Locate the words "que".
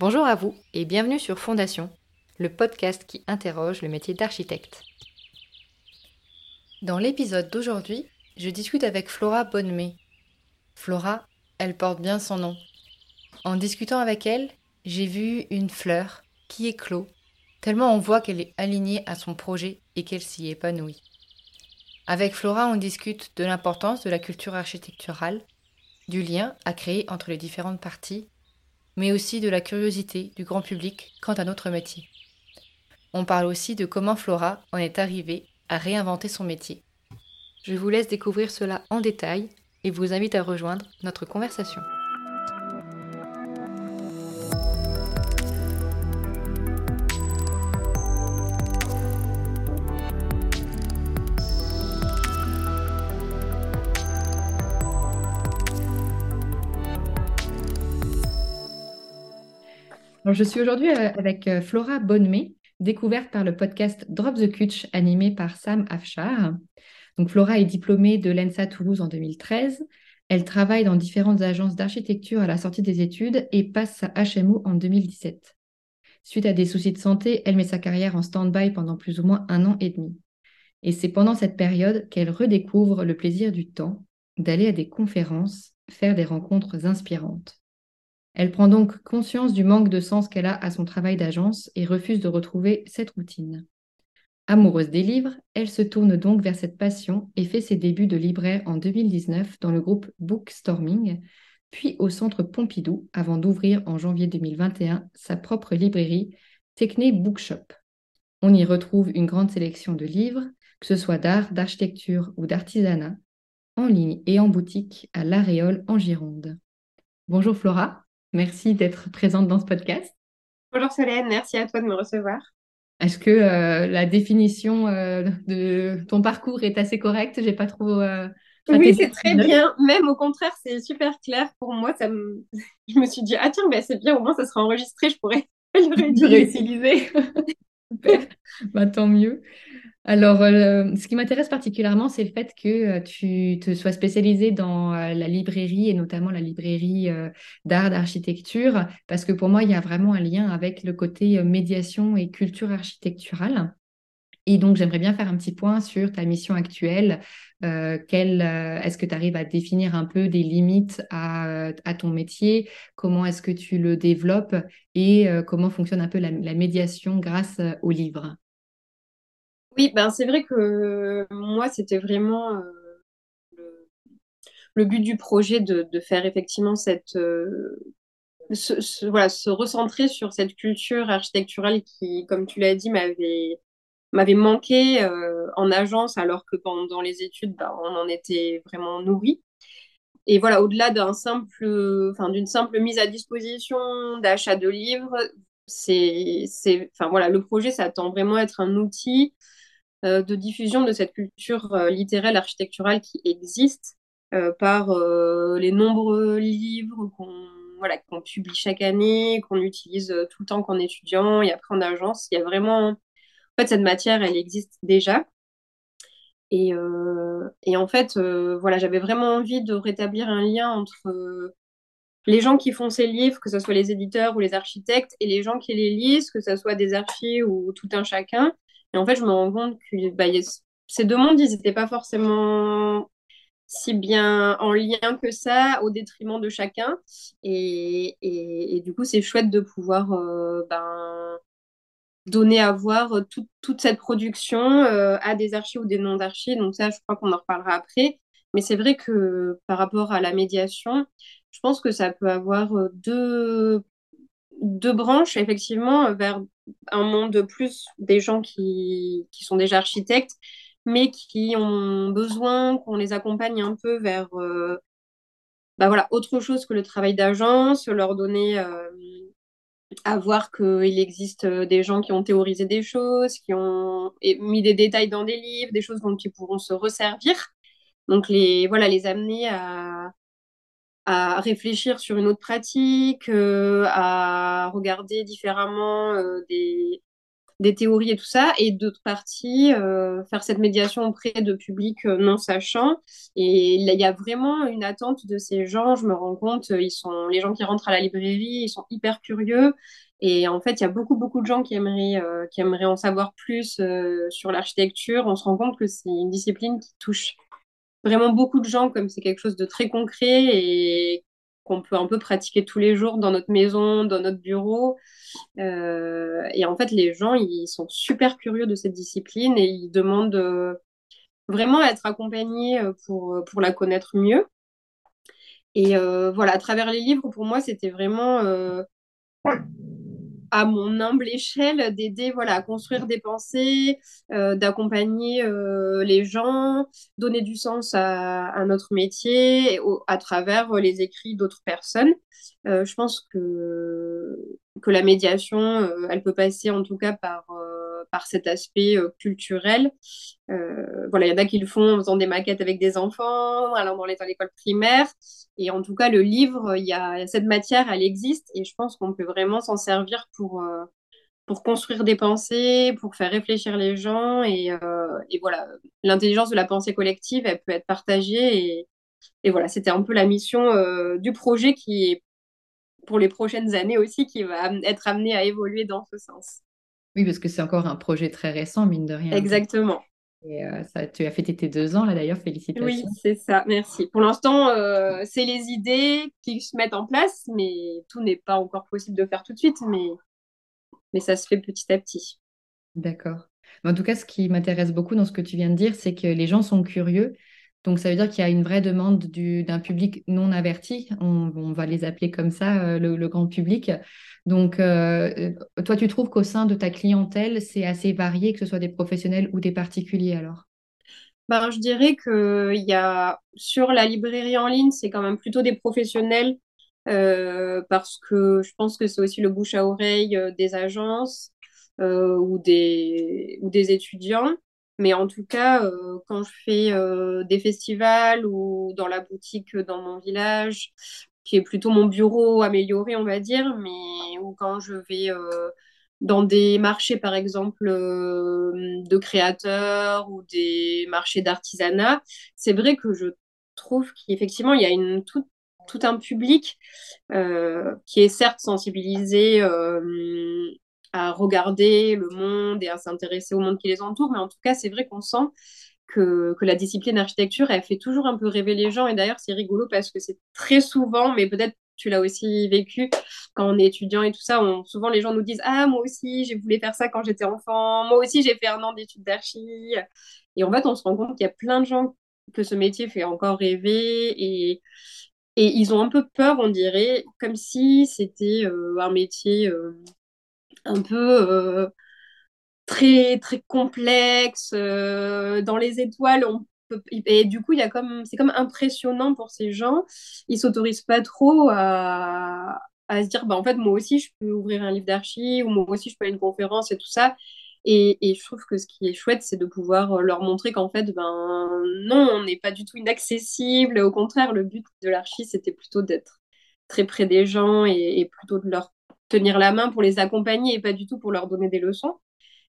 110.78-110.86, 123.18-123.30, 142.60-142.68, 149.26-149.32, 158.98-159.06, 163.42-163.50, 170.44-171.26, 186.46-186.56, 223.40-223.50, 226.30-226.40, 229.90-230.10, 235.22-235.30, 248.96-249.58, 251.80-251.90, 266.66-266.74, 305.78-305.86, 343.32-344.36, 344.82-344.90, 377.40-377.48, 395.32-395.40, 396.14-396.28, 408.52-408.58, 418.28-418.60, 418.98-419.06, 442.96-443.14, 456.08-456.56, 460.10-460.18, 472.54-472.62, 498.66-498.76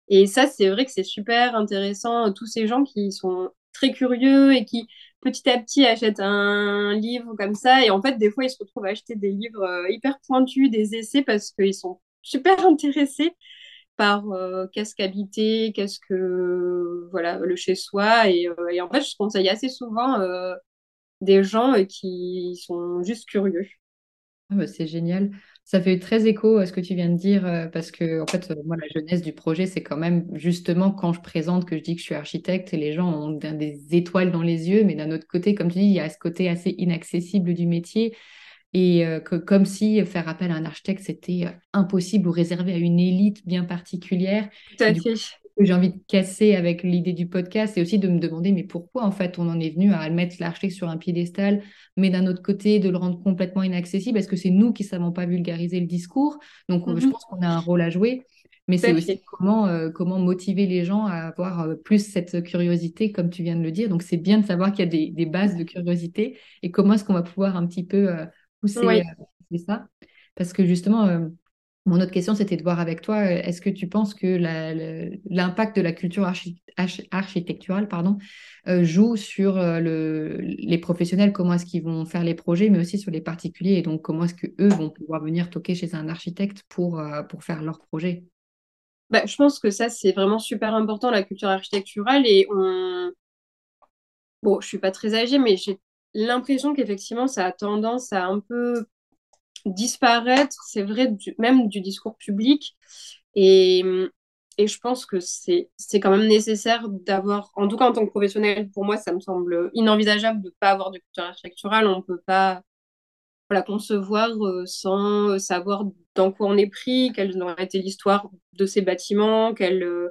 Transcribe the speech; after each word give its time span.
Et 0.09 0.27
ça, 0.27 0.47
c'est 0.47 0.71
vrai 0.71 0.85
que 0.85 0.91
c'est 0.93 1.05
super 1.05 1.55
intéressant. 1.55 2.33
Tous 2.33 2.47
ces 2.47 2.67
gens 2.67 2.85
qui 2.85 3.13
sont 3.13 3.51
très 3.73 3.93
curieux 3.93 4.55
et 4.55 4.65
qui 4.65 4.89
petit 5.21 5.49
à 5.51 5.59
petit 5.59 5.85
achètent 5.87 6.21
un 6.21 6.95
livre 6.95 7.35
comme 7.39 7.55
ça. 7.55 7.85
Et 7.85 7.91
en 7.91 8.01
fait, 8.03 8.19
des 8.19 8.31
fois, 8.31 8.45
ils 8.45 8.51
se 8.51 8.59
retrouvent 8.59 8.87
à 8.87 8.91
acheter 8.91 9.17
des 9.17 9.31
livres 9.31 9.63
euh, 9.63 9.91
hyper 9.91 10.19
pointus, 10.27 10.71
des 10.71 10.95
essais, 10.95 11.23
parce 11.23 11.51
qu'ils 11.53 11.75
sont 11.75 12.01
super 12.23 12.59
intéressés 12.67 13.33
par 13.97 14.31
euh, 14.33 14.67
qu'est-ce 14.73 14.95
qu'habiter, 14.95 15.73
qu'est-ce 15.75 16.01
que 16.01 17.09
voilà 17.11 17.39
le 17.39 17.57
chez 17.57 17.75
soi. 17.75 18.29
Et, 18.29 18.49
euh, 18.49 18.69
et, 18.71 18.81
en 18.81 18.89
fait, 18.91 19.03
je 19.03 19.17
conseille 19.17 19.49
assez 19.49 19.69
souvent 19.69 20.19
des 21.21 21.43
gens 21.43 21.85
qui 21.85 22.57
sont 22.65 23.03
juste 23.03 23.29
curieux. 23.29 23.67
Ah 24.51 24.55
bah, 24.55 24.67
c'est 24.67 24.87
génial. 24.87 25.31
Ça 25.71 25.83
fait 25.83 25.99
très 25.99 26.27
écho 26.27 26.57
à 26.57 26.65
ce 26.65 26.73
que 26.73 26.81
tu 26.81 26.95
viens 26.95 27.11
de 27.11 27.19
dire, 27.19 27.45
euh, 27.45 27.67
parce 27.67 27.91
que 27.91 28.23
en 28.23 28.27
fait, 28.27 28.51
euh, 28.51 28.55
moi, 28.65 28.79
la 28.79 28.89
jeunesse 28.89 29.21
du 29.21 29.35
projet, 29.35 29.67
c'est 29.67 29.83
quand 29.83 29.99
même 29.99 30.27
justement 30.33 30.91
quand 30.91 31.13
je 31.13 31.21
présente 31.21 31.67
que 31.67 31.77
je 31.77 31.83
dis 31.83 31.95
que 31.95 32.01
je 32.01 32.07
suis 32.07 32.15
architecte, 32.15 32.73
et 32.73 32.79
les 32.79 32.95
gens 32.95 33.13
ont 33.13 33.33
des 33.33 33.79
étoiles 33.91 34.33
dans 34.33 34.41
les 34.41 34.71
yeux, 34.71 34.83
mais 34.85 34.95
d'un 34.95 35.11
autre 35.11 35.27
côté, 35.29 35.55
comme 35.55 35.69
tu 35.71 35.81
dis, 35.81 35.85
il 35.85 35.93
y 35.93 36.01
a 36.01 36.09
ce 36.09 36.17
côté 36.17 36.49
assez 36.49 36.75
inaccessible 36.79 37.53
du 37.53 37.67
métier, 37.67 38.17
et 38.73 39.05
euh, 39.05 39.21
que, 39.21 39.37
comme 39.37 39.67
si 39.67 40.03
faire 40.07 40.27
appel 40.27 40.53
à 40.53 40.55
un 40.55 40.65
architecte, 40.65 41.03
c'était 41.05 41.45
impossible 41.75 42.29
ou 42.29 42.33
réservé 42.33 42.73
à 42.73 42.79
une 42.79 42.99
élite 42.99 43.47
bien 43.47 43.65
particulière. 43.65 44.49
Tout 44.79 44.85
à 44.85 44.95
fait 44.95 45.17
que 45.59 45.65
j'ai 45.65 45.73
envie 45.73 45.91
de 45.91 46.01
casser 46.07 46.55
avec 46.55 46.83
l'idée 46.83 47.13
du 47.13 47.27
podcast, 47.27 47.75
c'est 47.75 47.83
aussi 47.83 47.99
de 47.99 48.09
me 48.09 48.21
demander, 48.21 48.53
mais 48.53 48.63
pourquoi 48.63 49.05
en 49.05 49.11
fait 49.11 49.39
on 49.39 49.49
en 49.49 49.59
est 49.59 49.71
venu 49.71 49.93
à 49.93 50.09
mettre 50.09 50.37
l'architecte 50.39 50.75
sur 50.75 50.89
un 50.89 50.97
piédestal, 50.97 51.63
mais 51.97 52.11
d'un 52.11 52.27
autre 52.27 52.43
côté 52.43 52.79
de 52.79 52.89
le 52.89 52.97
rendre 52.97 53.21
complètement 53.23 53.65
inaccessible? 53.65 54.19
Est-ce 54.19 54.29
que 54.29 54.37
c'est 54.37 54.51
nous 54.51 54.73
qui 54.73 54.85
ne 54.85 54.89
savons 54.89 55.13
pas 55.13 55.27
vulgariser 55.27 55.81
le 55.81 55.87
discours? 55.87 56.39
Donc 56.69 56.89
je 56.89 57.05
mhm. 57.07 57.13
pense 57.13 57.25
qu'on 57.25 57.43
a 57.43 57.49
un 57.49 57.59
rôle 57.59 57.81
à 57.81 57.91
jouer, 57.91 58.25
mais 58.69 58.79
c'est 58.79 58.93
aussi 58.93 59.21
comment, 59.27 59.67
euh, 59.67 59.91
comment 59.91 60.19
motiver 60.19 60.67
les 60.67 60.85
gens 60.85 61.07
à 61.07 61.15
avoir 61.15 61.61
euh, 61.61 61.75
plus 61.75 62.07
cette 62.07 62.43
curiosité, 62.45 63.11
comme 63.11 63.31
tu 63.31 63.43
viens 63.43 63.57
de 63.57 63.63
le 63.63 63.73
dire. 63.73 63.89
Donc 63.89 64.03
c'est 64.03 64.17
bien 64.17 64.39
de 64.39 64.47
savoir 64.47 64.71
qu'il 64.71 64.85
y 64.85 64.89
a 64.89 65.11
des, 65.11 65.27
bases 65.27 65.57
de 65.57 65.65
curiosité 65.65 66.39
et 66.63 66.71
comment 66.71 66.95
est-ce 66.95 67.05
qu'on 67.05 67.15
va 67.15 67.23
pouvoir 67.23 67.57
un 67.57 67.67
petit 67.67 67.85
peu 67.85 68.09
euh, 68.09 68.27
pousser, 68.61 69.03
ça? 69.67 69.87
Parce 70.37 70.53
que 70.53 70.65
justement, 70.65 71.29
Mon 71.89 72.03
autre 72.03 72.11
question, 72.11 72.35
c'était 72.35 72.59
de 72.59 72.63
voir 72.63 72.81
avec 72.81 73.01
toi, 73.01 73.17
euh, 73.17 73.41
est-ce 73.43 73.63
que 73.63 73.71
tu 73.71 73.89
penses 73.89 74.13
que 74.13 74.37
l'impact 75.31 75.75
de 75.75 75.81
la 75.81 75.93
culture 75.93 76.31
architecturale 77.11 77.89
pardon, 77.89 78.19
euh, 78.67 78.85
joue 78.85 79.17
sur 79.17 79.57
euh, 79.57 79.81
le, 79.81 80.37
les 80.39 80.77
professionnels, 80.77 81.33
comment 81.33 81.55
est-ce 81.55 81.65
qu'ils 81.65 81.83
vont 81.83 82.05
faire 82.05 82.25
les 82.25 82.35
projets, 82.35 82.69
mais 82.69 82.79
aussi 82.79 82.99
sur 82.99 83.11
les 83.11 83.23
particuliers, 83.23 83.77
et 83.77 83.83
donc 83.83 84.03
comment 84.03 84.25
est-ce 84.25 84.35
qu'eux 84.35 84.69
vont 84.69 84.91
pouvoir 84.91 85.23
venir 85.23 85.49
toquer 85.49 85.75
chez 85.75 85.95
un 85.95 86.11
architecte 86.11 86.63
pour, 86.69 87.03
pour 87.31 87.43
faire 87.43 87.63
leur 87.63 87.81
projet? 87.81 88.25
Bah, 89.09 89.23
Je 89.25 89.37
pense 89.37 89.59
que 89.59 89.71
ça, 89.71 89.89
c'est 89.89 90.13
vraiment 90.13 90.39
super 90.39 90.75
important, 90.75 91.11
la 91.11 91.23
culture 91.23 91.49
architecturale, 91.49 92.27
et 92.27 92.47
on... 92.55 93.13
Bon, 94.43 94.61
je 94.61 94.69
suis 94.69 94.79
pas 94.79 94.91
très 94.91 95.15
âgée, 95.15 95.39
mais 95.39 95.57
j'ai 95.57 95.81
l'impression 96.13 96.75
qu'effectivement, 96.75 97.29
ça 97.29 97.47
a 97.47 97.53
tendance 97.53 98.13
à 98.13 98.27
un 98.27 98.41
peu 98.41 98.85
disparaître, 99.75 100.57
c'est 100.67 100.83
vrai, 100.83 101.15
même 101.39 101.69
du 101.69 101.81
discours 101.81 102.17
public. 102.17 102.77
Et, 103.35 103.85
et 104.59 104.67
je 104.67 104.79
pense 104.81 105.07
que 105.07 105.21
c'est 105.21 105.71
quand 105.95 106.11
même 106.11 106.29
nécessaire 106.29 106.89
d'avoir, 106.89 107.51
en 107.55 107.69
tout 107.69 107.77
cas 107.77 107.89
en 107.89 107.93
tant 107.93 108.05
que 108.05 108.11
professionnel, 108.11 108.71
pour 108.71 108.85
moi, 108.85 108.97
ça 108.97 109.13
me 109.13 109.21
semble 109.21 109.71
inenvisageable 109.75 110.43
de 110.43 110.49
ne 110.49 110.55
pas 110.61 110.71
avoir 110.71 110.91
de 110.91 110.99
culture 110.99 111.25
architecturale. 111.25 111.87
On 111.87 111.99
ne 111.99 112.03
peut 112.03 112.21
pas 112.27 112.63
la 113.51 113.63
concevoir 113.63 114.31
euh, 114.45 114.67
sans 114.67 115.31
euh, 115.31 115.39
savoir 115.39 115.85
dans 116.15 116.33
quoi 116.33 116.49
on 116.49 116.57
est 116.57 116.69
pris, 116.69 117.13
quelle 117.15 117.41
aurait 117.43 117.65
été 117.65 117.79
l'histoire 117.81 118.29
de 118.55 118.67
ces 118.67 118.83
bâtiments, 118.83 119.55
quelle, 119.55 119.83
euh, 119.83 120.11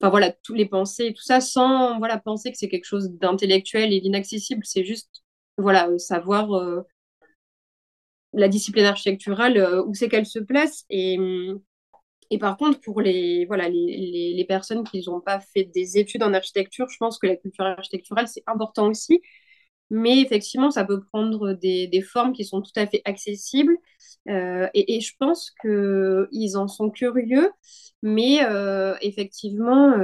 enfin 0.00 0.10
voilà, 0.10 0.32
tous 0.42 0.54
les 0.54 0.66
pensées, 0.66 1.14
tout 1.14 1.22
ça, 1.22 1.40
sans 1.40 1.98
voilà 1.98 2.18
penser 2.18 2.52
que 2.52 2.58
c'est 2.58 2.68
quelque 2.68 2.84
chose 2.86 3.10
d'intellectuel 3.12 3.92
et 3.92 4.00
d'inaccessible. 4.00 4.62
C'est 4.64 4.84
juste 4.84 5.24
voilà 5.58 5.98
savoir 5.98 6.50
la 8.36 8.48
discipline 8.48 8.84
architecturale, 8.84 9.56
euh, 9.56 9.82
où 9.84 9.94
c'est 9.94 10.08
qu'elle 10.08 10.26
se 10.26 10.38
place. 10.38 10.84
Et, 10.90 11.18
et 12.30 12.38
par 12.38 12.56
contre, 12.56 12.80
pour 12.80 13.00
les, 13.00 13.46
voilà, 13.46 13.68
les, 13.68 14.34
les, 14.36 14.44
personnes 14.44 14.84
qui 14.84 15.02
n'ont 15.06 15.20
pas 15.20 15.40
fait 15.40 15.64
des 15.64 15.98
études 15.98 16.22
en 16.22 16.34
architecture, 16.34 16.88
je 16.88 16.98
pense 16.98 17.18
que 17.18 17.26
la 17.26 17.36
culture 17.36 17.64
architecturale, 17.64 18.28
c'est 18.28 18.42
important 18.46 18.88
aussi. 18.88 19.22
Mais 19.90 20.20
effectivement, 20.20 20.70
ça 20.70 20.84
peut 20.84 21.00
prendre 21.00 21.52
des, 21.54 21.86
des 21.86 22.02
formes 22.02 22.32
qui 22.32 22.44
sont 22.44 22.60
tout 22.62 22.72
à 22.76 22.86
fait 22.86 23.02
accessibles. 23.04 23.76
Euh, 24.28 24.68
et, 24.74 25.00
je 25.00 25.14
pense 25.18 25.52
qu'ils 25.62 26.56
en 26.56 26.68
sont 26.68 26.90
curieux. 26.90 27.50
Mais 28.02 28.44
euh, 28.44 28.94
effectivement, 29.00 29.94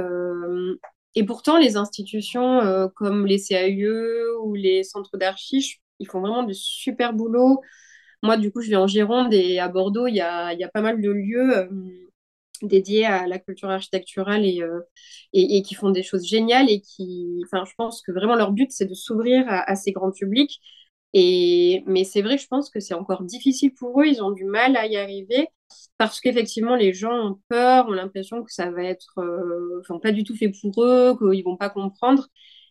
et 1.15 1.25
pourtant, 1.25 1.57
les 1.57 1.77
institutions 1.77 2.89
comme 2.95 3.25
les 3.27 3.39
CAUE 3.39 4.39
ou 4.41 4.55
les 4.55 4.83
centres 4.83 5.17
d'archi, 5.17 5.81
ils 5.99 6.07
font 6.07 6.21
vraiment 6.21 6.43
du 6.43 6.53
super 6.53 7.13
boulot. 7.13 7.61
Moi, 8.23 8.37
du 8.37 8.51
coup, 8.51 8.61
je 8.61 8.69
vais 8.69 8.77
en 8.77 8.87
Gironde 8.87 9.33
et 9.33 9.59
à 9.59 9.67
Bordeaux, 9.67 10.07
il 10.07 10.15
y 10.15 10.21
a, 10.21 10.53
y 10.53 10.63
a 10.63 10.69
pas 10.69 10.81
mal 10.81 11.01
de 11.01 11.11
lieux 11.11 11.57
euh, 11.57 11.67
dédiés 12.61 13.05
à 13.05 13.27
la 13.27 13.39
culture 13.39 13.69
architecturale 13.69 14.45
et, 14.45 14.61
euh, 14.61 14.79
et, 15.33 15.61
qui 15.61 15.75
font 15.75 15.89
des 15.91 16.03
choses 16.03 16.25
géniales 16.25 16.69
et 16.69 16.81
qui, 16.81 17.41
enfin, 17.45 17.65
je 17.65 17.73
pense 17.77 18.01
que 18.01 18.11
vraiment 18.11 18.35
leur 18.35 18.51
but, 18.53 18.71
c'est 18.71 18.85
de 18.85 18.93
s'ouvrir 18.93 19.45
à, 19.49 19.75
ces 19.75 19.91
grands 19.91 20.11
publics. 20.11 20.61
Et, 21.13 21.83
mais 21.85 22.05
c'est 22.05 22.21
vrai, 22.21 22.37
je 22.37 22.47
pense 22.47 22.69
que 22.69 22.79
c'est 22.79 22.93
encore 22.95 23.23
difficile 23.23 23.73
pour 23.73 24.01
eux. 24.01 24.05
Ils 24.07 24.23
ont 24.23 24.31
du 24.31 24.45
mal 24.45 24.75
à 24.77 24.87
y 24.87 24.97
arriver 24.97 25.47
parce 25.97 26.19
qu'effectivement, 26.21 26.75
les 26.75 26.93
gens 26.93 27.13
ont 27.31 27.39
peur, 27.49 27.87
ont 27.87 27.91
l'impression 27.91 28.43
que 28.43 28.51
ça 28.53 28.71
va 28.71 28.83
être, 28.83 29.19
euh, 29.19 29.79
enfin, 29.81 29.99
pas 29.99 30.11
du 30.11 30.23
tout 30.23 30.35
fait 30.35 30.49
pour 30.61 30.83
eux, 30.83 31.17
qu'ils 31.17 31.43
vont 31.43 31.57
pas 31.57 31.69
comprendre. 31.69 32.27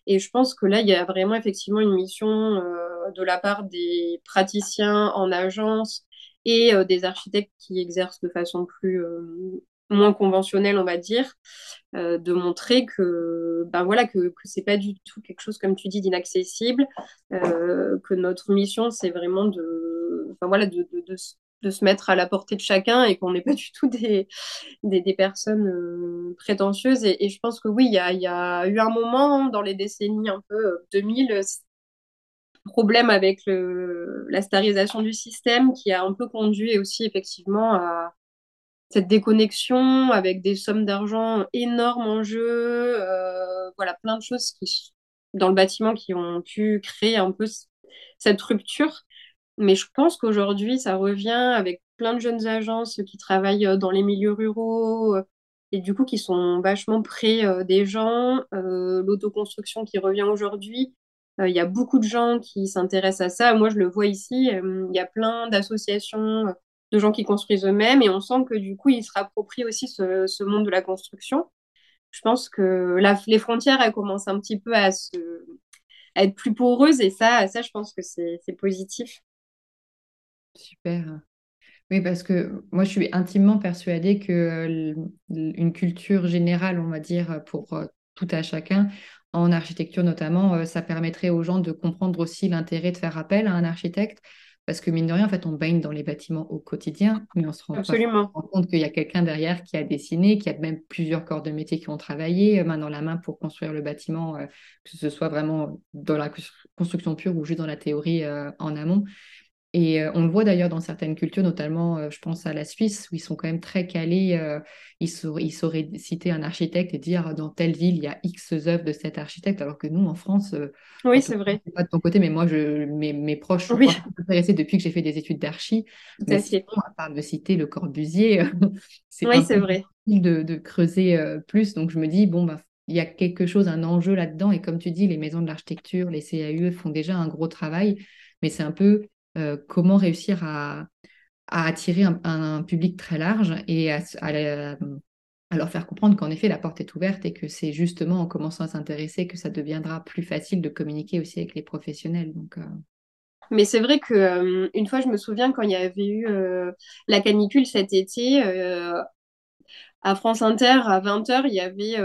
Et 0.07 0.19
je 0.19 0.31
pense 0.31 0.55
que 0.55 0.67
là, 0.67 0.81
il 0.81 0.89
y 0.89 0.95
a 0.95 1.05
vraiment 1.05 1.35
effectivement 1.35 1.81
une 1.81 1.95
mission 1.95 2.29
euh, 2.29 3.11
de 3.15 3.23
la 3.23 3.39
part 3.39 3.65
des 3.65 4.21
praticiens 4.25 5.09
en 5.15 5.31
agence 5.31 6.05
et 6.45 6.75
euh, 6.75 6.85
des 6.85 7.05
architectes 7.05 7.53
qui 7.59 7.79
exercent 7.81 8.21
de 8.21 8.29
façon 8.29 8.67
plus 8.67 9.05
euh, 9.05 9.63
moins 9.91 10.13
conventionnelle, 10.13 10.79
on 10.79 10.85
va 10.85 10.97
dire, 10.97 11.35
de 11.93 12.33
montrer 12.33 12.87
que 12.87 13.65
ben 13.67 13.85
voilà 13.85 14.07
que 14.07 14.33
c'est 14.45 14.63
pas 14.65 14.79
du 14.79 14.95
tout 15.05 15.21
quelque 15.21 15.43
chose 15.43 15.59
comme 15.59 15.77
tu 15.77 15.89
dis 15.89 16.01
d'inaccessible, 16.01 16.87
que 17.31 18.15
notre 18.15 18.53
mission 18.53 18.91
c'est 18.91 19.11
vraiment 19.11 19.45
de, 19.45 20.29
enfin 20.33 20.47
voilà 20.47 20.65
de, 20.65 20.89
de 21.62 21.71
se 21.71 21.85
mettre 21.85 22.11
à 22.11 22.16
la 22.16 22.26
portée 22.26 22.57
de 22.57 22.61
chacun 22.61 23.04
et 23.04 23.16
qu'on 23.16 23.33
n'est 23.33 23.42
pas 23.42 23.54
du 23.54 23.71
tout 23.73 23.88
des, 23.88 24.28
des, 24.83 25.14
personnes 25.14 25.66
euh, 25.69 26.35
prétentieuses. 26.38 27.04
Et, 27.04 27.28
je 27.28 27.38
pense 27.40 27.61
que 27.61 27.69
oui, 27.69 27.87
il 27.87 27.92
y 27.92 27.99
a, 27.99 28.12
y 28.12 28.26
a, 28.26 28.66
eu 28.66 28.78
un 28.78 28.90
moment 28.90 29.47
dans 29.47 29.62
les 29.62 29.75
décennies 29.75 30.31
un 30.31 30.42
peu 30.49 30.81
2000, 30.92 31.33
euh, 31.33 31.42
problème 32.66 33.11
avec 33.11 33.40
la 33.47 34.40
starisation 34.42 35.02
du 35.02 35.12
système 35.12 35.73
qui 35.73 35.92
a 35.92 36.04
un 36.04 36.12
peu 36.12 36.28
conduit 36.28 36.78
aussi 36.78 37.04
effectivement 37.04 37.75
à 37.75 38.14
cette 38.92 39.09
déconnexion 39.09 40.11
avec 40.12 40.42
des 40.42 40.54
sommes 40.54 40.85
d'argent 40.85 41.47
énormes 41.52 42.07
en 42.07 42.23
jeu, 42.23 43.00
euh, 43.00 43.71
voilà, 43.76 43.95
plein 44.02 44.19
de 44.19 44.23
choses 44.23 44.52
qui, 44.52 44.92
dans 45.35 45.49
le 45.49 45.54
bâtiment 45.54 45.95
qui 45.95 46.14
ont 46.14 46.42
pu 46.42 46.81
créer 46.83 47.16
un 47.16 47.33
peu 47.33 47.47
cette 48.19 48.42
rupture. 48.42 49.02
Mais 49.59 49.75
je 49.75 49.87
pense 49.95 50.17
qu'aujourd'hui, 50.17 50.79
ça 50.79 50.97
revient 50.97 51.31
avec 51.31 51.83
plein 51.97 52.15
de 52.15 52.21
jeunes 52.21 52.47
agences 52.47 53.01
qui 53.07 53.19
travaillent 53.19 53.67
euh, 53.67 53.77
dans 53.77 53.91
les 53.91 54.03
milieux 54.03 54.33
ruraux 54.33 55.15
euh, 55.17 55.23
et 55.73 55.81
du 55.81 55.95
coup 55.95 56.05
qui 56.05 56.19
sont 56.19 56.61
vachement 56.61 57.03
près 57.03 57.45
euh, 57.45 57.65
des 57.65 57.87
gens. 57.87 58.41
L'autoconstruction 58.53 59.85
qui 59.85 59.99
revient 59.99 60.23
aujourd'hui. 60.23 60.95
Il 61.39 61.51
y 61.51 61.61
a 61.61 61.67
beaucoup 61.67 61.99
de 61.99 62.05
gens 62.05 62.39
qui 62.41 62.69
s'intéressent 62.69 63.27
à 63.27 63.29
ça. 63.31 63.55
Moi, 63.55 63.71
je 63.71 63.77
le 63.77 63.89
vois 63.89 64.07
ici. 64.07 64.51
Il 64.53 64.95
y 64.95 64.99
a 64.99 65.07
plein 65.07 65.49
d'associations 65.49 66.55
de 66.93 66.99
gens 66.99 67.11
qui 67.11 67.25
construisent 67.25 67.65
eux-mêmes 67.65 68.03
et 68.03 68.11
on 68.11 68.21
sent 68.21 68.45
que 68.49 68.55
du 68.55 68.77
coup, 68.77 68.91
ils 68.91 69.03
se 69.03 69.11
rapproprient 69.15 69.65
aussi 69.65 69.89
ce, 69.89 70.45
monde 70.45 70.67
de 70.67 70.71
la 70.71 70.83
construction. 70.83 71.47
Je 72.11 72.21
pense 72.21 72.49
que 72.51 72.99
les 73.27 73.39
frontières, 73.39 73.81
elles 73.81 73.93
commencent 73.93 74.29
un 74.29 74.39
petit 74.39 74.61
peu 74.61 74.75
à, 74.75 74.91
à 76.15 76.25
être 76.25 76.35
plus 76.35 76.55
poreuses 76.55 77.01
et 77.01 77.11
ça, 77.11 77.49
ça, 77.49 77.63
je 77.63 77.71
pense 77.71 77.95
que 77.95 78.03
c'est 78.03 78.57
positif. 78.59 79.23
Super. 80.55 81.21
Oui, 81.91 82.01
parce 82.01 82.23
que 82.23 82.65
moi, 82.73 82.85
je 82.85 82.89
suis 82.89 83.09
intimement 83.13 83.59
persuadée 83.59 84.19
que 84.19 84.95
une 85.29 85.73
culture 85.75 86.27
générale, 86.27 86.81
on 86.81 86.89
va 86.89 87.01
dire, 87.01 87.45
pour 87.45 87.73
euh, 87.75 87.85
tout 88.15 88.29
à 88.31 88.43
chacun, 88.43 88.89
en 89.35 89.53
architecture 89.53 90.03
notamment, 90.03 90.55
euh, 90.55 90.65
ça 90.65 90.81
permettrait 90.81 91.29
aux 91.29 91.43
gens 91.43 91.59
de 91.59 91.71
comprendre 91.71 92.19
aussi 92.21 92.49
l'intérêt 92.49 92.93
de 92.93 92.97
faire 92.97 93.19
appel 93.19 93.47
à 93.47 93.53
un 93.53 93.65
architecte. 93.65 94.23
Parce 94.65 94.81
que 94.81 94.93
mine 94.93 95.09
de 95.09 95.13
rien, 95.13 95.27
en 95.27 95.29
fait, 95.29 95.45
on 95.45 95.53
baigne 95.53 95.81
dans 95.81 95.91
les 95.91 96.05
bâtiments 96.05 96.51
au 96.51 96.61
quotidien, 96.61 97.27
mais 97.35 97.47
on 97.47 97.53
se 97.53 97.65
rend, 97.65 97.75
Absolument. 97.75 98.29
compte 98.29 98.69
qu'il 98.69 98.79
y 98.79 98.85
a 98.85 98.91
quelqu'un 98.91 99.23
derrière 99.23 99.65
qui 99.65 99.77
a 99.77 99.83
dessiné, 99.83 100.39
qui 100.39 100.49
a 100.49 100.57
même 100.57 100.81
plusieurs 100.89 101.25
corps 101.25 101.43
de 101.43 101.51
métier 101.51 101.81
qui 101.81 101.91
ont 101.91 101.97
travaillé 101.97 102.61
euh, 102.61 102.65
main 102.65 102.79
dans 102.79 102.89
la 102.89 103.03
main 103.03 103.17
pour 103.17 103.39
construire 103.41 103.73
le 103.73 103.83
bâtiment, 103.83 104.39
que 104.85 104.97
ce 104.97 105.11
soit 105.11 105.29
vraiment 105.29 105.81
dans 105.95 106.17
la 106.17 106.31
construction 106.77 107.17
pure 107.17 107.37
ou 107.37 107.45
juste 107.45 107.59
dans 107.59 107.67
la 107.67 107.77
théorie 107.77 108.23
en 108.59 108.77
amont. 108.77 109.05
Et 109.75 110.02
euh, 110.02 110.11
on 110.14 110.25
le 110.25 110.31
voit 110.31 110.45
d'ailleurs 110.45 110.69
dans 110.69 110.81
certaines 110.81 111.14
cultures, 111.14 111.43
notamment, 111.43 111.97
euh, 111.97 112.11
je 112.11 112.19
pense 112.19 112.45
à 112.45 112.52
la 112.52 112.64
Suisse, 112.64 113.09
où 113.11 113.14
ils 113.14 113.21
sont 113.21 113.37
quand 113.37 113.49
même 113.49 113.61
très 113.61 113.87
calés. 113.87 114.38
Euh, 114.38 114.61
ils, 115.00 115.09
sauraient, 115.09 115.45
ils, 115.45 115.50
sauraient, 115.50 115.88
citer 115.97 116.31
un 116.31 116.43
architecte 116.43 116.93
et 116.93 116.99
dire 116.99 117.35
dans 117.35 117.49
telle 117.49 117.75
ville, 117.75 117.97
il 117.97 118.02
y 118.02 118.07
a 118.07 118.19
X 118.23 118.52
œuvres 118.52 118.85
de 118.85 118.93
cet 118.93 119.17
architecte, 119.17 119.62
alors 119.62 119.79
que 119.79 119.87
nous, 119.87 120.07
en 120.07 120.14
France, 120.14 120.55
oui, 121.05 121.23
c'est 121.23 121.37
vrai. 121.37 121.62
Pas 121.75 121.85
de 121.85 121.88
ton 121.88 122.00
côté, 122.00 122.19
mais 122.19 122.29
moi, 122.29 122.47
je, 122.47 122.85
mes, 122.85 123.14
mes 123.14 123.37
proches 123.37 123.64
sont 123.64 123.76
oui. 123.76 123.88
intéressés 124.19 124.52
depuis 124.52 124.76
que 124.76 124.83
j'ai 124.83 124.91
fait 124.91 125.02
des 125.02 125.17
études 125.17 125.38
d'archi. 125.38 125.87
Mais 126.29 126.41
sinon, 126.41 126.64
à 126.85 126.91
part 126.95 127.12
de 127.12 127.21
citer 127.23 127.57
le 127.57 127.67
Corbusier, 127.67 128.43
c'est 129.09 129.26
oui, 129.26 129.43
c'est 129.43 129.59
vrai. 129.59 129.85
De, 130.07 130.43
de 130.43 130.57
creuser 130.57 131.19
plus. 131.49 131.73
Donc, 131.73 131.91
je 131.91 131.99
me 131.99 132.09
dis, 132.09 132.26
bon, 132.26 132.45
bah, 132.45 132.61
il 132.88 132.97
y 132.97 133.00
a 133.00 133.07
quelque 133.07 133.47
chose, 133.47 133.69
un 133.69 133.85
enjeu 133.85 134.14
là-dedans. 134.14 134.50
Et 134.52 134.61
comme 134.61 134.79
tu 134.79 134.91
dis, 134.91 135.09
les 135.09 135.17
maisons 135.17 135.41
de 135.41 135.47
l'architecture, 135.47 136.11
les 136.11 136.21
CAUE 136.21 136.73
font 136.73 136.91
déjà 136.91 137.17
un 137.17 137.29
gros 137.29 137.49
travail, 137.49 138.05
mais 138.43 138.50
c'est 138.50 138.64
un 138.64 138.73
peu 138.73 139.07
euh, 139.39 139.57
comment 139.69 139.97
réussir 139.97 140.45
à, 140.45 140.87
attirer 141.47 142.05
un, 142.05 142.62
public 142.62 142.99
très 142.99 143.19
large 143.19 143.55
et 143.67 143.93
à, 143.93 144.01
leur 145.51 145.71
faire 145.71 145.87
comprendre 145.87 146.17
qu'en 146.17 146.31
effet, 146.31 146.49
la 146.49 146.59
porte 146.59 146.81
est 146.81 146.95
ouverte 146.95 147.25
et 147.25 147.33
que 147.33 147.49
c'est 147.49 147.73
justement 147.73 148.21
en 148.21 148.27
commençant 148.27 148.65
à 148.65 148.69
s'intéresser 148.69 149.27
que 149.27 149.37
ça 149.37 149.51
deviendra 149.51 150.03
plus 150.05 150.23
facile 150.23 150.62
de 150.62 150.69
communiquer 150.69 151.21
aussi 151.21 151.41
avec 151.41 151.55
les 151.55 151.62
professionnels. 151.62 152.33
Donc, 152.35 152.59
euh. 152.59 152.62
Mais 153.51 153.67
c'est 153.67 153.81
vrai 153.81 153.99
que 153.99 154.15
euh, 154.15 154.71
une 154.73 154.87
fois, 154.87 155.03
je 155.03 155.09
me 155.09 155.19
souviens 155.19 155.53
quand 155.53 155.62
il 155.62 155.71
y 155.71 155.77
avait 155.77 156.09
eu 156.09 156.27
la 157.07 157.21
canicule 157.21 157.67
cet 157.67 157.93
été, 157.93 158.43
à 160.05 160.15
France 160.17 160.43
Inter, 160.43 160.81
à 160.87 161.01
20h, 161.01 161.43
il 161.47 161.55
y 161.55 161.61
avait 161.61 161.97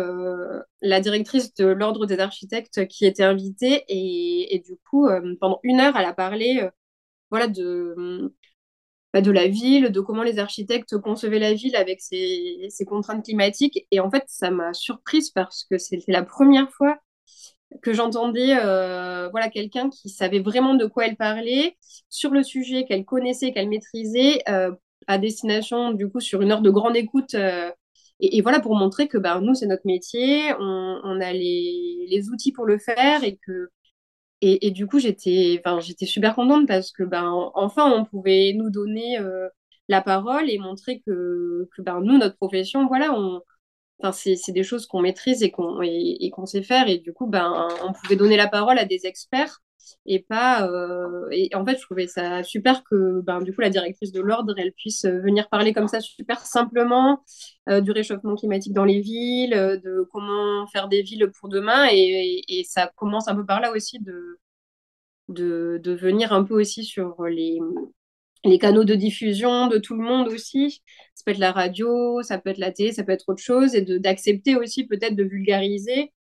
la 0.81 0.99
directrice 0.99 1.53
de 1.55 1.65
l'Ordre 1.65 2.05
des 2.05 2.19
architectes 2.19 2.85
qui 2.87 3.05
était 3.05 3.23
invitée. 3.23 3.85
Et, 3.87 4.55
et 4.55 4.59
du 4.59 4.77
coup, 4.89 5.07
pendant 5.39 5.59
une 5.63 5.79
heure, 5.79 5.95
elle 5.97 6.05
a 6.05 6.13
parlé 6.13 6.69
voilà, 7.29 7.47
de, 7.47 8.33
bah, 9.13 9.21
de 9.21 9.31
la 9.31 9.47
ville, 9.47 9.91
de 9.91 9.99
comment 10.01 10.23
les 10.23 10.39
architectes 10.39 10.97
concevaient 10.97 11.39
la 11.39 11.53
ville 11.53 11.75
avec 11.75 12.01
ces, 12.01 12.69
contraintes 12.85 13.23
climatiques. 13.25 13.87
Et 13.91 13.99
en 13.99 14.11
fait, 14.11 14.23
ça 14.27 14.51
m'a 14.51 14.73
surprise 14.73 15.31
parce 15.31 15.63
que 15.63 15.77
c'était 15.77 16.11
la 16.11 16.23
première 16.23 16.69
fois 16.71 16.99
que 17.81 17.93
j'entendais 17.93 18.55
euh, 18.57 19.29
voilà, 19.29 19.49
quelqu'un 19.49 19.89
qui 19.89 20.09
savait 20.09 20.39
vraiment 20.39 20.75
de 20.75 20.85
quoi 20.85 21.07
elle 21.07 21.17
parlait 21.17 21.77
sur 22.09 22.31
le 22.31 22.43
sujet, 22.43 22.85
qu'elle 22.85 23.05
connaissait, 23.05 23.51
qu'elle 23.51 23.69
maîtrisait, 23.69 24.41
euh, 24.49 24.71
à 25.07 25.17
destination, 25.17 25.91
du 25.91 26.09
coup, 26.09 26.19
sur 26.19 26.41
une 26.41 26.51
heure 26.51 26.61
de 26.61 26.69
grande 26.69 26.95
écoute. 26.97 27.35
Et, 28.19 28.41
voilà, 28.41 28.59
pour 28.59 28.75
montrer 28.75 29.07
que 29.07 29.17
ben, 29.17 29.41
nous, 29.41 29.53
c'est 29.53 29.67
notre 29.67 29.85
métier, 29.85 30.53
on, 30.59 31.21
a 31.21 31.33
les, 31.33 32.07
les, 32.09 32.29
outils 32.29 32.51
pour 32.51 32.65
le 32.65 32.77
faire 32.79 33.23
et 33.23 33.37
que. 33.45 33.69
Et, 34.41 34.71
du 34.71 34.85
coup, 34.85 34.99
j'étais 34.99 35.61
j'étais 35.79 36.05
super 36.05 36.35
contente 36.35 36.67
parce 36.67 36.91
que, 36.91 37.03
ben, 37.03 37.51
enfin, 37.55 37.91
on 37.91 38.05
pouvait 38.05 38.53
nous 38.53 38.69
donner 38.69 39.17
la 39.87 40.01
parole 40.01 40.49
et 40.49 40.59
montrer 40.59 41.01
que, 41.01 41.67
que 41.75 41.81
ben, 41.81 42.01
nous, 42.01 42.17
notre 42.17 42.35
profession, 42.37 42.87
voilà, 42.87 43.13
on, 43.17 43.41
Enfin, 43.99 44.11
c'est 44.11 44.51
des 44.51 44.63
choses 44.63 44.85
qu'on 44.85 45.01
maîtrise 45.01 45.41
et 45.41 45.49
qu'on 45.51 45.81
et, 45.81 46.29
qu'on 46.31 46.45
sait 46.45 46.61
faire. 46.61 46.87
Et 46.87 46.99
du 46.99 47.13
coup, 47.13 47.25
ben, 47.27 47.67
on 47.83 47.93
pouvait 47.93 48.15
donner 48.15 48.37
la 48.37 48.47
parole 48.47 48.77
à 48.77 48.85
des 48.85 49.07
experts 49.07 49.61
et 50.05 50.19
pas. 50.19 50.67
Euh, 50.67 51.27
et 51.31 51.49
en 51.55 51.65
fait, 51.65 51.77
je 51.77 51.81
trouvais 51.81 52.07
ça 52.07 52.43
super 52.43 52.83
que 52.83 53.21
ben, 53.21 53.41
du 53.41 53.53
coup, 53.53 53.61
la 53.61 53.69
directrice 53.69 54.11
de 54.11 54.21
l'ordre, 54.21 54.53
elle 54.57 54.73
puisse 54.73 55.05
venir 55.05 55.49
parler 55.49 55.73
comme 55.73 55.87
ça 55.87 55.99
super 55.99 56.39
simplement 56.45 57.23
euh, 57.69 57.81
du 57.81 57.91
réchauffement 57.91 58.35
climatique 58.35 58.73
dans 58.73 58.85
les 58.85 59.01
villes, 59.01 59.51
de 59.51 60.07
comment 60.11 60.67
faire 60.67 60.87
des 60.87 61.01
villes 61.01 61.31
pour 61.39 61.49
demain. 61.49 61.87
Et, 61.91 62.43
et, 62.47 62.63
ça 62.63 62.91
commence 62.95 63.27
un 63.27 63.35
peu 63.35 63.45
par 63.45 63.61
là 63.61 63.71
aussi 63.71 63.99
de, 63.99 64.39
de, 65.29 65.79
de 65.83 65.93
venir 65.93 66.33
un 66.33 66.43
peu 66.43 66.59
aussi 66.59 66.83
sur 66.83 67.23
les, 67.25 67.59
les 68.43 68.59
canaux 68.59 68.83
de 68.83 68.95
diffusion 68.95 69.67
de 69.67 69.77
tout 69.77 69.95
le 69.95 70.03
monde 70.03 70.27
aussi. 70.29 70.81
Ça 71.15 71.23
peut 71.25 71.31
être 71.31 71.37
la 71.39 71.51
radio, 71.51 72.21
ça 72.23 72.37
peut 72.37 72.49
être 72.49 72.57
la 72.57 72.71
télé, 72.71 72.91
ça 72.91 73.03
peut 73.03 73.11
être 73.11 73.29
autre 73.29 73.41
chose, 73.41 73.75
et 73.75 73.81
d'accepter 73.81 74.55
aussi 74.55 74.85
peut-être 74.85 75.15
de 75.15 75.23
vulgariser 75.23 76.01
euh, 76.01 76.16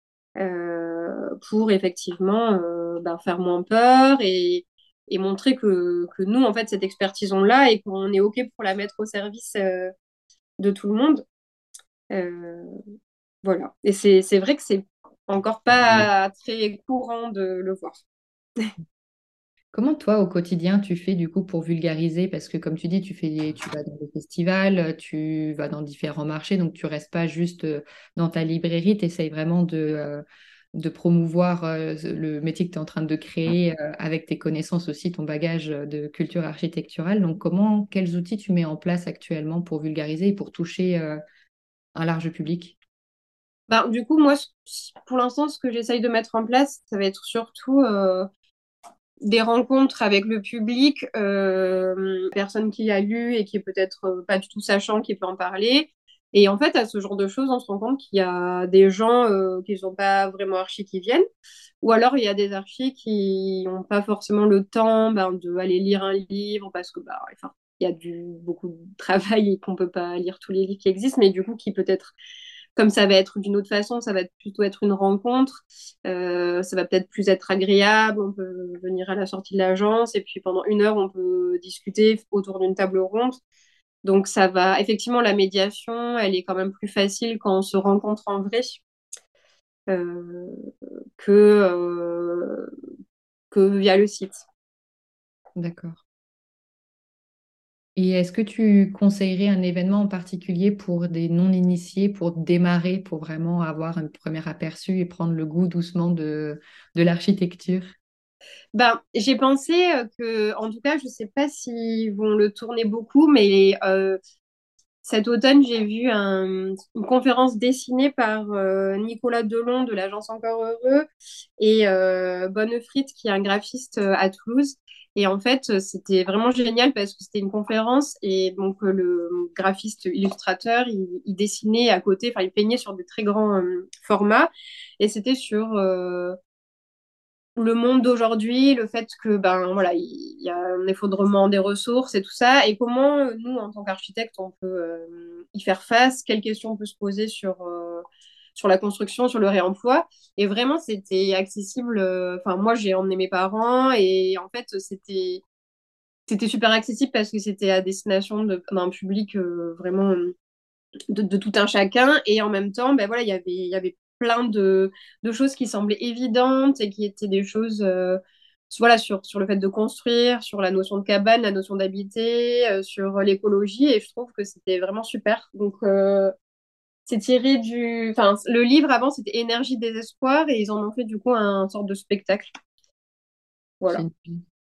pour 1.48 1.70
effectivement 1.70 2.52
euh, 2.54 3.00
ben, 3.00 3.18
faire 3.18 3.38
moins 3.38 3.62
peur 3.62 4.18
et, 4.20 4.66
et 5.08 5.18
montrer 5.18 5.56
que, 5.56 6.06
que, 6.16 6.22
nous, 6.22 6.42
en 6.44 6.52
fait, 6.54 6.68
cette 6.68 6.82
expertise, 6.82 7.32
on 7.32 7.42
l'a 7.42 7.70
et 7.70 7.80
qu'on 7.82 8.12
est 8.12 8.20
OK 8.20 8.40
pour 8.54 8.64
la 8.64 8.74
mettre 8.74 8.94
au 8.98 9.06
service 9.06 9.54
euh, 9.56 9.90
de 10.58 10.70
tout 10.70 10.88
le 10.88 10.94
monde. 10.94 11.24
voilà. 13.42 13.74
Et 13.84 13.92
c'est 13.92 14.38
vrai 14.38 14.56
que 14.56 14.62
c'est 14.62 14.84
encore 15.28 15.62
pas 15.62 16.30
très 16.30 16.78
courant 16.86 17.30
de 17.30 17.42
le 17.42 17.74
voir. 17.74 17.92
Comment 19.76 19.94
toi, 19.94 20.20
au 20.20 20.26
quotidien, 20.26 20.78
tu 20.78 20.96
fais 20.96 21.14
du 21.14 21.28
coup 21.28 21.44
pour 21.44 21.60
vulgariser? 21.60 22.28
Parce 22.28 22.48
que 22.48 22.56
comme 22.56 22.76
tu 22.76 22.88
dis, 22.88 23.02
tu, 23.02 23.12
fais, 23.12 23.52
tu 23.54 23.68
vas 23.68 23.82
dans 23.82 23.94
des 23.96 24.08
festivals, 24.10 24.96
tu 24.96 25.52
vas 25.52 25.68
dans 25.68 25.82
différents 25.82 26.24
marchés, 26.24 26.56
donc 26.56 26.72
tu 26.72 26.86
restes 26.86 27.12
pas 27.12 27.26
juste 27.26 27.64
euh, 27.64 27.82
dans 28.16 28.30
ta 28.30 28.42
librairie, 28.42 28.96
tu 28.96 29.04
essayes 29.04 29.28
vraiment 29.28 29.64
de, 29.64 29.76
euh, 29.76 30.90
promouvoir 30.94 31.64
euh, 31.64 31.94
le 32.04 32.40
métier 32.40 32.66
que 32.66 32.72
tu 32.72 32.78
es 32.78 32.80
en 32.80 32.86
train 32.86 33.02
de 33.02 33.16
créer 33.16 33.76
avec 33.98 34.24
tes 34.24 34.38
connaissances 34.38 34.88
aussi, 34.88 35.12
ton 35.12 35.24
bagage 35.24 35.66
de 35.66 36.06
culture 36.06 36.44
architecturale. 36.46 37.20
Donc 37.20 37.36
comment, 37.36 37.84
quels 37.90 38.16
outils 38.16 38.38
tu 38.38 38.52
mets 38.52 38.64
en 38.64 38.76
place 38.76 39.06
actuellement 39.06 39.60
pour 39.60 39.82
vulgariser 39.82 40.28
et 40.28 40.34
pour 40.34 40.52
toucher 40.52 40.96
un 41.94 42.04
large 42.06 42.30
public? 42.30 42.78
Ben, 43.68 43.88
du 43.88 44.06
coup, 44.06 44.18
moi, 44.18 44.36
pour 45.06 45.18
l'instant, 45.18 45.48
ce 45.48 45.58
que 45.58 45.70
j'essaye 45.70 46.00
de 46.00 46.08
mettre 46.08 46.34
en 46.34 46.46
place, 46.46 46.80
ça 46.86 46.96
va 46.96 47.04
être 47.04 47.26
surtout 47.26 47.82
des 49.20 49.40
rencontres 49.40 50.02
avec 50.02 50.24
le 50.24 50.42
public, 50.42 51.06
euh, 51.16 52.28
personne 52.32 52.70
qui 52.70 52.90
a 52.90 53.00
lu 53.00 53.34
et 53.34 53.44
qui 53.44 53.56
est 53.56 53.60
peut-être 53.60 54.04
euh, 54.04 54.24
pas 54.26 54.38
du 54.38 54.48
tout 54.48 54.60
sachant, 54.60 55.00
qui 55.00 55.14
peut 55.16 55.26
en 55.26 55.36
parler. 55.36 55.92
Et 56.32 56.48
en 56.48 56.58
fait, 56.58 56.76
à 56.76 56.84
ce 56.86 57.00
genre 57.00 57.16
de 57.16 57.28
choses, 57.28 57.50
on 57.50 57.58
se 57.58 57.66
rend 57.66 57.78
compte 57.78 57.98
qu'il 58.00 58.18
y 58.18 58.20
a 58.20 58.66
des 58.66 58.90
gens 58.90 59.24
euh, 59.24 59.62
qui 59.62 59.72
ne 59.72 59.78
sont 59.78 59.94
pas 59.94 60.28
vraiment 60.30 60.56
archis 60.56 60.84
qui 60.84 61.00
viennent, 61.00 61.24
ou 61.82 61.92
alors 61.92 62.16
il 62.18 62.24
y 62.24 62.28
a 62.28 62.34
des 62.34 62.52
archis 62.52 62.92
qui 62.94 63.64
n'ont 63.64 63.82
pas 63.84 64.02
forcément 64.02 64.44
le 64.46 64.64
temps 64.64 65.12
ben, 65.12 65.32
d'aller 65.32 65.78
lire 65.80 66.02
un 66.04 66.14
livre 66.14 66.70
parce 66.72 66.90
que 66.90 67.00
bah, 67.00 67.18
enfin, 67.32 67.52
il 67.80 67.88
y 67.88 67.90
a 67.90 67.92
du, 67.92 68.24
beaucoup 68.42 68.68
de 68.68 68.76
travail 68.98 69.52
et 69.52 69.58
qu'on 69.58 69.72
ne 69.72 69.76
peut 69.76 69.90
pas 69.90 70.16
lire 70.18 70.38
tous 70.38 70.52
les 70.52 70.66
livres 70.66 70.80
qui 70.80 70.88
existent, 70.88 71.20
mais 71.20 71.30
du 71.30 71.42
coup 71.44 71.56
qui 71.56 71.72
peut-être 71.72 72.14
comme 72.76 72.90
ça 72.90 73.06
va 73.06 73.14
être 73.14 73.38
d'une 73.40 73.56
autre 73.56 73.68
façon, 73.68 74.00
ça 74.00 74.12
va 74.12 74.22
plutôt 74.40 74.62
être 74.62 74.82
une 74.84 74.92
rencontre, 74.92 75.64
euh, 76.06 76.62
ça 76.62 76.76
va 76.76 76.84
peut-être 76.84 77.08
plus 77.10 77.28
être 77.28 77.50
agréable, 77.50 78.20
on 78.22 78.32
peut 78.32 78.72
venir 78.82 79.10
à 79.10 79.14
la 79.16 79.26
sortie 79.26 79.54
de 79.54 79.58
l'agence 79.58 80.14
et 80.14 80.22
puis 80.22 80.40
pendant 80.40 80.64
une 80.66 80.82
heure, 80.82 80.96
on 80.96 81.08
peut 81.08 81.58
discuter 81.62 82.20
autour 82.30 82.60
d'une 82.60 82.74
table 82.74 82.98
ronde. 83.00 83.34
Donc 84.04 84.28
ça 84.28 84.48
va, 84.48 84.80
effectivement, 84.80 85.20
la 85.22 85.34
médiation, 85.34 86.18
elle 86.18 86.34
est 86.36 86.44
quand 86.44 86.54
même 86.54 86.72
plus 86.72 86.88
facile 86.88 87.38
quand 87.38 87.58
on 87.58 87.62
se 87.62 87.76
rencontre 87.76 88.22
en 88.26 88.42
vrai 88.42 88.60
euh, 89.88 90.46
que, 91.16 91.32
euh, 91.32 92.66
que 93.50 93.60
via 93.78 93.96
le 93.96 94.06
site. 94.06 94.34
D'accord. 95.56 96.05
Et 97.96 98.10
est-ce 98.10 98.30
que 98.32 98.42
tu 98.42 98.92
conseillerais 98.92 99.48
un 99.48 99.62
événement 99.62 100.02
en 100.02 100.08
particulier 100.08 100.70
pour 100.70 101.08
des 101.08 101.28
non-initiés, 101.30 102.10
pour 102.10 102.32
démarrer, 102.32 102.98
pour 102.98 103.20
vraiment 103.20 103.62
avoir 103.62 103.96
un 103.98 104.06
premier 104.08 104.46
aperçu 104.46 104.98
et 105.00 105.06
prendre 105.06 105.32
le 105.32 105.46
goût 105.46 105.66
doucement 105.66 106.10
de, 106.10 106.60
de 106.94 107.02
l'architecture? 107.02 107.82
Ben, 108.74 109.00
j'ai 109.14 109.36
pensé 109.36 109.72
euh, 109.94 110.04
que, 110.18 110.54
en 110.56 110.70
tout 110.70 110.80
cas, 110.80 110.98
je 110.98 111.04
ne 111.04 111.10
sais 111.10 111.26
pas 111.34 111.48
s'ils 111.48 112.14
vont 112.14 112.28
le 112.30 112.52
tourner 112.52 112.84
beaucoup, 112.84 113.28
mais 113.28 113.74
euh, 113.84 114.18
cet 115.02 115.28
automne, 115.28 115.64
j'ai 115.64 115.84
vu 115.84 116.10
une 116.10 116.76
conférence 117.08 117.58
dessinée 117.58 118.10
par 118.12 118.50
euh, 118.52 118.96
Nicolas 118.96 119.42
Delon 119.44 119.84
de 119.84 119.94
l'agence 119.94 120.30
Encore 120.30 120.64
Heureux 120.64 121.06
et 121.60 121.86
Bonnefrit, 122.50 123.06
qui 123.06 123.28
est 123.28 123.30
un 123.32 123.40
graphiste 123.42 123.98
à 123.98 124.30
Toulouse. 124.30 124.76
Et 125.16 125.26
en 125.26 125.40
fait, 125.40 125.70
euh, 125.70 125.80
c'était 125.80 126.24
vraiment 126.24 126.50
génial 126.50 126.92
parce 126.92 127.14
que 127.14 127.24
c'était 127.24 127.38
une 127.38 127.50
conférence 127.50 128.16
et 128.22 128.50
donc 128.52 128.82
euh, 128.82 128.92
le 128.92 129.50
graphiste 129.56 130.04
illustrateur, 130.04 130.86
il, 130.88 131.34
dessinait 131.34 131.88
à 131.88 132.00
côté, 132.02 132.32
enfin 132.34 132.44
il 132.44 132.52
peignait 132.52 132.76
sur 132.76 132.92
des 132.94 133.06
très 133.06 133.22
grands 133.24 133.56
euh, 133.56 133.88
formats. 134.02 134.50
Et 135.00 135.08
c'était 135.08 135.34
sur 135.34 135.68
le 137.58 137.74
monde 137.74 138.02
d'aujourd'hui, 138.02 138.74
le 138.74 138.86
fait 138.86 139.08
que 139.22 139.36
ben 139.38 139.72
voilà, 139.72 139.94
il 139.94 140.36
y, 140.40 140.50
a 140.50 140.56
un 140.56 140.86
effondrement 140.86 141.48
des 141.48 141.58
ressources 141.58 142.14
et 142.14 142.22
tout 142.22 142.30
ça. 142.30 142.66
Et 142.66 142.76
comment 142.76 143.30
nous 143.38 143.56
en 143.56 143.70
tant 143.70 143.84
qu'architectes 143.84 144.34
on 144.38 144.50
peut 144.60 145.06
y 145.54 145.60
faire 145.62 145.82
face, 145.82 146.22
quelles 146.22 146.42
questions 146.42 146.72
on 146.72 146.76
peut 146.76 146.86
se 146.86 146.96
poser 146.96 147.28
sur 147.28 147.56
sur 148.56 148.68
la 148.68 148.78
construction, 148.78 149.28
sur 149.28 149.38
le 149.38 149.48
réemploi. 149.48 150.08
Et 150.38 150.46
vraiment, 150.46 150.78
c'était 150.78 151.34
accessible. 151.34 151.98
Euh, 151.98 152.38
enfin, 152.44 152.56
moi, 152.56 152.74
j'ai 152.74 152.94
emmené 152.94 153.16
mes 153.16 153.28
parents 153.28 153.92
et 153.92 154.36
en 154.38 154.48
fait, 154.48 154.66
c'était 154.80 155.42
c'était 156.28 156.48
super 156.48 156.70
accessible 156.72 157.12
parce 157.12 157.30
que 157.30 157.38
c'était 157.38 157.70
à 157.70 157.82
destination 157.82 158.44
d'un 158.44 158.90
public 158.90 159.36
euh, 159.36 159.76
vraiment 159.78 160.14
de, 161.08 161.36
tout 161.36 161.52
un 161.56 161.66
chacun. 161.66 162.20
Et 162.26 162.42
en 162.42 162.50
même 162.50 162.72
temps, 162.72 162.94
ben 162.94 163.06
voilà, 163.06 163.22
y 163.22 163.42
il 163.46 163.68
y 163.68 163.74
avait 163.74 163.96
plein 164.18 164.44
de, 164.44 164.90
de, 165.22 165.32
choses 165.32 165.54
qui 165.54 165.66
semblaient 165.66 165.98
évidentes 166.00 166.80
et 166.80 166.90
qui 166.90 167.04
étaient 167.04 167.28
des 167.28 167.44
choses 167.44 167.82
euh, 167.82 168.18
voilà, 168.78 168.98
sur, 168.98 169.24
sur 169.24 169.38
le 169.40 169.46
fait 169.46 169.56
de 169.56 169.68
construire, 169.68 170.42
sur 170.42 170.60
la 170.62 170.70
notion 170.70 170.98
de 170.98 171.04
cabane, 171.04 171.42
la 171.42 171.52
notion 171.52 171.76
d'habiter, 171.76 172.82
sur 172.82 173.20
l'écologie. 173.20 173.86
Et 173.92 174.00
je 174.00 174.08
trouve 174.10 174.32
que 174.32 174.44
c'était 174.44 174.80
vraiment 174.80 175.02
super. 175.04 175.50
Donc, 175.54 175.76
c'est 177.06 177.18
tiré 177.20 177.58
du. 177.58 178.10
Enfin, 178.10 178.36
le 178.46 178.62
livre 178.64 178.90
avant, 178.92 179.10
c'était 179.10 179.38
Énergie 179.38 179.78
désespoir 179.78 180.48
et 180.50 180.60
ils 180.60 180.70
en 180.72 180.86
ont 180.86 180.92
fait 180.92 181.04
du 181.04 181.18
coup 181.18 181.32
un 181.34 181.68
sorte 181.70 181.86
de 181.88 181.94
spectacle. 181.94 182.50
Voilà. 183.80 184.04
C'est 184.04 184.10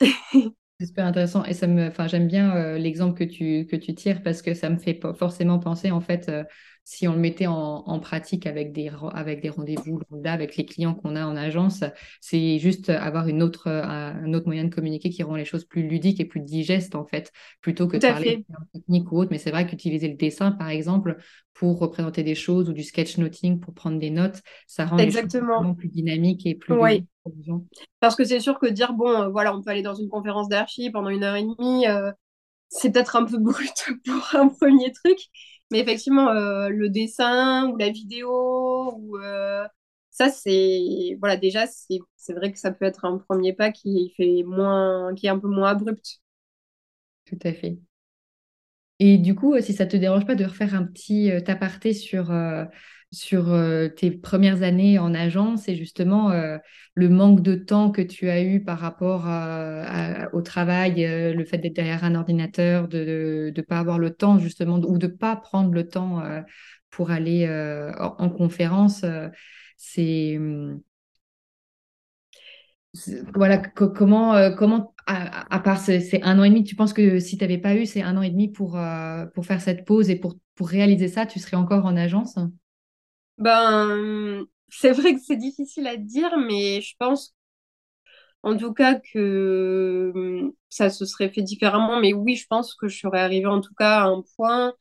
super 0.87 1.07
intéressant 1.07 1.45
et 1.45 1.55
ça 1.55 1.67
me, 1.67 1.89
enfin, 1.89 2.09
j'aime 2.09 2.27
bien 2.27 2.57
euh, 2.57 2.79
l'exemple 2.79 3.17
que 3.19 3.25
tu, 3.25 3.67
que 3.67 3.77
tu 3.77 3.95
tires 3.95 4.23
parce 4.23 4.43
que 4.43 4.55
ça 4.55 4.71
me 4.71 4.79
fait 4.79 5.01
forcément 5.17 5.59
penser 5.59 5.91
en 5.91 6.01
fait 6.01 6.29
euh, 6.29 6.45
si 6.85 7.07
on 7.07 7.13
le 7.13 7.19
mettait 7.19 7.47
en, 7.47 8.01
pratique 8.01 8.47
avec 8.47 8.73
des, 8.73 8.91
avec 9.13 9.41
des 9.41 9.51
rendez-vous 9.51 10.01
avec 10.25 10.57
les 10.57 10.65
clients 10.65 10.95
qu'on 10.95 11.15
a 11.15 11.25
en 11.25 11.37
agence, 11.37 11.85
c'est 12.21 12.59
juste 12.59 12.91
avoir 12.91 13.29
une 13.29 13.43
autre, 13.43 13.69
un 13.69 14.35
autre 14.35 14.47
moyen 14.47 14.65
de 14.65 14.75
communiquer 14.75 15.11
qui 15.11 15.23
rend 15.23 15.37
les 15.37 15.45
choses 15.45 15.65
plus 15.65 15.87
ludiques 15.87 16.21
et 16.21 16.25
plus 16.25 16.41
digestes, 16.41 16.95
en 16.95 17.05
fait, 17.05 17.33
plutôt 17.61 17.87
que 17.87 17.97
de 17.97 18.03
parler 18.03 18.39
de 18.49 18.81
technique 18.81 19.13
ou 19.13 19.19
autre. 19.19 19.31
Mais 19.31 19.39
c'est 19.39 19.51
vrai 19.51 19.67
qu'utiliser 19.67 20.09
le 20.09 20.17
dessin, 20.17 20.53
par 20.53 20.69
exemple, 20.71 21.17
pour 21.55 21.79
représenter 21.79 22.23
des 22.25 22.35
choses 22.35 22.69
ou 22.69 22.73
du 22.73 22.83
sketchnoting 22.83 23.61
pour 23.61 23.75
prendre 23.75 23.99
des 23.99 24.11
notes, 24.11 24.43
ça 24.67 24.85
rend 24.85 24.99
Exactement. 24.99 25.61
les 25.61 25.69
choses 25.69 25.77
plus 25.77 25.89
dynamiques 25.89 26.47
et 26.47 26.55
plus 26.55 26.75
oui. 26.75 27.07
Parce 28.01 28.17
que 28.17 28.25
c'est 28.25 28.41
sûr 28.41 28.59
que 28.59 28.67
dire, 28.67 28.95
bon, 28.95 29.09
euh, 29.09 29.29
voilà, 29.29 29.55
on 29.55 29.63
peut 29.63 29.71
aller 29.71 29.83
dans 29.83 29.95
une 29.95 30.09
conférence 30.09 30.49
d'archi 30.49 30.91
pendant 30.91 31.09
une 31.09 31.23
heure 31.23 31.37
et 31.37 31.45
demie, 31.45 31.87
euh, 31.87 32.11
c'est 32.69 32.91
peut-être 32.91 33.17
un 33.17 33.25
peu 33.25 33.39
brut 33.39 33.87
pour 34.05 34.41
un 34.41 34.49
premier 34.49 34.93
truc. 34.93 35.19
Mais 35.73 35.81
effectivement, 35.81 36.29
euh, 36.31 36.69
le 36.71 36.89
dessin 36.91 37.69
ou 37.71 37.77
la 37.79 37.91
vidéo, 37.91 38.95
ou, 38.99 39.19
euh, 39.19 39.67
ça, 40.11 40.31
c'est. 40.31 41.17
Voilà, 41.21 41.37
déjà, 41.39 41.67
c'est 41.67 42.35
vrai 42.35 42.53
que 42.53 42.59
ça 42.59 42.73
peut 42.73 42.85
être 42.87 43.05
un 43.07 43.19
premier 43.19 43.53
pas 43.55 43.73
qui, 43.73 44.15
moins, 44.47 45.15
qui 45.17 45.27
est 45.27 45.31
un 45.31 45.39
peu 45.39 45.49
moins 45.49 45.71
abrupt. 45.71 46.21
Tout 47.25 47.39
à 47.45 47.53
fait. 47.53 47.79
Et 48.99 49.19
du 49.19 49.35
coup, 49.35 49.61
si 49.61 49.73
ça 49.75 49.85
ne 49.85 49.91
te 49.91 49.97
dérange 49.97 50.27
pas 50.27 50.35
de 50.37 50.45
refaire 50.45 50.75
un 50.75 50.85
petit 50.85 51.31
aparté 51.33 51.93
sur 51.93 52.31
sur 53.13 53.53
euh, 53.53 53.89
tes 53.89 54.11
premières 54.11 54.63
années 54.63 54.99
en 54.99 55.15
agence 55.15 55.69
et 55.69 55.77
justement 55.77 56.31
euh, 56.31 56.57
le 56.95 57.11
manque 57.11 57.43
de 57.43 57.55
temps 57.55 57.91
que 57.91 58.01
tu 58.01 58.31
as 58.31 58.43
eu 58.43 58.65
par 58.65 58.79
rapport 58.79 59.27
au 60.33 60.43
travail, 60.43 61.05
euh, 61.05 61.35
le 61.35 61.45
fait 61.45 61.59
d'être 61.59 61.77
derrière 61.77 62.05
un 62.05 62.15
ordinateur, 62.15 62.89
de 62.89 63.53
ne 63.55 63.63
pas 63.63 63.79
avoir 63.79 63.99
le 63.99 64.11
temps 64.15 64.39
justement 64.39 64.79
ou 64.79 64.99
de 64.99 65.07
ne 65.07 65.13
pas 65.13 65.37
prendre 65.37 65.73
le 65.73 65.87
temps 65.89 66.23
pour 66.91 67.11
aller 67.11 67.47
en, 67.99 68.31
conférence. 68.31 69.05
c'est 69.77 70.39
voilà, 73.35 73.59
comment, 73.59 74.55
comment 74.55 74.95
à, 75.07 75.61
part 75.61 75.79
c'est 75.79 76.23
un 76.23 76.39
an 76.39 76.45
et 76.45 76.51
demi, 76.51 76.65
tu 76.65 76.77
penses 76.77 76.93
que 76.93 77.19
si 77.21 77.39
tu 77.39 77.45
n'avais 77.45 77.59
pas 77.59 77.75
eu 77.75 77.87
ces 77.87 78.03
un 78.03 78.17
an 78.17 78.23
et 78.23 78.31
demi 78.31 78.49
pour, 78.49 78.79
pour 79.35 79.47
faire 79.47 79.61
cette 79.61 79.85
pause 79.87 80.11
et 80.11 80.17
pour, 80.17 80.37
pour 80.55 80.69
réaliser 80.69 81.09
ça, 81.09 81.27
tu 81.27 81.39
serais 81.39 81.57
encore 81.57 81.87
en 81.87 81.97
agence? 81.97 82.39
Ben, 83.43 84.45
c'est 84.69 84.93
vrai 84.93 85.15
que 85.15 85.21
c'est 85.21 85.37
difficile 85.37 85.87
à 85.87 85.97
dire, 85.97 86.37
mais 86.39 86.81
je 86.81 86.95
pense 86.99 87.35
en 88.43 88.57
tout 88.57 88.73
cas 88.75 88.95
que 89.13 90.13
hum, 90.15 90.53
ça 90.69 90.91
se 90.91 91.05
serait 91.07 91.31
fait 91.31 91.43
différemment. 91.43 92.01
Mais 92.01 92.13
oui, 92.13 92.37
je 92.37 92.47
pense 92.49 92.75
que 92.75 92.89
je 92.89 92.99
serais 92.99 93.21
arrivée 93.21 93.47
en 93.47 93.61
tout 93.61 93.75
cas 93.75 94.01
à 94.03 94.05
un 94.07 94.23
point 94.37 94.75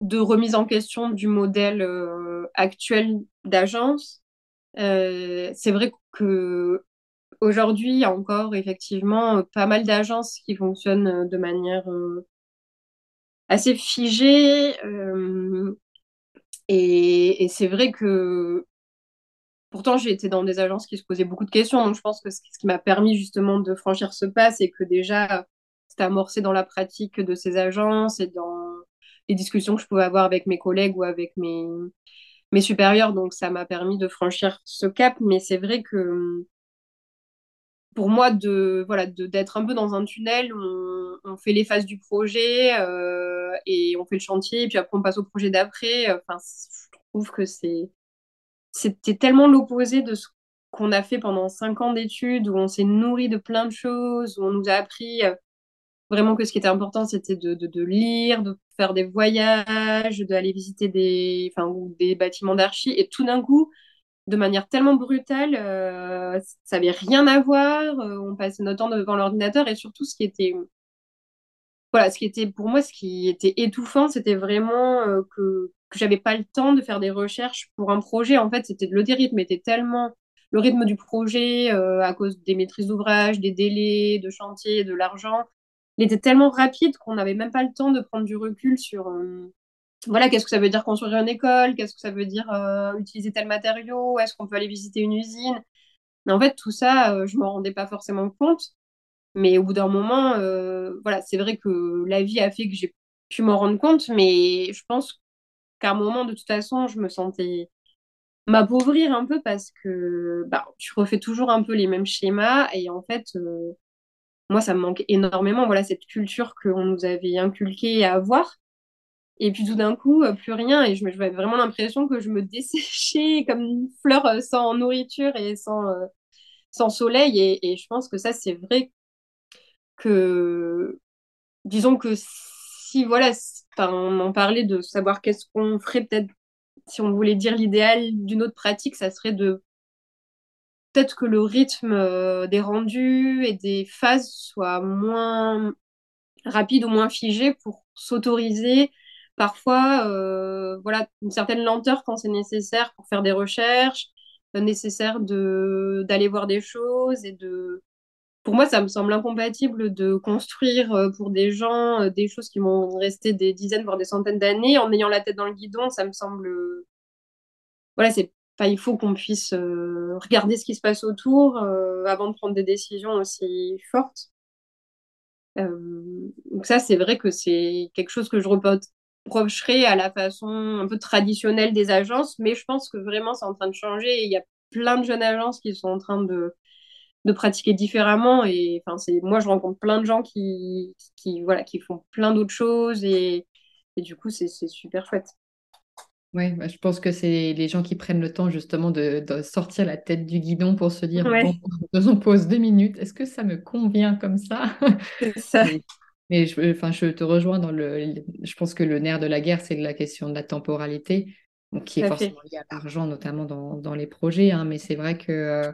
de 0.00 0.18
remise 0.18 0.54
en 0.54 0.64
question 0.64 1.10
du 1.10 1.26
modèle 1.26 1.82
euh, 1.82 2.46
actuel 2.54 3.18
d'agence. 3.44 4.22
Euh, 4.78 5.52
c'est 5.54 5.72
vrai 5.72 5.92
que 6.12 6.84
aujourd'hui, 7.40 7.90
il 7.92 7.98
y 8.00 8.04
a 8.04 8.14
encore 8.14 8.54
effectivement 8.56 9.44
pas 9.54 9.66
mal 9.66 9.84
d'agences 9.84 10.40
qui 10.46 10.56
fonctionnent 10.56 11.28
de 11.28 11.38
manière 11.38 11.88
euh, 11.90 12.26
assez 13.48 13.74
figée. 13.74 14.74
Et, 16.68 17.48
c'est 17.50 17.66
vrai 17.68 17.92
que 17.92 18.66
pourtant 19.70 19.96
j'ai 19.98 20.10
été 20.12 20.28
dans 20.28 20.44
des 20.44 20.58
agences 20.58 20.86
qui 20.86 20.98
se 20.98 21.04
posaient 21.04 21.24
beaucoup 21.24 21.44
de 21.44 21.50
questions. 21.50 21.84
Donc 21.84 21.94
je 21.94 22.00
pense 22.00 22.20
que 22.20 22.30
ce 22.30 22.40
qui 22.58 22.66
m'a 22.66 22.78
permis 22.78 23.16
justement 23.16 23.60
de 23.60 23.74
franchir 23.74 24.12
ce 24.12 24.26
pas, 24.26 24.50
c'est 24.50 24.70
que 24.70 24.84
déjà 24.84 25.46
c'était 25.88 26.04
amorcé 26.04 26.40
dans 26.40 26.52
la 26.52 26.64
pratique 26.64 27.20
de 27.20 27.34
ces 27.34 27.56
agences 27.56 28.20
et 28.20 28.28
dans 28.28 28.58
les 29.28 29.34
discussions 29.34 29.76
que 29.76 29.82
je 29.82 29.86
pouvais 29.86 30.04
avoir 30.04 30.24
avec 30.24 30.46
mes 30.46 30.58
collègues 30.58 30.96
ou 30.96 31.02
avec 31.04 31.32
mes, 31.36 31.66
mes 32.52 32.60
supérieurs. 32.60 33.12
Donc 33.12 33.34
ça 33.34 33.50
m'a 33.50 33.66
permis 33.66 33.98
de 33.98 34.08
franchir 34.08 34.60
ce 34.64 34.86
cap. 34.86 35.16
Mais 35.20 35.40
c'est 35.40 35.58
vrai 35.58 35.82
que 35.82 36.46
pour 37.98 38.10
moi 38.10 38.30
de 38.30 38.84
voilà 38.86 39.06
d'être 39.06 39.56
un 39.56 39.64
peu 39.64 39.74
dans 39.74 39.92
un 39.92 40.04
tunnel 40.04 40.54
où 40.54 40.60
on, 41.24 41.36
fait 41.36 41.52
les 41.52 41.64
phases 41.64 41.84
du 41.84 41.98
projet 41.98 42.78
euh, 42.78 43.50
et 43.66 43.96
on 43.98 44.04
fait 44.04 44.14
le 44.14 44.20
chantier 44.20 44.62
et 44.62 44.68
puis 44.68 44.78
après 44.78 44.96
on 44.96 45.02
passe 45.02 45.18
au 45.18 45.24
projet 45.24 45.50
d'après. 45.50 46.06
Enfin 46.08 46.38
je 46.38 46.98
trouve 47.12 47.32
que 47.32 47.44
c'est 47.44 47.90
c'était 48.70 49.16
tellement 49.16 49.48
l'opposé 49.48 50.02
de 50.02 50.14
ce 50.14 50.28
qu'on 50.70 50.92
a 50.92 51.02
fait 51.02 51.18
pendant 51.18 51.48
cinq 51.48 51.80
ans 51.80 51.92
d'études 51.92 52.46
où 52.48 52.56
on 52.56 52.68
s'est 52.68 52.84
nourri 52.84 53.28
de 53.28 53.36
plein 53.36 53.66
de 53.66 53.72
choses 53.72 54.38
où 54.38 54.44
on 54.44 54.52
nous 54.52 54.68
a 54.68 54.74
appris 54.74 55.24
euh, 55.24 55.34
vraiment 56.08 56.36
que 56.36 56.44
ce 56.44 56.52
qui 56.52 56.58
était 56.58 56.68
important 56.68 57.04
c'était 57.04 57.34
de, 57.34 57.54
de, 57.54 57.82
lire 57.82 58.44
de 58.44 58.56
faire 58.76 58.94
des 58.94 59.04
voyages 59.04 60.20
d'aller 60.20 60.52
visiter 60.52 60.86
des 60.86 61.52
enfin 61.52 61.74
des 61.98 62.14
bâtiments 62.14 62.54
d'archi 62.54 62.90
et 62.96 63.08
tout 63.08 63.24
d'un 63.24 63.42
coup 63.42 63.72
de 64.28 64.36
manière 64.36 64.68
tellement 64.68 64.94
brutale. 64.94 65.54
Euh, 65.56 66.38
ça 66.64 66.76
n'avait 66.76 66.92
rien 66.92 67.26
à 67.26 67.40
voir. 67.40 67.82
Euh, 68.00 68.18
on 68.18 68.36
passait 68.36 68.62
notre 68.62 68.78
temps 68.78 68.90
devant 68.90 69.16
l'ordinateur 69.16 69.68
et 69.68 69.74
surtout 69.74 70.04
ce 70.04 70.14
qui 70.14 70.24
était, 70.24 70.54
voilà, 71.92 72.10
ce 72.10 72.18
qui 72.18 72.26
était 72.26 72.46
pour 72.46 72.68
moi, 72.68 72.82
ce 72.82 72.92
qui 72.92 73.28
était 73.28 73.54
étouffant, 73.56 74.08
c'était 74.08 74.34
vraiment 74.34 75.00
euh, 75.00 75.22
que 75.34 75.72
j'avais 75.94 76.18
pas 76.18 76.36
le 76.36 76.44
temps 76.44 76.74
de 76.74 76.82
faire 76.82 77.00
des 77.00 77.10
recherches 77.10 77.70
pour 77.76 77.90
un 77.90 78.00
projet. 78.00 78.36
En 78.36 78.50
fait, 78.50 78.66
c'était 78.66 78.88
le 78.90 79.02
rythme 79.02 79.38
était 79.38 79.60
tellement 79.64 80.14
le 80.50 80.60
rythme 80.60 80.84
du 80.84 80.96
projet 80.96 81.70
à 81.70 82.14
cause 82.14 82.42
des 82.42 82.54
maîtrises 82.54 82.86
d'ouvrage, 82.86 83.38
des 83.38 83.50
délais 83.52 84.18
de 84.18 84.30
chantier, 84.30 84.82
de 84.82 84.94
l'argent. 84.94 85.44
Il 85.98 86.04
était 86.06 86.18
tellement 86.18 86.50
rapide 86.50 86.96
qu'on 86.96 87.16
n'avait 87.16 87.34
même 87.34 87.50
pas 87.50 87.62
le 87.62 87.72
temps 87.74 87.92
de 87.92 88.00
prendre 88.00 88.24
du 88.24 88.36
recul 88.36 88.78
sur 88.78 89.10
voilà, 90.06 90.28
qu'est-ce 90.28 90.44
que 90.44 90.50
ça 90.50 90.58
veut 90.58 90.68
dire 90.70 90.84
construire 90.84 91.14
une 91.18 91.28
école, 91.28 91.74
qu'est-ce 91.74 91.94
que 91.94 92.00
ça 92.00 92.10
veut 92.10 92.26
dire 92.26 92.50
euh, 92.52 92.96
utiliser 92.98 93.32
tel 93.32 93.46
matériau, 93.46 94.18
est-ce 94.18 94.34
qu'on 94.34 94.46
peut 94.46 94.56
aller 94.56 94.68
visiter 94.68 95.00
une 95.00 95.12
usine? 95.12 95.62
En 96.28 96.40
fait, 96.40 96.54
tout 96.56 96.70
ça, 96.72 97.14
euh, 97.14 97.26
je 97.26 97.36
ne 97.36 97.42
m'en 97.42 97.52
rendais 97.54 97.72
pas 97.72 97.86
forcément 97.86 98.30
compte. 98.30 98.62
Mais 99.34 99.58
au 99.58 99.64
bout 99.64 99.74
d'un 99.74 99.88
moment, 99.88 100.34
euh, 100.34 100.94
voilà, 101.04 101.22
c'est 101.22 101.38
vrai 101.38 101.56
que 101.58 102.04
la 102.08 102.22
vie 102.22 102.40
a 102.40 102.50
fait 102.50 102.68
que 102.68 102.74
j'ai 102.76 102.94
pu 103.30 103.42
m'en 103.42 103.58
rendre 103.58 103.78
compte, 103.78 104.08
mais 104.10 104.72
je 104.72 104.82
pense 104.88 105.22
qu'à 105.80 105.92
un 105.92 105.94
moment, 105.94 106.24
de 106.26 106.34
toute 106.34 106.46
façon, 106.46 106.88
je 106.88 107.00
me 107.00 107.08
sentais 107.10 107.70
m'appauvrir 108.46 109.12
un 109.14 109.26
peu 109.26 109.40
parce 109.42 109.72
que 109.84 110.44
bah, 110.48 110.66
je 110.78 110.92
refais 110.96 111.20
toujours 111.20 111.50
un 111.50 111.62
peu 111.64 111.74
les 111.74 111.86
mêmes 111.88 112.06
schémas 112.06 112.68
et 112.74 112.90
en 112.90 113.02
fait, 113.02 113.26
moi, 114.50 114.60
ça 114.60 114.74
me 114.74 114.80
manque 114.80 115.04
énormément, 115.08 115.66
voilà, 115.66 115.84
cette 115.84 116.04
culture 116.06 116.54
qu'on 116.62 116.84
nous 116.84 117.04
avait 117.04 117.38
inculquée 117.38 118.04
à 118.04 118.14
avoir. 118.14 118.56
Et 119.40 119.52
puis 119.52 119.64
tout 119.64 119.74
d'un 119.74 119.96
coup, 119.96 120.22
euh, 120.24 120.32
plus 120.32 120.52
rien. 120.52 120.84
Et 120.84 120.96
je 120.96 121.04
j'avais 121.08 121.30
vraiment 121.30 121.56
l'impression 121.56 122.08
que 122.08 122.20
je 122.20 122.30
me 122.30 122.42
desséchais 122.42 123.44
comme 123.48 123.60
une 123.62 123.90
fleur 124.02 124.26
euh, 124.26 124.40
sans 124.40 124.74
nourriture 124.74 125.34
et 125.36 125.56
sans, 125.56 125.86
euh, 125.86 126.06
sans 126.70 126.90
soleil. 126.90 127.38
Et, 127.40 127.72
et, 127.72 127.76
je 127.76 127.86
pense 127.88 128.08
que 128.08 128.18
ça, 128.18 128.32
c'est 128.32 128.54
vrai 128.54 128.92
que, 129.96 131.00
disons 131.64 131.96
que 131.96 132.14
si, 132.16 133.04
voilà, 133.04 133.32
on 133.78 134.20
en 134.20 134.32
parlait 134.32 134.64
de 134.64 134.80
savoir 134.80 135.20
qu'est-ce 135.22 135.46
qu'on 135.54 135.80
ferait 135.80 136.04
peut-être, 136.04 136.30
si 136.88 137.00
on 137.02 137.12
voulait 137.12 137.36
dire 137.36 137.56
l'idéal 137.56 138.10
d'une 138.14 138.42
autre 138.42 138.54
pratique, 138.54 138.96
ça 138.96 139.10
serait 139.10 139.32
de 139.32 139.62
peut-être 140.92 141.16
que 141.16 141.26
le 141.26 141.40
rythme 141.40 142.46
des 142.48 142.60
rendus 142.60 143.44
et 143.46 143.54
des 143.54 143.84
phases 143.86 144.30
soit 144.32 144.80
moins 144.80 145.74
rapide 146.44 146.84
ou 146.84 146.88
moins 146.88 147.08
figé 147.10 147.54
pour 147.54 147.84
s'autoriser 147.94 148.90
parfois 149.38 150.06
euh, 150.08 150.78
voilà, 150.82 151.08
une 151.22 151.30
certaine 151.30 151.62
lenteur 151.64 152.02
quand 152.04 152.16
c'est 152.16 152.28
nécessaire 152.28 152.92
pour 152.96 153.08
faire 153.08 153.22
des 153.22 153.32
recherches, 153.32 154.08
euh, 154.56 154.60
nécessaire 154.60 155.20
de, 155.20 156.04
d'aller 156.08 156.28
voir 156.28 156.46
des 156.46 156.60
choses 156.60 157.24
et 157.24 157.32
de... 157.32 157.82
Pour 158.44 158.54
moi, 158.54 158.66
ça 158.66 158.82
me 158.82 158.88
semble 158.88 159.12
incompatible 159.12 159.94
de 159.94 160.16
construire 160.16 160.92
euh, 160.94 161.10
pour 161.10 161.30
des 161.30 161.52
gens 161.52 162.08
des 162.10 162.28
choses 162.28 162.48
qui 162.50 162.58
vont 162.60 162.96
rester 162.98 163.32
des 163.32 163.52
dizaines, 163.54 163.84
voire 163.84 163.98
des 163.98 164.04
centaines 164.04 164.38
d'années 164.38 164.78
en 164.78 164.92
ayant 164.92 165.08
la 165.08 165.20
tête 165.20 165.36
dans 165.36 165.46
le 165.46 165.54
guidon. 165.54 165.90
Ça 165.90 166.04
me 166.04 166.12
semble... 166.12 166.50
Voilà, 167.96 168.10
c'est 168.12 168.32
Enfin, 168.60 168.70
il 168.70 168.78
faut 168.78 168.96
qu'on 168.96 169.14
puisse 169.14 169.54
regarder 169.54 170.56
ce 170.56 170.64
qui 170.64 170.74
se 170.74 170.80
passe 170.80 171.04
autour 171.04 171.58
avant 172.06 172.28
de 172.28 172.34
prendre 172.34 172.54
des 172.54 172.64
décisions 172.64 173.12
aussi 173.12 173.80
fortes. 173.92 174.32
donc 175.56 176.66
ça, 176.66 176.80
c'est 176.80 176.96
vrai 176.96 177.18
que 177.18 177.30
c'est 177.30 177.92
quelque 177.94 178.10
chose 178.10 178.28
que 178.28 178.40
je 178.40 178.48
repose 178.48 178.80
reprocherais 179.28 179.84
à 179.84 179.96
la 179.96 180.10
façon 180.10 180.48
un 180.48 180.86
peu 180.88 180.98
traditionnelle 180.98 181.72
des 181.72 181.90
agences, 181.90 182.38
mais 182.38 182.54
je 182.54 182.64
pense 182.66 182.88
que 182.90 182.98
vraiment 182.98 183.34
c'est 183.34 183.44
en 183.44 183.54
train 183.54 183.68
de 183.68 183.74
changer 183.74 184.08
et 184.08 184.24
il 184.24 184.32
y 184.32 184.36
a 184.36 184.42
plein 184.70 184.98
de 184.98 185.04
jeunes 185.04 185.22
agences 185.22 185.60
qui 185.60 185.74
sont 185.74 185.88
en 185.88 185.98
train 185.98 186.22
de, 186.22 186.54
de 187.24 187.32
pratiquer 187.32 187.74
différemment 187.74 188.44
et 188.44 188.82
enfin 188.86 188.98
c'est 188.98 189.20
moi 189.22 189.40
je 189.40 189.48
rencontre 189.48 189.78
plein 189.78 190.00
de 190.00 190.06
gens 190.06 190.22
qui, 190.22 190.94
qui 191.16 191.42
voilà 191.42 191.64
qui 191.64 191.80
font 191.80 192.04
plein 192.10 192.34
d'autres 192.34 192.54
choses 192.54 193.04
et, 193.04 193.46
et 193.96 194.02
du 194.02 194.16
coup 194.16 194.30
c'est 194.30 194.48
super 194.48 195.06
chouette. 195.06 195.28
Oui, 196.34 196.52
bah, 196.52 196.68
je 196.68 196.76
pense 196.76 197.00
que 197.00 197.10
c'est 197.10 197.54
les 197.54 197.68
gens 197.68 197.82
qui 197.82 197.94
prennent 197.94 198.20
le 198.20 198.32
temps 198.32 198.50
justement 198.50 198.90
de, 198.90 199.24
de, 199.26 199.40
sortir 199.42 199.86
la 199.86 199.96
tête 199.96 200.26
du 200.26 200.40
guidon 200.40 200.76
pour 200.76 200.92
se 200.92 201.06
dire 201.06 201.24
bon, 201.24 201.54
faisons 201.94 202.16
pause 202.16 202.48
deux 202.48 202.58
minutes, 202.58 202.98
est-ce 202.98 203.14
que 203.14 203.24
ça 203.24 203.44
me 203.44 203.56
convient 203.56 204.14
comme 204.14 204.36
ça, 204.36 204.76
ça. 205.36 205.64
Mais 206.30 206.46
je, 206.46 206.72
enfin, 206.72 206.92
je 206.92 207.06
te 207.06 207.24
rejoins 207.24 207.58
dans 207.58 207.70
le. 207.70 208.14
Je 208.42 208.54
pense 208.54 208.74
que 208.74 208.82
le 208.82 208.98
nerf 208.98 209.18
de 209.18 209.26
la 209.26 209.40
guerre, 209.40 209.60
c'est 209.60 209.76
la 209.76 209.94
question 209.94 210.28
de 210.28 210.34
la 210.34 210.42
temporalité, 210.42 211.34
donc, 211.72 211.84
qui 211.84 212.00
est 212.00 212.08
forcément 212.08 212.40
liée 212.50 212.58
à 212.58 212.74
l'argent, 212.74 213.06
notamment 213.06 213.44
dans, 213.44 213.76
dans, 213.76 213.94
les 213.94 214.06
projets. 214.06 214.50
Hein, 214.50 214.64
mais 214.64 214.78
c'est 214.78 214.94
vrai 214.94 215.16
que 215.16 215.32
euh, 215.32 215.72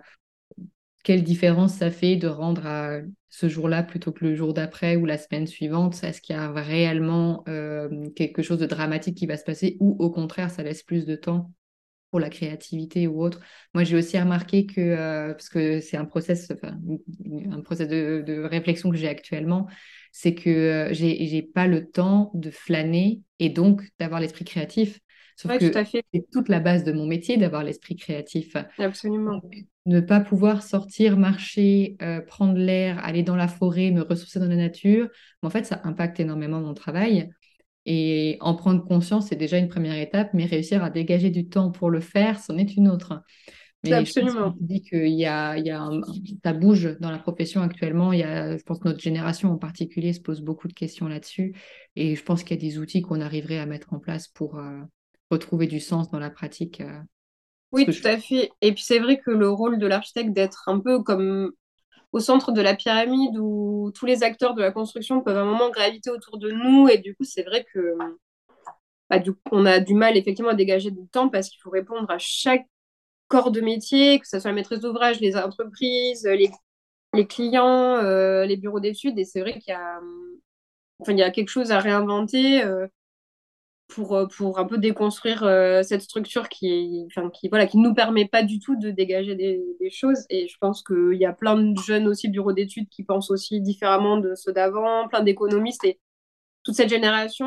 quelle 1.02 1.22
différence 1.22 1.74
ça 1.74 1.90
fait 1.90 2.16
de 2.16 2.28
rendre 2.28 2.66
à 2.66 3.00
ce 3.28 3.48
jour-là 3.48 3.82
plutôt 3.82 4.12
que 4.12 4.24
le 4.24 4.34
jour 4.34 4.54
d'après 4.54 4.96
ou 4.96 5.06
la 5.06 5.18
semaine 5.18 5.46
suivante? 5.46 6.02
Est-ce 6.04 6.20
qu'il 6.20 6.36
y 6.36 6.38
a 6.38 6.50
réellement 6.52 7.44
euh, 7.48 8.08
quelque 8.10 8.42
chose 8.42 8.58
de 8.58 8.66
dramatique 8.66 9.16
qui 9.16 9.26
va 9.26 9.36
se 9.36 9.44
passer 9.44 9.76
ou 9.80 9.96
au 9.98 10.10
contraire, 10.10 10.50
ça 10.50 10.62
laisse 10.62 10.82
plus 10.82 11.04
de 11.04 11.16
temps 11.16 11.50
pour 12.10 12.20
la 12.20 12.30
créativité 12.30 13.06
ou 13.06 13.22
autre? 13.22 13.40
Moi, 13.74 13.84
j'ai 13.84 13.96
aussi 13.96 14.18
remarqué 14.18 14.66
que, 14.66 14.80
euh, 14.80 15.32
parce 15.32 15.48
que 15.48 15.80
c'est 15.80 15.96
un 15.96 16.04
process, 16.04 16.50
enfin, 16.52 16.78
un 17.50 17.60
process 17.60 17.88
de, 17.88 18.22
de 18.26 18.42
réflexion 18.42 18.90
que 18.90 18.96
j'ai 18.96 19.08
actuellement, 19.08 19.66
c'est 20.16 20.36
que 20.36 20.48
euh, 20.48 20.94
j'ai 20.94 21.26
j'ai 21.26 21.42
pas 21.42 21.66
le 21.66 21.90
temps 21.90 22.30
de 22.34 22.48
flâner 22.52 23.22
et 23.40 23.48
donc 23.48 23.82
d'avoir 23.98 24.20
l'esprit 24.20 24.44
créatif. 24.44 25.00
Sauf 25.36 25.58
que 25.58 25.72
c'est 25.72 26.30
toute 26.30 26.48
la 26.48 26.60
base 26.60 26.84
de 26.84 26.92
mon 26.92 27.04
métier 27.04 27.36
d'avoir 27.36 27.64
l'esprit 27.64 27.96
créatif. 27.96 28.56
Absolument. 28.78 29.42
ne 29.86 29.98
pas 29.98 30.20
pouvoir 30.20 30.62
sortir, 30.62 31.16
marcher, 31.16 31.96
euh, 32.00 32.20
prendre 32.20 32.56
l'air, 32.56 33.04
aller 33.04 33.24
dans 33.24 33.34
la 33.34 33.48
forêt, 33.48 33.90
me 33.90 34.02
ressourcer 34.02 34.38
dans 34.38 34.46
la 34.46 34.54
nature, 34.54 35.08
en 35.42 35.50
fait, 35.50 35.66
ça 35.66 35.80
impacte 35.82 36.20
énormément 36.20 36.60
mon 36.60 36.74
travail. 36.74 37.30
Et 37.84 38.36
en 38.40 38.54
prendre 38.54 38.84
conscience, 38.84 39.26
c'est 39.30 39.36
déjà 39.36 39.58
une 39.58 39.68
première 39.68 39.98
étape, 39.98 40.30
mais 40.32 40.44
réussir 40.46 40.84
à 40.84 40.90
dégager 40.90 41.30
du 41.30 41.48
temps 41.48 41.72
pour 41.72 41.90
le 41.90 41.98
faire, 41.98 42.38
c'en 42.38 42.56
est 42.56 42.76
une 42.76 42.88
autre. 42.88 43.20
Mais 43.84 43.92
Absolument. 43.92 44.54
je 44.60 44.66
dis 44.66 44.82
qu'il 44.82 45.08
y 45.08 45.26
a, 45.26 45.56
il 45.56 45.66
y 45.66 45.70
a 45.70 45.88
ça 46.44 46.52
bouge 46.52 46.96
dans 47.00 47.10
la 47.10 47.18
profession 47.18 47.60
actuellement. 47.62 48.12
Il 48.12 48.20
y 48.20 48.22
a, 48.22 48.56
je 48.56 48.62
pense 48.62 48.78
que 48.78 48.88
notre 48.88 49.00
génération 49.00 49.52
en 49.52 49.58
particulier 49.58 50.12
se 50.12 50.20
pose 50.20 50.40
beaucoup 50.40 50.68
de 50.68 50.72
questions 50.72 51.06
là-dessus. 51.06 51.54
Et 51.96 52.16
je 52.16 52.22
pense 52.22 52.42
qu'il 52.42 52.56
y 52.56 52.66
a 52.66 52.70
des 52.70 52.78
outils 52.78 53.02
qu'on 53.02 53.20
arriverait 53.20 53.58
à 53.58 53.66
mettre 53.66 53.92
en 53.92 53.98
place 53.98 54.28
pour 54.28 54.58
euh, 54.58 54.80
retrouver 55.30 55.66
du 55.66 55.80
sens 55.80 56.10
dans 56.10 56.18
la 56.18 56.30
pratique. 56.30 56.80
Euh, 56.80 57.00
oui, 57.72 57.86
tout 57.86 58.06
à 58.06 58.18
fait. 58.18 58.50
Et 58.60 58.72
puis 58.72 58.84
c'est 58.84 59.00
vrai 59.00 59.18
que 59.18 59.30
le 59.30 59.50
rôle 59.50 59.78
de 59.78 59.86
l'architecte 59.86 60.32
d'être 60.32 60.68
un 60.68 60.78
peu 60.80 61.02
comme 61.02 61.52
au 62.12 62.20
centre 62.20 62.52
de 62.52 62.60
la 62.60 62.76
pyramide 62.76 63.36
où 63.38 63.90
tous 63.92 64.06
les 64.06 64.22
acteurs 64.22 64.54
de 64.54 64.62
la 64.62 64.70
construction 64.70 65.20
peuvent 65.20 65.36
à 65.36 65.40
un 65.40 65.44
moment 65.44 65.70
graviter 65.70 66.10
autour 66.10 66.38
de 66.38 66.50
nous. 66.50 66.88
Et 66.88 66.98
du 66.98 67.16
coup, 67.16 67.24
c'est 67.24 67.42
vrai 67.42 67.66
que 67.74 67.96
bah, 69.10 69.20
on 69.50 69.66
a 69.66 69.80
du 69.80 69.94
mal 69.94 70.16
effectivement 70.16 70.52
à 70.52 70.54
dégager 70.54 70.90
du 70.90 71.06
temps 71.08 71.28
parce 71.28 71.48
qu'il 71.48 71.60
faut 71.60 71.70
répondre 71.70 72.08
à 72.10 72.18
chaque 72.18 72.66
corps 73.28 73.50
de 73.50 73.60
métier, 73.60 74.18
que 74.20 74.28
ce 74.28 74.38
soit 74.38 74.50
la 74.50 74.54
maîtrise 74.54 74.80
d'ouvrage, 74.80 75.20
les 75.20 75.36
entreprises, 75.36 76.24
les, 76.24 76.50
les 77.14 77.26
clients, 77.26 77.96
euh, 77.96 78.44
les 78.46 78.56
bureaux 78.56 78.80
d'études. 78.80 79.18
Et 79.18 79.24
c'est 79.24 79.40
vrai 79.40 79.58
qu'il 79.58 79.72
y 79.72 79.76
a, 79.76 80.00
enfin, 81.00 81.12
il 81.12 81.18
y 81.18 81.22
a 81.22 81.30
quelque 81.30 81.48
chose 81.48 81.72
à 81.72 81.80
réinventer. 81.80 82.62
Euh, 82.62 82.86
pour, 83.88 84.16
euh, 84.16 84.26
pour 84.26 84.58
un 84.58 84.64
peu 84.64 84.78
déconstruire 84.78 85.40
cette 85.84 86.00
structure 86.00 86.48
qui, 86.48 87.06
enfin, 87.06 87.30
qui, 87.30 87.48
voilà, 87.48 87.66
qui 87.66 87.76
nous 87.78 87.94
permet 87.94 88.26
pas 88.26 88.42
du 88.42 88.58
tout 88.58 88.76
de 88.76 88.90
dégager 88.90 89.34
des, 89.34 89.62
des 89.78 89.90
choses. 89.90 90.24
Et 90.30 90.48
je 90.48 90.56
pense 90.58 90.82
qu'il 90.82 91.16
y 91.18 91.26
a 91.26 91.32
plein 91.32 91.56
de 91.56 91.78
jeunes 91.78 92.08
aussi 92.08 92.28
bureaux 92.28 92.54
d'études 92.54 92.88
qui 92.88 93.04
pensent 93.04 93.30
aussi 93.30 93.60
différemment 93.60 94.16
de 94.16 94.34
ceux 94.34 94.52
d'avant, 94.52 95.06
plein 95.08 95.22
d'économistes. 95.22 95.84
Et 95.84 96.00
toute 96.64 96.74
cette 96.74 96.88
génération, 96.88 97.46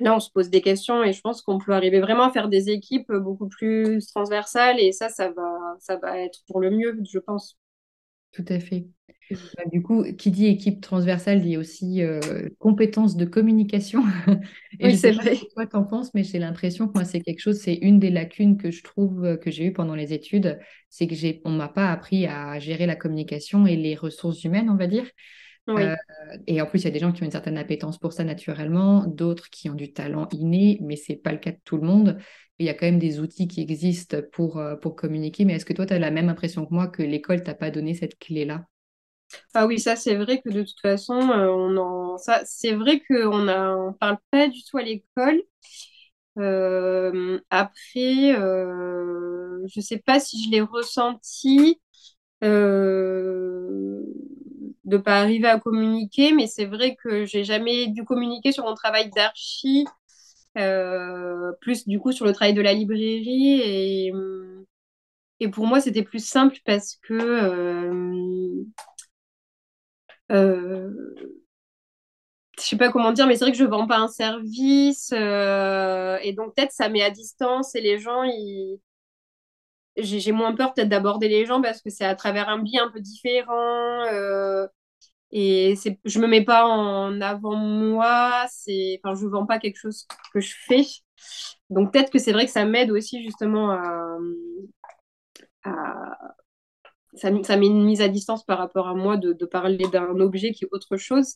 là, 0.00 0.14
on 0.14 0.20
se 0.20 0.30
pose 0.30 0.50
des 0.50 0.60
questions 0.60 1.02
et 1.02 1.12
je 1.12 1.20
pense 1.20 1.42
qu'on 1.42 1.58
peut 1.58 1.72
arriver 1.72 2.00
vraiment 2.00 2.24
à 2.24 2.32
faire 2.32 2.48
des 2.48 2.70
équipes 2.70 3.12
beaucoup 3.12 3.48
plus 3.48 4.06
transversales. 4.06 4.80
Et 4.80 4.92
ça, 4.92 5.08
ça 5.08 5.30
va, 5.30 5.76
ça 5.80 5.96
va 5.96 6.18
être 6.18 6.40
pour 6.48 6.60
le 6.60 6.70
mieux, 6.70 6.98
je 7.10 7.18
pense. 7.18 7.58
Tout 8.32 8.44
à 8.48 8.60
fait. 8.60 8.86
Bah, 9.30 9.64
du 9.72 9.82
coup, 9.82 10.04
qui 10.16 10.30
dit 10.30 10.46
équipe 10.46 10.80
transversale 10.80 11.40
dit 11.42 11.56
aussi 11.56 12.02
euh, 12.02 12.20
compétences 12.58 13.16
de 13.16 13.24
communication. 13.24 14.02
Et 14.78 14.86
oui, 14.86 14.96
c'est 14.96 15.10
vrai. 15.10 15.34
Ce 15.34 15.44
que 15.44 15.52
toi, 15.52 15.66
t'en 15.66 15.84
penses, 15.84 16.14
mais 16.14 16.22
j'ai 16.22 16.38
l'impression 16.38 16.86
que 16.86 16.92
moi, 16.94 17.04
c'est 17.04 17.20
quelque 17.20 17.40
chose, 17.40 17.58
c'est 17.58 17.74
une 17.74 17.98
des 17.98 18.10
lacunes 18.10 18.56
que 18.56 18.70
je 18.70 18.84
trouve 18.84 19.24
euh, 19.24 19.36
que 19.36 19.50
j'ai 19.50 19.64
eues 19.64 19.72
pendant 19.72 19.96
les 19.96 20.12
études, 20.12 20.58
c'est 20.90 21.08
que 21.08 21.14
j'ai, 21.14 21.40
on 21.44 21.50
m'a 21.50 21.68
pas 21.68 21.90
appris 21.90 22.26
à 22.26 22.58
gérer 22.60 22.86
la 22.86 22.94
communication 22.94 23.66
et 23.66 23.74
les 23.76 23.96
ressources 23.96 24.44
humaines, 24.44 24.70
on 24.70 24.76
va 24.76 24.86
dire. 24.86 25.06
Euh, 25.68 25.96
et 26.46 26.60
en 26.60 26.66
plus, 26.66 26.80
il 26.80 26.84
y 26.84 26.88
a 26.88 26.92
des 26.92 26.98
gens 27.00 27.12
qui 27.12 27.22
ont 27.22 27.26
une 27.26 27.32
certaine 27.32 27.58
appétence 27.58 27.98
pour 27.98 28.12
ça 28.12 28.24
naturellement, 28.24 29.04
d'autres 29.06 29.50
qui 29.50 29.68
ont 29.68 29.74
du 29.74 29.92
talent 29.92 30.28
inné, 30.32 30.78
mais 30.80 30.96
c'est 30.96 31.16
pas 31.16 31.32
le 31.32 31.38
cas 31.38 31.50
de 31.50 31.58
tout 31.64 31.76
le 31.76 31.86
monde. 31.86 32.18
Il 32.58 32.66
y 32.66 32.68
a 32.68 32.74
quand 32.74 32.86
même 32.86 32.98
des 32.98 33.20
outils 33.20 33.48
qui 33.48 33.60
existent 33.60 34.18
pour, 34.32 34.62
pour 34.80 34.96
communiquer. 34.96 35.44
Mais 35.44 35.54
est-ce 35.54 35.66
que 35.66 35.72
toi, 35.72 35.86
tu 35.86 35.92
as 35.92 35.98
la 35.98 36.10
même 36.10 36.28
impression 36.28 36.64
que 36.64 36.72
moi 36.72 36.86
que 36.86 37.02
l'école 37.02 37.42
t'a 37.42 37.54
pas 37.54 37.70
donné 37.70 37.94
cette 37.94 38.18
clé-là? 38.18 38.66
Ah 39.54 39.66
oui, 39.66 39.80
ça 39.80 39.96
c'est 39.96 40.16
vrai 40.16 40.40
que 40.40 40.50
de 40.50 40.62
toute 40.62 40.80
façon, 40.80 41.14
euh, 41.14 41.48
on 41.48 41.76
en... 41.76 42.18
ça, 42.18 42.42
c'est 42.44 42.74
vrai 42.74 43.00
qu'on 43.00 43.48
a... 43.48 43.74
on 43.74 43.92
parle 43.92 44.18
pas 44.30 44.48
du 44.48 44.62
tout 44.64 44.78
à 44.78 44.82
l'école. 44.82 45.42
Euh, 46.38 47.40
après, 47.50 48.38
euh, 48.38 49.66
je 49.66 49.80
sais 49.80 49.98
pas 49.98 50.20
si 50.20 50.44
je 50.44 50.50
l'ai 50.50 50.60
ressenti 50.60 51.80
euh, 52.44 52.95
de 54.86 54.96
pas 54.98 55.20
arriver 55.20 55.48
à 55.48 55.58
communiquer, 55.60 56.32
mais 56.32 56.46
c'est 56.46 56.66
vrai 56.66 56.96
que 56.96 57.24
j'ai 57.26 57.44
jamais 57.44 57.88
dû 57.88 58.04
communiquer 58.04 58.52
sur 58.52 58.64
mon 58.64 58.74
travail 58.74 59.10
d'archi, 59.10 59.86
plus 61.60 61.86
du 61.86 61.98
coup 62.00 62.12
sur 62.12 62.24
le 62.24 62.32
travail 62.32 62.54
de 62.54 62.62
la 62.62 62.72
librairie 62.72 63.60
et 63.62 64.12
et 65.40 65.48
pour 65.48 65.66
moi, 65.66 65.80
c'était 65.80 66.02
plus 66.02 66.24
simple 66.26 66.56
parce 66.64 66.96
que 66.96 67.14
euh, 70.32 70.90
je 72.58 72.62
sais 72.64 72.76
pas 72.76 72.90
comment 72.90 73.12
dire, 73.12 73.26
mais 73.26 73.36
c'est 73.36 73.44
vrai 73.44 73.52
que 73.52 73.58
je 73.58 73.64
vends 73.64 73.86
pas 73.86 73.98
un 73.98 74.08
service 74.08 75.10
euh, 75.12 76.18
et 76.22 76.32
donc 76.32 76.54
peut-être 76.54 76.72
ça 76.72 76.88
met 76.88 77.02
à 77.02 77.10
distance 77.10 77.74
et 77.74 77.80
les 77.80 77.98
gens, 77.98 78.22
ils... 78.24 78.80
j'ai 79.96 80.32
moins 80.32 80.54
peur 80.54 80.74
peut-être 80.74 80.88
d'aborder 80.88 81.28
les 81.28 81.46
gens 81.46 81.62
parce 81.62 81.80
que 81.82 81.90
c'est 81.90 82.04
à 82.04 82.14
travers 82.14 82.48
un 82.48 82.58
biais 82.58 82.80
un 82.80 82.90
peu 82.90 83.00
différent 83.00 84.04
euh, 84.12 84.66
et 85.38 85.74
je 86.06 86.18
me 86.18 86.26
mets 86.26 86.44
pas 86.44 86.66
en 86.66 87.20
avant 87.20 87.56
moi, 87.56 88.46
c'est, 88.50 88.98
enfin, 89.04 89.14
je 89.14 89.26
vends 89.26 89.44
pas 89.44 89.58
quelque 89.58 89.76
chose 89.76 90.06
que 90.32 90.40
je 90.40 90.54
fais. 90.66 90.86
Donc 91.68 91.92
peut-être 91.92 92.10
que 92.10 92.18
c'est 92.18 92.32
vrai 92.32 92.46
que 92.46 92.52
ça 92.52 92.64
m'aide 92.64 92.90
aussi 92.90 93.22
justement 93.22 93.70
à, 93.70 94.18
à, 95.64 96.16
ça, 97.16 97.30
met 97.30 97.66
une 97.66 97.84
mise 97.84 98.00
à 98.00 98.08
distance 98.08 98.44
par 98.44 98.56
rapport 98.58 98.88
à 98.88 98.94
moi 98.94 99.18
de, 99.18 99.32
parler 99.44 99.86
d'un 99.92 100.20
objet 100.20 100.52
qui 100.52 100.64
est 100.64 100.68
autre 100.72 100.96
chose. 100.96 101.34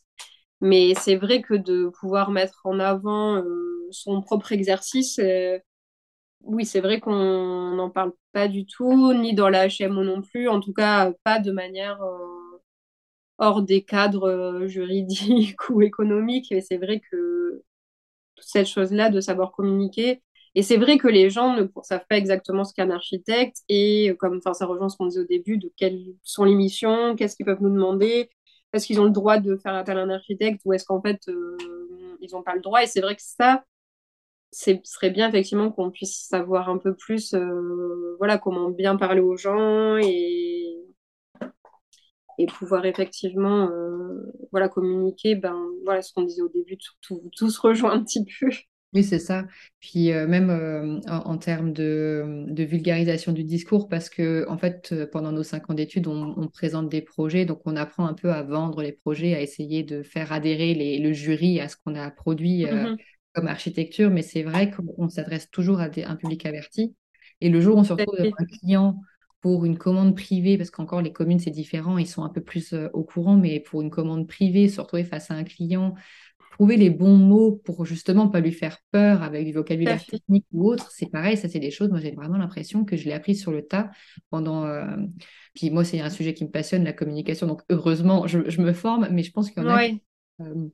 Mais 0.63 0.95
c'est 0.95 1.17
vrai 1.17 1.43
que 1.43 1.55
de 1.55 1.91
pouvoir 2.01 2.31
mettre 2.31 2.61
en 2.65 2.81
avant 2.81 3.37
euh, 3.37 3.89
son 3.91 4.23
propre 4.23 4.53
exercice, 4.53 5.19
euh, 5.19 5.59
oui, 6.43 6.65
c'est 6.67 6.81
vrai 6.81 7.01
qu'on 7.01 7.75
n'en 7.75 7.91
parle 7.91 8.13
pas 8.33 8.49
du 8.49 8.67
tout, 8.67 9.13
ni 9.15 9.35
dans 9.35 9.51
la 9.51 9.69
HMO 9.69 10.05
non 10.05 10.23
plus, 10.23 10.49
en 10.49 10.61
tout 10.61 10.73
cas 10.73 11.13
pas 11.25 11.39
de 11.39 11.53
manière 11.53 12.03
euh, 12.03 12.30
hors 13.41 13.63
des 13.63 13.83
cadres 13.83 14.67
juridiques 14.67 15.57
ou 15.71 15.83
économiques. 15.83 16.53
Et 16.53 16.61
c'est 16.61 16.79
vrai 16.79 17.01
que 17.01 17.63
toute 18.37 18.47
cette 18.47 18.69
chose-là 18.69 19.11
de 19.11 19.21
savoir 19.21 19.53
communiquer, 19.53 20.23
et 20.55 20.63
c'est 20.63 20.77
vrai 20.77 20.99
que 20.99 21.09
les 21.09 21.31
gens 21.31 21.55
ne 21.57 21.67
savent 21.83 22.07
pas 22.09 22.17
exactement 22.17 22.65
ce 22.65 22.75
qu'est 22.75 22.83
un 22.83 22.91
architecte 22.91 23.59
et 23.69 24.17
comme 24.19 24.39
enfin 24.39 24.53
ça 24.53 24.67
rejoint 24.67 24.89
ce 24.89 24.97
qu'on 24.97 25.07
disait 25.07 25.21
au 25.21 25.25
début 25.25 25.59
de 25.59 25.73
quelles 25.77 26.05
sont 26.25 26.45
les 26.45 26.55
missions, 26.57 27.15
qu'est-ce 27.17 27.37
qu'ils 27.37 27.47
peuvent 27.47 27.63
nous 27.63 27.71
demander, 27.71 28.31
est-ce 28.73 28.87
qu'ils 28.87 29.01
ont 29.01 29.05
le 29.05 29.11
droit 29.11 29.39
de 29.39 29.57
faire 29.57 29.75
appel 29.75 29.97
à 29.99 30.03
un 30.03 30.11
architecte 30.11 30.61
ou 30.65 30.73
est-ce 30.73 30.85
qu'en 30.85 31.01
fait 31.01 31.21
euh, 31.29 31.57
ils 32.21 32.31
n'ont 32.33 32.43
pas 32.43 32.55
le 32.55 32.61
droit? 32.61 32.83
Et 32.83 32.87
c'est 32.87 33.01
vrai 33.01 33.15
que 33.17 33.23
ça 33.23 33.65
ce 34.53 34.73
serait 34.85 35.11
bien 35.11 35.29
effectivement 35.29 35.71
qu'on 35.71 35.91
puisse 35.91 36.27
savoir 36.29 36.69
un 36.69 36.79
peu 36.79 36.95
plus 36.95 37.35
euh, 37.35 38.17
voilà 38.19 38.39
comment 38.39 38.71
bien 38.71 38.97
parler 38.97 39.21
aux 39.21 39.37
gens 39.37 39.97
et 39.99 40.70
et 42.41 42.47
pouvoir 42.47 42.87
effectivement 42.87 43.71
euh, 43.71 44.33
voilà 44.51 44.69
communiquer 44.69 45.35
ben 45.35 45.57
voilà 45.85 46.01
ce 46.01 46.13
qu'on 46.13 46.23
disait 46.23 46.43
au 46.43 46.49
début 46.49 46.79
tout, 47.03 47.31
tout 47.37 47.51
se 47.51 47.61
rejoint 47.67 47.93
un 47.93 48.03
petit 48.03 48.25
peu 48.25 48.49
oui, 48.93 49.05
c'est 49.05 49.21
ça. 49.21 49.47
Puis 49.79 50.11
euh, 50.11 50.27
même 50.27 50.51
euh, 50.51 50.99
en, 51.07 51.39
termes 51.39 51.73
de, 51.73 52.45
vulgarisation 52.59 53.31
du 53.31 53.45
discours, 53.45 53.89
parce 53.89 54.11
que 54.11 54.45
en 54.49 54.59
fait, 54.59 54.93
pendant 55.13 55.31
nos 55.31 55.45
cinq 55.45 55.71
ans 55.71 55.75
d'études, 55.75 56.09
on, 56.09 56.49
présente 56.49 56.89
des 56.89 57.01
projets, 57.01 57.45
donc 57.45 57.61
on 57.67 57.77
apprend 57.77 58.07
un 58.07 58.15
peu 58.15 58.33
à 58.33 58.43
vendre 58.43 58.83
les 58.83 58.91
projets, 58.91 59.37
à 59.37 59.41
essayer 59.43 59.85
de 59.85 60.03
faire 60.03 60.33
adhérer 60.33 60.99
le 60.99 61.13
jury 61.13 61.61
à 61.61 61.69
ce 61.69 61.77
qu'on 61.77 61.95
a 61.95 62.11
produit 62.11 62.65
mm-hmm. 62.65 62.97
comme 63.35 63.47
architecture. 63.47 64.11
Mais 64.11 64.23
c'est 64.23 64.43
vrai 64.43 64.73
qu'on 64.73 65.09
s'adresse 65.09 65.49
toujours 65.53 65.79
à 65.79 65.85
un 65.85 66.17
public 66.17 66.45
averti. 66.45 66.97
Et 67.41 67.49
le 67.49 67.61
jour 67.61 67.77
où 67.77 67.79
on 67.79 67.85
se 67.85 67.93
retrouve 67.93 68.19
avec 68.19 68.35
un 68.39 68.45
client 68.45 69.01
pour 69.41 69.65
une 69.65 69.79
commande 69.79 70.15
privée, 70.15 70.59
parce 70.59 70.71
qu'encore 70.71 71.03
les 71.03 71.13
communes 71.13 71.39
c'est 71.39 71.51
différent, 71.51 71.99
ils 71.99 72.07
sont 72.07 72.25
un 72.25 72.29
peu 72.29 72.43
plus 72.43 72.75
au 72.93 73.05
courant, 73.05 73.37
mais 73.37 73.61
pour 73.61 73.83
une 73.83 73.91
commande 73.91 74.27
privée, 74.29 74.69
se 74.69 74.81
retrouver 74.81 75.05
face 75.05 75.31
à 75.31 75.35
un 75.35 75.45
client 75.45 75.95
trouver 76.61 76.77
les 76.77 76.91
bons 76.91 77.17
mots 77.17 77.53
pour 77.53 77.87
justement 77.87 78.29
pas 78.29 78.41
lui 78.41 78.53
faire 78.53 78.79
peur 78.91 79.23
avec 79.23 79.47
du 79.47 79.53
vocabulaire 79.53 80.05
technique 80.05 80.45
ou 80.53 80.71
autre, 80.71 80.91
c'est 80.91 81.11
pareil, 81.11 81.39
ça 81.39 81.49
c'est 81.49 81.59
des 81.59 81.71
choses, 81.71 81.89
moi 81.89 82.01
j'ai 82.01 82.11
vraiment 82.11 82.37
l'impression 82.37 82.85
que 82.85 82.99
je 82.99 83.07
l'ai 83.07 83.15
appris 83.15 83.35
sur 83.35 83.51
le 83.51 83.63
tas 83.67 83.91
pendant... 84.29 84.67
Euh, 84.67 84.85
puis 85.55 85.71
moi 85.71 85.85
c'est 85.85 86.01
un 86.01 86.11
sujet 86.11 86.35
qui 86.35 86.45
me 86.45 86.51
passionne, 86.51 86.85
la 86.85 86.93
communication, 86.93 87.47
donc 87.47 87.63
heureusement 87.71 88.27
je, 88.27 88.61
me 88.61 88.75
forme, 88.75 89.09
mais 89.11 89.23
je 89.23 89.33
pense 89.33 89.51
qu'il 89.51 89.63
y 89.63 89.67
en 89.67 89.71
a 89.71 89.87
euh, 90.43 90.69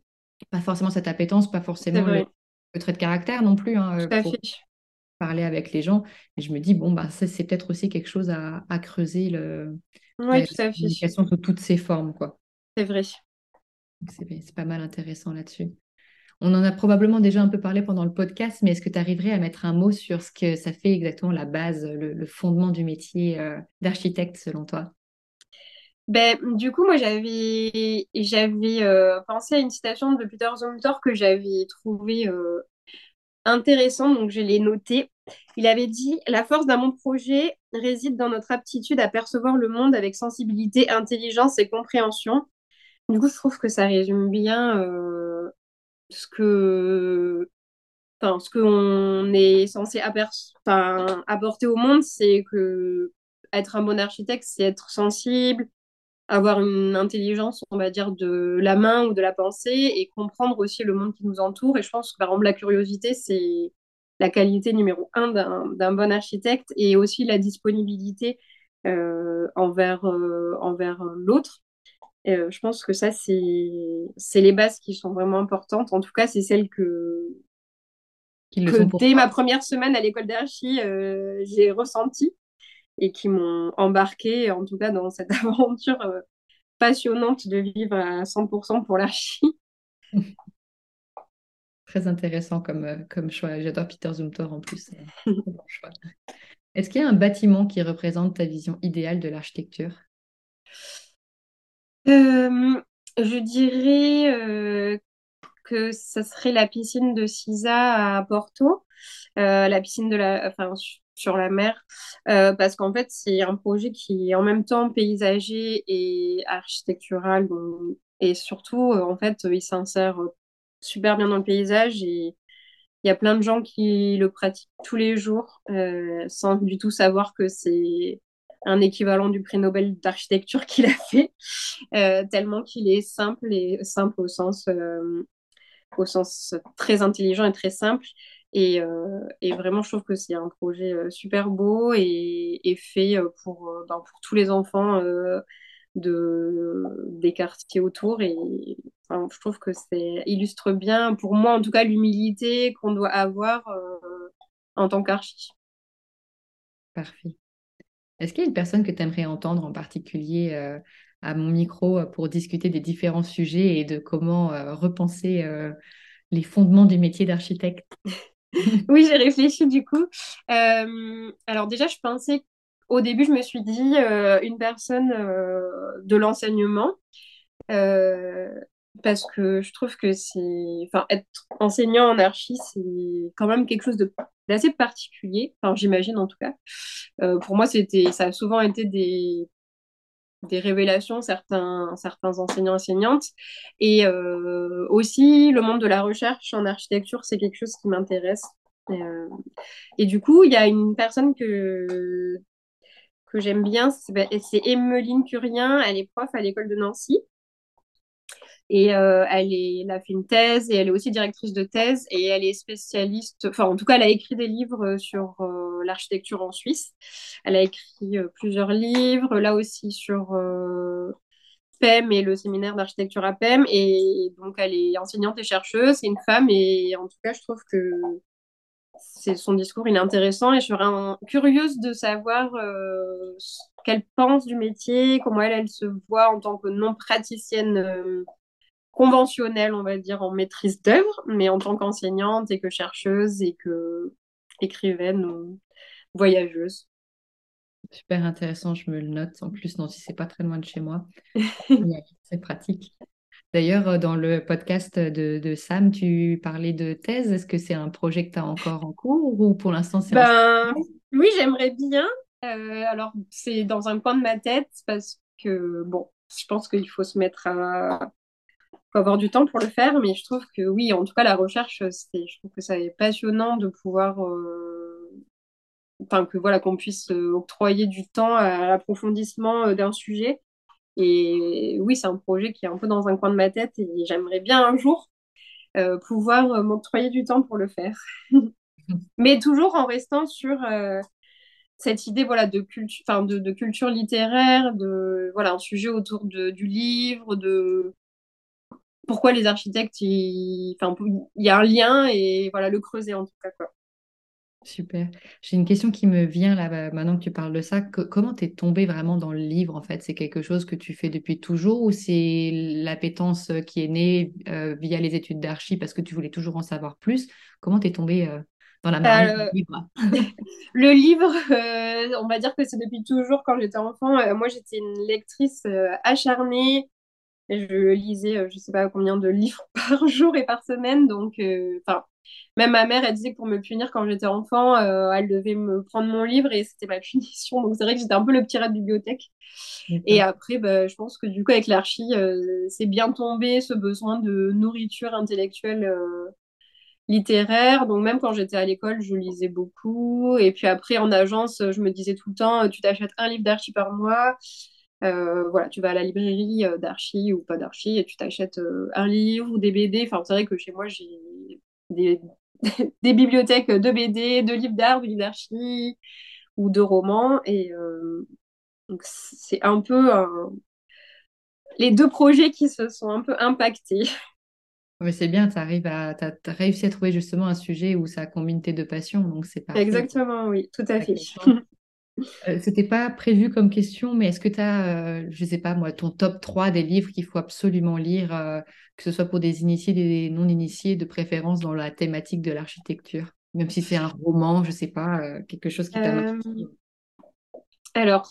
pas 0.51 0.61
forcément 0.61 0.91
cette 0.91 1.07
appétence, 1.07 1.49
pas 1.49 1.61
forcément 1.61 2.05
le, 2.05 2.27
trait 2.81 2.93
de 2.93 2.99
caractère 2.99 3.43
non 3.43 3.55
plus 3.55 3.77
hein, 3.77 4.09
pour 4.23 4.35
parler 5.19 5.43
avec 5.43 5.73
les 5.73 5.83
gens. 5.83 6.03
Et 6.37 6.43
je 6.43 6.53
me 6.53 6.59
dis, 6.59 6.75
bon, 6.75 6.93
bah, 6.93 7.11
ça 7.11 7.27
c'est 7.27 7.45
peut-être 7.45 7.71
aussi 7.71 7.89
quelque 7.89 8.09
chose 8.09 8.31
à, 8.31 8.79
creuser, 8.79 9.31
le, 9.31 9.79
la, 10.19 10.45
communication 10.47 11.27
sous 11.27 11.37
toutes 11.37 11.61
ses 11.61 11.77
formes. 11.77 12.15
quoi. 12.15 12.39
C'est 12.77 12.85
vrai. 12.85 13.03
C'est 14.09 14.55
pas 14.55 14.65
mal 14.65 14.81
intéressant 14.81 15.33
là-dessus. 15.33 15.71
On 16.43 16.53
en 16.53 16.63
a 16.63 16.73
probablement 16.73 17.21
déjà 17.21 17.41
un 17.41 17.49
peu 17.49 17.61
parlé 17.61 17.81
pendant 17.81 18.05
le 18.05 18.13
podcast, 18.13 18.59
mais 18.63 18.73
est-ce 18.73 18.83
que 18.83 18.91
tu 18.91 18.99
arriverais 18.99 19.31
à 19.31 19.39
mettre 19.39 19.65
un 19.65 19.73
mot 19.73 19.91
sur 19.91 20.21
ce 20.21 20.31
que 20.31 20.55
ça 20.55 20.73
fait 20.73 20.93
exactement 20.93 21.33
la 21.33 21.47
base, 21.47 21.87
le, 21.87 22.27
fondement 22.27 22.71
du 22.71 22.85
métier 22.85 23.41
euh, 23.41 23.59
d'architecte 23.81 24.37
selon 24.37 24.67
toi? 24.67 24.93
Ben, 26.09 26.39
du 26.55 26.71
coup, 26.73 26.85
moi, 26.85 26.99
j'avais 26.99 28.07
j'avais 28.15 28.83
euh, 28.83 29.21
pensé 29.27 29.57
à 29.57 29.59
une 29.59 29.71
citation 29.71 30.13
de 30.13 30.25
Peter 30.25 30.51
Zumthor 30.57 31.01
que 31.01 31.15
j'avais 31.15 31.67
trouvée 31.69 32.29
euh, 32.29 32.61
intéressante, 33.47 34.19
donc 34.19 34.31
je 34.31 34.41
l'ai 34.43 34.61
notée. 34.61 35.11
Il 35.57 35.67
avait 35.67 35.87
dit 35.89 36.21
La 36.29 36.45
force 36.45 36.67
d'un 36.67 36.79
bon 36.79 36.93
projet 36.93 37.59
réside 37.73 38.17
dans 38.17 38.29
notre 38.31 38.53
aptitude 38.53 39.01
à 39.01 39.09
percevoir 39.09 39.57
le 39.57 39.69
monde 39.69 39.95
avec 39.95 40.15
sensibilité, 40.17 40.91
intelligence 40.91 41.59
et 41.59 41.69
compréhension. 41.69 42.45
Du 43.09 43.21
coup, 43.21 43.29
je 43.29 43.35
trouve 43.37 43.59
que 43.59 43.69
ça 43.69 43.87
résume 43.87 44.31
bien 44.31 44.79
euh, 44.81 45.51
ce 46.11 46.27
que 46.29 47.51
enfin, 48.21 48.41
ce 48.41 48.51
qu'on 48.51 49.33
est 49.35 49.67
censé 49.69 50.01
apporter 51.27 51.67
au 51.67 51.77
monde, 51.77 52.03
c'est 52.03 52.45
que 52.51 53.13
être 53.53 53.77
un 53.77 53.83
bon 53.83 53.99
architecte, 54.01 54.45
c'est 54.47 54.65
être 54.65 54.91
sensible, 54.91 55.69
avoir 56.29 56.61
une 56.61 56.97
intelligence, 56.97 57.65
on 57.71 57.77
va 57.77 57.91
dire, 57.91 58.11
de 58.13 58.59
la 58.61 58.77
main 58.77 59.07
ou 59.07 59.15
de 59.15 59.21
la 59.21 59.33
pensée 59.33 59.93
et 59.97 60.09
comprendre 60.09 60.59
aussi 60.59 60.83
le 60.83 60.95
monde 60.95 61.15
qui 61.15 61.25
nous 61.25 61.39
entoure. 61.39 61.79
Et 61.79 61.83
je 61.83 61.91
pense 61.91 62.13
que, 62.13 62.19
par 62.19 62.29
exemple, 62.29 62.45
la 62.45 62.53
curiosité, 62.53 63.15
c'est 63.15 63.73
la 64.19 64.31
qualité 64.31 64.73
numéro 64.73 65.11
un 65.15 65.33
d'un 65.33 65.93
bon 65.93 66.11
architecte 66.11 66.73
et 66.77 66.97
aussi 66.97 67.25
la 67.25 67.39
disponibilité 67.39 68.39
euh, 68.87 69.47
envers, 69.55 70.05
euh, 70.05 70.55
envers 70.61 71.03
l'autre. 71.17 71.63
Euh, 72.27 72.51
je 72.51 72.59
pense 72.59 72.85
que 72.85 72.93
ça, 72.93 73.13
c'est 73.13 74.41
les 74.41 74.53
bases 74.53 74.81
qui 74.81 74.95
sont 74.95 75.13
vraiment 75.13 75.39
importantes. 75.39 75.93
En 75.93 76.01
tout 76.01 76.13
cas, 76.13 76.27
c'est 76.27 76.43
celles 76.43 76.69
que, 76.69 77.29
que 78.57 78.99
dès 78.99 79.15
ma 79.15 79.29
première 79.29 79.63
semaine 79.63 79.95
à 79.95 80.01
l'école 80.01 80.27
d'archi, 80.27 80.81
j'ai 81.45 81.71
ressenti 81.71 82.35
et 82.99 83.13
qui 83.13 83.29
m'ont 83.29 83.73
embarqué, 83.77 84.51
en 84.51 84.65
tout 84.65 84.79
cas, 84.79 84.91
dans 84.91 85.11
cette 85.11 85.31
aventure 85.45 85.99
passionnante 86.79 87.49
de 87.49 87.59
vivre 87.59 87.97
à 87.97 88.25
100% 88.25 88.83
pour 88.83 88.99
l'archi. 88.99 89.41
Très 91.87 92.07
intéressant 92.09 92.61
comme, 92.61 93.07
comme 93.09 93.31
choix. 93.31 93.61
J'adore 93.61 93.89
Peter 93.89 94.13
Zumthor 94.13 94.53
en 94.53 94.61
plus. 94.61 94.91
Est-ce 96.77 96.91
qu'il 96.91 97.01
y 97.01 97.05
a 97.05 97.09
un 97.09 97.13
bâtiment 97.13 97.67
qui 97.67 97.83
représente 97.83 98.37
ta 98.37 98.45
vision 98.45 98.79
idéale 98.83 99.19
de 99.19 99.29
l'architecture? 99.29 99.93
Euh, 102.09 102.81
Je 103.19 103.39
dirais 103.39 104.33
euh, 104.35 104.99
que 105.65 105.93
ça 105.93 106.25
serait 106.25 106.53
la 106.53 106.69
piscine 106.69 107.15
de 107.15 107.27
Sisa 107.27 108.17
à 108.19 108.25
Porto, 108.25 108.85
euh, 109.39 109.69
la 109.69 109.81
piscine 109.81 110.11
de 110.11 110.17
la, 110.17 110.49
enfin, 110.49 110.73
sur 111.17 111.37
la 111.37 111.51
mer, 111.51 111.85
parce 112.25 112.77
qu'en 112.77 112.93
fait, 112.93 113.07
c'est 113.11 113.43
un 113.43 113.57
projet 113.57 113.93
qui 113.93 114.31
est 114.31 114.35
en 114.35 114.43
même 114.43 114.65
temps 114.65 114.91
paysager 114.91 115.85
et 115.89 116.45
architectural. 116.47 117.49
et 118.21 118.35
surtout, 118.35 118.93
en 118.93 119.17
fait, 119.17 119.45
il 119.51 119.63
s'insère 119.63 120.19
super 120.81 121.17
bien 121.17 121.29
dans 121.29 121.39
le 121.39 121.45
paysage 121.45 122.03
et 122.03 122.37
il 123.05 123.09
y 123.09 123.11
a 123.11 123.15
plein 123.17 123.37
de 123.37 123.43
gens 123.43 123.63
qui 123.63 124.17
le 124.19 124.31
pratiquent 124.31 124.71
tous 124.85 124.97
les 124.97 125.17
jours 125.17 125.63
sans 126.29 126.57
du 126.57 126.79
tout 126.79 126.91
savoir 126.91 127.35
que 127.35 127.49
c'est 127.49 128.21
un 128.67 128.81
équivalent 128.81 129.29
du 129.31 129.43
prix 129.43 129.59
Nobel 129.59 129.99
d'architecture 130.01 130.67
qu'il 130.67 130.87
a 130.87 130.91
fait, 131.11 131.33
euh, 131.95 132.25
tellement 132.31 132.63
qu'il 132.63 132.89
est 132.91 133.03
simple 133.03 133.53
et 133.53 133.79
simple 133.85 134.21
euh, 134.69 135.23
au 135.97 136.07
sens 136.07 136.55
très 136.77 137.03
intelligent 137.03 137.45
et 137.45 137.53
très 137.53 137.71
simple. 137.71 138.07
Et, 138.59 138.81
euh, 138.81 139.21
et 139.43 139.53
vraiment, 139.53 139.83
je 139.83 139.91
trouve 139.91 140.03
que 140.03 140.15
c'est 140.15 140.35
un 140.35 140.49
projet 140.49 140.95
super 141.11 141.51
beau 141.51 141.93
et, 141.95 142.79
fait 142.81 143.17
pour, 143.45 143.71
ben, 143.89 143.97
pour 143.99 144.21
tous 144.23 144.35
les 144.35 144.51
enfants 144.51 145.03
de, 145.95 146.85
des 147.21 147.35
quartiers 147.35 147.81
autour. 147.81 148.23
Et 148.23 148.35
je 149.11 149.41
trouve 149.41 149.59
que 149.59 149.73
c'est 149.73 150.23
illustre 150.25 150.73
bien, 150.73 151.15
pour 151.15 151.35
moi 151.35 151.53
en 151.53 151.61
tout 151.61 151.71
cas, 151.71 151.85
l'humilité 151.85 152.73
qu'on 152.81 152.93
doit 152.93 153.11
avoir 153.11 153.63
en 154.75 154.89
tant 154.89 155.03
qu'archi. 155.03 155.51
Parfait. 156.95 157.37
Est-ce 158.19 158.33
qu'il 158.33 158.43
y 158.43 158.47
a 158.47 158.49
une 158.49 158.55
personne 158.55 158.85
que 158.85 158.91
tu 158.91 159.03
aimerais 159.03 159.27
entendre 159.27 159.65
en 159.65 159.73
particulier 159.73 160.53
euh, 160.55 160.79
à 161.23 161.35
mon 161.35 161.51
micro 161.51 161.99
euh, 161.99 162.07
pour 162.07 162.29
discuter 162.29 162.71
des 162.71 162.81
différents 162.81 163.23
sujets 163.23 163.79
et 163.79 163.85
de 163.85 163.99
comment 163.99 164.53
euh, 164.53 164.75
repenser 164.75 165.45
les 166.31 166.43
fondements 166.43 166.87
du 166.87 166.99
métier 166.99 167.27
d'architecte? 167.27 167.93
Oui, 168.89 169.07
j'ai 169.07 169.17
réfléchi 169.17 169.67
du 169.67 169.85
coup. 169.85 170.07
alors 170.49 171.67
déjà, 171.69 171.87
je 171.87 171.97
pensais, 172.03 172.45
au 172.89 173.01
début, 173.01 173.25
je 173.25 173.33
me 173.33 173.43
suis 173.43 173.63
dit 173.63 173.95
une 174.43 174.59
personne 174.59 175.11
de 176.05 176.17
l'enseignement 176.17 176.95
parce 179.03 179.27
que 179.35 179.61
je 179.63 179.73
trouve 179.73 179.97
que 179.97 180.13
c'est, 180.13 180.41
enfin, 180.87 181.07
être 181.11 181.27
enseignant 181.61 182.09
en 182.11 182.19
archi, 182.19 182.57
c'est 182.73 182.81
quand 183.37 183.47
même 183.47 183.67
quelque 183.67 183.83
chose 183.83 183.99
d'assez 184.49 184.73
particulier. 184.73 185.55
Enfin, 185.63 185.75
j'imagine 185.75 186.19
en 186.19 186.27
tout 186.27 186.37
cas. 186.41 186.55
Euh, 187.23 187.39
pour 187.41 187.57
moi, 187.57 187.67
c'était, 187.67 188.13
ça 188.13 188.27
a 188.27 188.33
souvent 188.33 188.61
été 188.61 188.85
des, 188.85 189.49
des 190.43 190.61
révélations, 190.61 191.23
certains, 191.23 191.95
certains 191.97 192.39
enseignants 192.39 192.75
enseignantes, 192.75 193.25
et 193.81 194.07
euh, 194.07 194.87
aussi 194.91 195.51
le 195.53 195.61
monde 195.61 195.81
de 195.81 195.87
la 195.87 196.03
recherche 196.03 196.55
en 196.55 196.67
architecture, 196.67 197.25
c'est 197.25 197.39
quelque 197.39 197.57
chose 197.57 197.75
qui 197.81 197.89
m'intéresse. 197.89 198.43
Et, 198.91 199.03
euh, 199.03 199.29
du 199.99 200.21
coup, 200.21 200.45
il 200.45 200.53
y 200.53 200.57
a 200.57 200.67
une 200.67 200.95
personne 200.95 201.35
que 201.35 202.37
que 203.27 203.41
j'aime 203.41 203.65
bien, 203.65 203.91
c'est 203.91 204.63
Emmeline 204.67 205.25
Curien, 205.25 205.81
elle 205.83 205.97
est 205.99 206.11
prof 206.15 206.29
à 206.33 206.41
l'école 206.41 206.69
de 206.69 206.77
Nancy. 206.77 207.21
Et 208.69 208.95
euh, 208.95 209.25
elle, 209.31 209.91
a 209.91 210.01
fait 210.01 210.13
une 210.13 210.27
thèse 210.27 210.71
et 210.71 210.77
elle 210.77 210.89
est 210.89 210.91
aussi 210.91 211.13
directrice 211.13 211.53
de 211.53 211.63
thèse 211.63 212.07
et 212.11 212.27
elle 212.27 212.45
est 212.45 212.53
spécialiste, 212.53 213.47
enfin 213.49 213.65
en 213.65 213.77
tout 213.77 213.85
cas 213.85 213.95
elle 213.95 214.03
a 214.03 214.09
écrit 214.09 214.35
des 214.35 214.49
livres 214.49 214.85
euh, 214.85 214.99
sur 214.99 215.37
euh, 215.41 215.85
l'architecture 215.85 216.43
en 216.43 216.51
Suisse. 216.51 216.93
Elle 217.45 217.55
a 217.55 217.63
écrit 217.63 218.19
plusieurs 218.35 218.71
livres, 218.73 219.39
là 219.39 219.55
aussi 219.55 219.93
sur 219.93 220.37
PEM 221.81 222.11
et 222.11 222.23
le 222.23 222.35
séminaire 222.35 222.75
d'architecture 222.75 223.25
à 223.25 223.35
PEM. 223.35 223.65
Et 223.69 224.33
donc 224.39 224.57
elle 224.59 224.75
est 224.75 224.99
enseignante 224.99 225.39
et 225.39 225.45
chercheuse, 225.45 225.97
c'est 225.99 226.07
une 226.09 226.19
femme 226.27 226.49
et 226.51 226.97
en 226.97 227.07
tout 227.07 227.19
cas 227.23 227.33
je 227.33 227.43
trouve 227.43 227.63
que 227.71 227.91
son 229.37 229.55
discours 229.55 229.87
il 229.87 229.95
est 229.95 229.99
intéressant 230.01 230.53
et 230.53 230.61
je 230.61 230.67
serais 230.67 231.17
curieuse 231.29 231.79
de 231.79 231.93
savoir 231.93 232.51
qu'elle 233.85 234.05
pense 234.17 234.45
du 234.45 234.57
métier, 234.57 235.21
comment 235.23 235.41
elle, 235.41 235.69
se 235.69 235.87
voit 236.09 236.31
en 236.35 236.41
tant 236.41 236.57
que 236.57 236.69
non 236.69 236.95
praticienne 236.95 238.25
conventionnelle, 238.97 239.75
on 239.75 239.83
va 239.83 239.99
dire, 239.99 240.23
en 240.23 240.31
maîtrise 240.31 240.81
d'œuvre, 240.81 241.23
mais 241.27 241.51
en 241.51 241.59
tant 241.59 241.77
qu'enseignante 241.77 242.51
et 242.51 242.59
que 242.59 242.71
chercheuse 242.71 243.43
et 243.43 243.55
que 243.55 244.15
écrivaine 244.63 245.27
ou 245.27 245.61
voyageuse. 246.15 246.89
Super 247.93 248.25
intéressant, 248.25 248.75
je 248.75 248.91
me 248.91 248.99
le 248.99 249.09
note. 249.09 249.43
En 249.43 249.51
plus, 249.51 249.77
non, 249.77 249.87
si 249.87 250.01
c'est 250.01 250.17
pas 250.17 250.25
très 250.25 250.45
loin 250.45 250.57
de 250.57 250.65
chez 250.65 250.81
moi, 250.81 251.07
c'est 252.23 252.41
pratique. 252.41 252.97
D'ailleurs, 253.53 253.87
euh, 253.87 253.99
dans 253.99 254.17
le 254.17 254.43
podcast 254.43 254.99
de, 254.99 255.55
Sam, 255.55 255.91
tu 255.91 256.41
parlais 256.43 256.73
de 256.73 256.95
thèse. 256.95 257.31
Est-ce 257.31 257.47
que 257.47 257.59
c'est 257.59 257.75
un 257.75 257.91
projet 257.91 258.27
que 258.27 258.33
tu 258.33 258.39
as 258.39 258.47
encore 258.47 258.83
en 258.83 258.95
cours 258.95 259.39
ou 259.39 259.55
pour 259.55 259.73
l'instant 259.73 260.01
c'est 260.01 260.15
ben, 260.15 260.73
Oui, 261.13 261.29
j'aimerais 261.37 261.73
bien. 261.73 262.07
Euh, 262.47 262.85
alors, 262.89 263.13
c'est 263.29 263.65
dans 263.65 263.89
un 263.89 264.01
coin 264.01 264.17
de 264.17 264.23
ma 264.23 264.39
tête 264.39 264.71
parce 264.87 265.21
que, 265.43 265.83
bon, 265.85 266.09
je 266.35 266.47
pense 266.49 266.67
qu'il 266.67 266.89
faut 266.89 267.05
se 267.05 267.19
mettre 267.19 267.47
à, 267.47 268.11
avoir 268.97 269.19
du 269.19 269.31
temps 269.31 269.47
pour 269.47 269.61
le 269.61 269.67
faire, 269.67 269.99
mais 270.01 270.15
je 270.15 270.25
trouve 270.25 270.45
que 270.57 270.63
oui, 270.69 270.93
en 270.93 271.05
tout 271.05 271.15
cas, 271.15 271.25
la 271.25 271.37
recherche, 271.37 271.83
je 271.83 272.39
trouve 272.39 272.51
que 272.53 272.61
ça 272.61 272.79
est 272.79 272.91
passionnant 272.91 273.57
de 273.57 273.69
pouvoir, 273.69 274.25
euh, 274.25 275.11
enfin, 276.03 276.27
que 276.27 276.39
voilà, 276.39 276.61
qu'on 276.61 276.77
puisse 276.77 277.11
euh, 277.11 277.33
octroyer 277.33 277.87
du 277.87 278.09
temps 278.09 278.35
à 278.35 278.67
l'approfondissement 278.67 279.69
euh, 279.69 279.75
d'un 279.75 279.93
sujet. 279.93 280.41
Et 280.97 281.79
oui, 281.81 281.97
c'est 281.97 282.07
un 282.07 282.17
projet 282.17 282.53
qui 282.53 282.67
est 282.67 282.69
un 282.69 282.79
peu 282.79 282.87
dans 282.89 283.09
un 283.09 283.17
coin 283.17 283.31
de 283.31 283.35
ma 283.37 283.51
tête 283.51 283.79
et 283.79 283.89
j'aimerais 284.07 284.41
bien 284.41 284.67
un 284.67 284.77
jour 284.79 285.11
pouvoir 286.09 286.65
m'octroyer 286.65 287.11
du 287.11 287.25
temps 287.25 287.43
pour 287.43 287.59
le 287.59 287.69
faire. 287.69 287.95
mais 289.19 289.39
toujours 289.39 289.75
en 289.75 289.85
restant 289.87 290.27
sur 290.27 290.59
cette 291.79 292.07
idée 292.07 292.25
voilà 292.25 292.47
de 292.47 292.61
culture 292.61 293.05
de, 293.25 293.39
de, 293.39 293.53
culture 293.53 293.91
littéraire 293.91 294.75
de 294.75 295.31
voilà 295.35 295.53
un 295.53 295.59
sujet 295.59 295.89
autour 295.89 296.25
de, 296.25 296.51
du 296.51 296.67
livre 296.67 297.37
de 297.37 297.95
pourquoi 299.07 299.33
les 299.33 299.47
architectes, 299.47 300.01
il... 300.01 300.77
Enfin, 300.81 300.95
il 301.37 301.45
y 301.45 301.49
a 301.49 301.59
un 301.59 301.65
lien 301.65 302.07
et 302.07 302.51
voilà, 302.53 302.69
le 302.71 302.81
creuser 302.81 303.15
en 303.15 303.25
tout 303.25 303.33
cas. 303.43 303.51
Quoi. 303.53 303.73
Super. 304.67 305.07
J'ai 305.43 305.57
une 305.57 305.65
question 305.65 305.93
qui 305.93 306.09
me 306.09 306.25
vient 306.25 306.57
là 306.57 306.69
bah, 306.69 306.91
maintenant 306.91 307.17
que 307.17 307.23
tu 307.23 307.31
parles 307.31 307.53
de 307.53 307.61
ça. 307.61 307.81
comment 307.81 308.35
tu 308.35 308.45
es 308.45 308.51
tombée 308.51 308.85
vraiment 308.85 309.17
dans 309.17 309.33
le 309.33 309.39
livre 309.39 309.77
en 309.77 309.83
fait? 309.83 310.03
C'est 310.03 310.15
quelque 310.15 310.43
chose 310.43 310.65
que 310.65 310.75
tu 310.75 310.93
fais 310.93 311.09
depuis 311.09 311.39
toujours 311.39 311.83
ou 311.83 311.93
c'est 311.93 312.51
l'appétence 312.53 313.53
qui 313.67 313.85
est 313.85 313.89
née 313.89 314.33
euh, 314.49 314.75
via 314.81 314.99
les 315.01 315.15
études 315.15 315.39
d'archi 315.39 315.77
parce 315.77 315.95
que 315.95 316.01
tu 316.01 316.17
voulais 316.17 316.31
toujours 316.31 316.57
en 316.57 316.63
savoir 316.63 316.97
plus? 316.97 317.29
Comment 317.61 317.79
tu 317.79 317.87
es 317.87 317.93
tombée 317.93 318.27
euh, 318.27 318.41
dans 318.83 318.91
la 318.91 318.99
marée 318.99 319.51
du 319.53 319.61
livre? 319.61 319.89
Le 320.75 320.93
livre, 320.93 321.33
euh, 321.53 322.21
on 322.21 322.27
va 322.27 322.41
dire 322.41 322.55
que 322.57 322.65
c'est 322.65 322.79
depuis 322.79 323.05
toujours 323.05 323.45
quand 323.47 323.61
j'étais 323.61 323.79
enfant. 323.79 324.35
moi 324.35 324.49
j'étais 324.49 324.79
une 324.79 325.07
lectrice 325.07 325.63
acharnée 326.03 326.91
je 327.51 327.93
lisais, 327.95 328.49
je 328.51 328.59
sais 328.59 328.73
pas 328.73 328.89
combien 328.91 329.17
de 329.17 329.29
livres 329.29 329.63
par 329.89 330.07
jour 330.09 330.37
et 330.37 330.45
par 330.47 330.65
semaine. 330.65 331.07
Donc, 331.09 331.35
enfin, 331.87 332.05
même 332.57 332.73
ma 332.73 332.87
mère, 332.87 333.05
elle 333.05 333.15
disait 333.15 333.33
que 333.33 333.37
pour 333.37 333.47
me 333.47 333.61
punir 333.61 333.91
quand 333.93 334.07
j'étais 334.09 334.27
enfant, 334.27 334.77
elle 335.13 335.29
devait 335.29 335.55
me 335.55 335.83
prendre 335.85 336.09
mon 336.09 336.25
livre 336.25 336.53
et 336.53 336.65
c'était 336.65 336.87
ma 336.87 337.01
punition. 337.01 337.63
Donc, 337.63 337.77
c'est 337.77 337.85
vrai 337.85 337.95
que 337.95 338.01
j'étais 338.01 338.15
un 338.15 338.25
peu 338.25 338.33
le 338.33 338.43
petit 338.43 338.59
rat 338.59 338.69
de 338.69 338.75
bibliothèque. 338.75 339.31
Et 340.07 340.21
après, 340.23 340.59
bah, 340.59 340.89
je 340.89 340.95
pense 340.97 341.19
que 341.19 341.27
du 341.27 341.45
coup, 341.45 341.53
avec 341.53 341.67
l'archi, 341.69 342.05
c'est 342.69 342.87
bien 342.87 343.13
tombé 343.13 343.61
ce 343.61 343.75
besoin 343.75 344.19
de 344.21 344.53
nourriture 344.55 345.15
intellectuelle 345.15 345.93
littéraire. 347.09 347.87
Donc 347.87 348.03
même 348.03 348.19
quand 348.21 348.33
j'étais 348.33 348.57
à 348.57 348.65
l'école, 348.65 349.01
je 349.03 349.15
lisais 349.15 349.49
beaucoup. 349.49 350.37
Et 350.39 350.53
puis 350.53 350.67
après, 350.67 350.99
en 350.99 351.13
agence, 351.13 351.63
je 351.71 351.81
me 351.81 351.91
disais 351.91 352.15
tout 352.15 352.31
le 352.31 352.35
temps, 352.37 352.69
tu 352.69 352.81
t'achètes 352.81 353.13
un 353.19 353.29
livre 353.29 353.45
d'archi 353.45 353.73
par 353.73 353.93
mois. 353.93 354.37
Euh, 355.05 355.49
voilà, 355.51 355.69
tu 355.69 355.81
vas 355.81 355.91
à 355.91 355.95
la 355.95 356.03
librairie 356.03 356.65
euh, 356.65 356.79
d'archi 356.79 357.33
ou 357.33 357.43
pas 357.43 357.59
d'archi 357.59 357.99
et 357.99 358.05
tu 358.05 358.17
t'achètes 358.17 358.59
euh, 358.59 358.89
un 358.95 359.07
livre 359.07 359.51
ou 359.51 359.59
des 359.59 359.71
BD. 359.71 360.05
Enfin, 360.07 360.23
c'est 360.25 360.33
vrai 360.33 360.47
que 360.47 360.57
chez 360.57 360.73
moi, 360.73 360.89
j'ai 360.89 361.21
des, 361.91 362.21
des, 363.03 363.13
bibliothèques 363.13 363.71
de 363.71 363.91
BD, 363.91 364.43
de 364.43 364.55
livres 364.55 364.75
d'art, 364.75 365.01
de 365.01 365.07
livres 365.07 365.19
d'archi 365.19 365.99
ou 366.57 366.71
de 366.71 366.81
romans. 366.81 367.41
Et 367.45 367.73
donc, 368.89 369.03
c'est 369.05 369.63
un 369.63 369.83
peu 369.83 370.11
les 371.79 371.91
deux 371.91 372.09
projets 372.09 372.51
qui 372.51 372.71
se 372.71 372.89
sont 372.89 373.11
un 373.11 373.21
peu 373.21 373.37
impactés. 373.39 374.05
Mais 375.01 375.13
c'est 375.13 375.29
bien, 375.29 375.47
tu 375.47 375.59
arrives 375.59 375.87
à, 375.87 376.17
as, 376.19 376.53
réussi 376.53 376.87
à 376.87 376.91
trouver 376.91 377.13
justement 377.13 377.47
un 377.47 377.55
sujet 377.55 377.95
où 377.97 378.07
ça 378.07 378.25
combine 378.25 378.63
tes 378.63 378.73
deux 378.73 378.87
passions, 378.87 379.21
donc 379.21 379.45
c'est 379.45 379.61
parfait. 379.61 379.83
Exactement, 379.83 380.47
oui, 380.47 380.71
tout 380.73 380.87
à 380.89 381.03
fait. 381.03 381.17
Euh, 382.49 382.59
C'était 382.61 382.85
pas 382.85 383.11
prévu 383.11 383.51
comme 383.51 383.71
question, 383.71 384.15
mais 384.15 384.29
est-ce 384.29 384.41
que 384.41 384.49
tu 384.49 384.61
as, 384.61 385.19
euh, 385.19 385.27
je 385.31 385.45
sais 385.45 385.59
pas 385.59 385.75
moi, 385.75 385.93
ton 385.93 386.11
top 386.11 386.41
3 386.41 386.71
des 386.71 386.83
livres 386.83 387.11
qu'il 387.11 387.25
faut 387.25 387.39
absolument 387.39 387.97
lire, 387.97 388.35
euh, 388.35 388.61
que 388.97 389.03
ce 389.03 389.13
soit 389.13 389.27
pour 389.27 389.41
des 389.41 389.63
initiés, 389.63 389.93
des 389.93 390.31
non-initiés, 390.31 390.97
de 390.97 391.05
préférence 391.05 391.61
dans 391.61 391.75
la 391.75 391.91
thématique 391.91 392.43
de 392.43 392.53
l'architecture? 392.53 393.33
Même 393.55 393.71
si 393.71 393.83
c'est 393.83 393.97
un 393.97 394.09
roman, 394.09 394.65
je 394.65 394.71
sais 394.71 394.89
pas, 394.89 395.21
euh, 395.21 395.43
quelque 395.49 395.71
chose 395.71 395.89
qui 395.89 396.01
t'a 396.01 396.13
marqué. 396.13 396.49
Alors, 397.95 398.31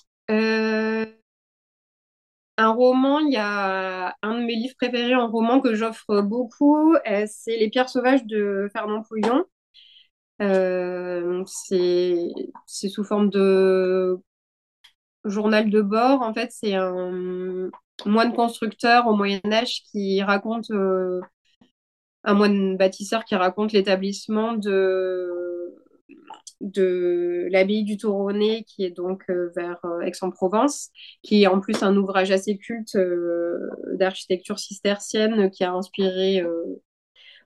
un 2.57 2.71
roman, 2.71 3.19
il 3.19 3.33
y 3.33 3.37
a 3.37 4.15
un 4.21 4.39
de 4.39 4.45
mes 4.45 4.55
livres 4.55 4.75
préférés 4.77 5.15
en 5.15 5.29
roman 5.29 5.59
que 5.59 5.75
j'offre 5.75 6.21
beaucoup, 6.21 6.95
euh, 7.07 7.25
c'est 7.27 7.57
Les 7.57 7.69
pierres 7.69 7.89
sauvages 7.89 8.25
de 8.25 8.69
Fernand 8.71 9.03
Pouillon. 9.03 9.43
Euh, 10.41 11.43
c'est 11.45 12.89
sous 12.89 13.03
forme 13.03 13.29
de 13.29 14.19
journal 15.23 15.69
de 15.69 15.81
bord. 15.81 16.21
En 16.21 16.33
fait, 16.33 16.51
c'est 16.51 16.75
un 16.75 17.69
moine 18.05 18.33
constructeur 18.33 19.07
au 19.07 19.15
Moyen 19.15 19.39
Âge 19.51 19.83
qui 19.91 20.21
raconte, 20.21 20.69
euh, 20.71 21.21
un 22.23 22.33
moine 22.33 22.77
bâtisseur 22.77 23.23
qui 23.25 23.35
raconte 23.35 23.71
l'établissement 23.71 24.53
de 26.61 27.47
l'abbaye 27.51 27.83
du 27.83 27.97
Touronnet, 27.97 28.63
qui 28.63 28.83
est 28.83 28.91
donc 28.91 29.23
euh, 29.29 29.51
vers 29.55 29.79
Aix-en-Provence, 30.03 30.89
qui 31.23 31.43
est 31.43 31.47
en 31.47 31.59
plus 31.59 31.83
un 31.83 31.95
ouvrage 31.95 32.31
assez 32.31 32.57
culte 32.57 32.97
d'architecture 33.93 34.59
cistercienne 34.59 35.49
qui 35.49 35.63
a 35.63 35.71
inspiré 35.73 36.43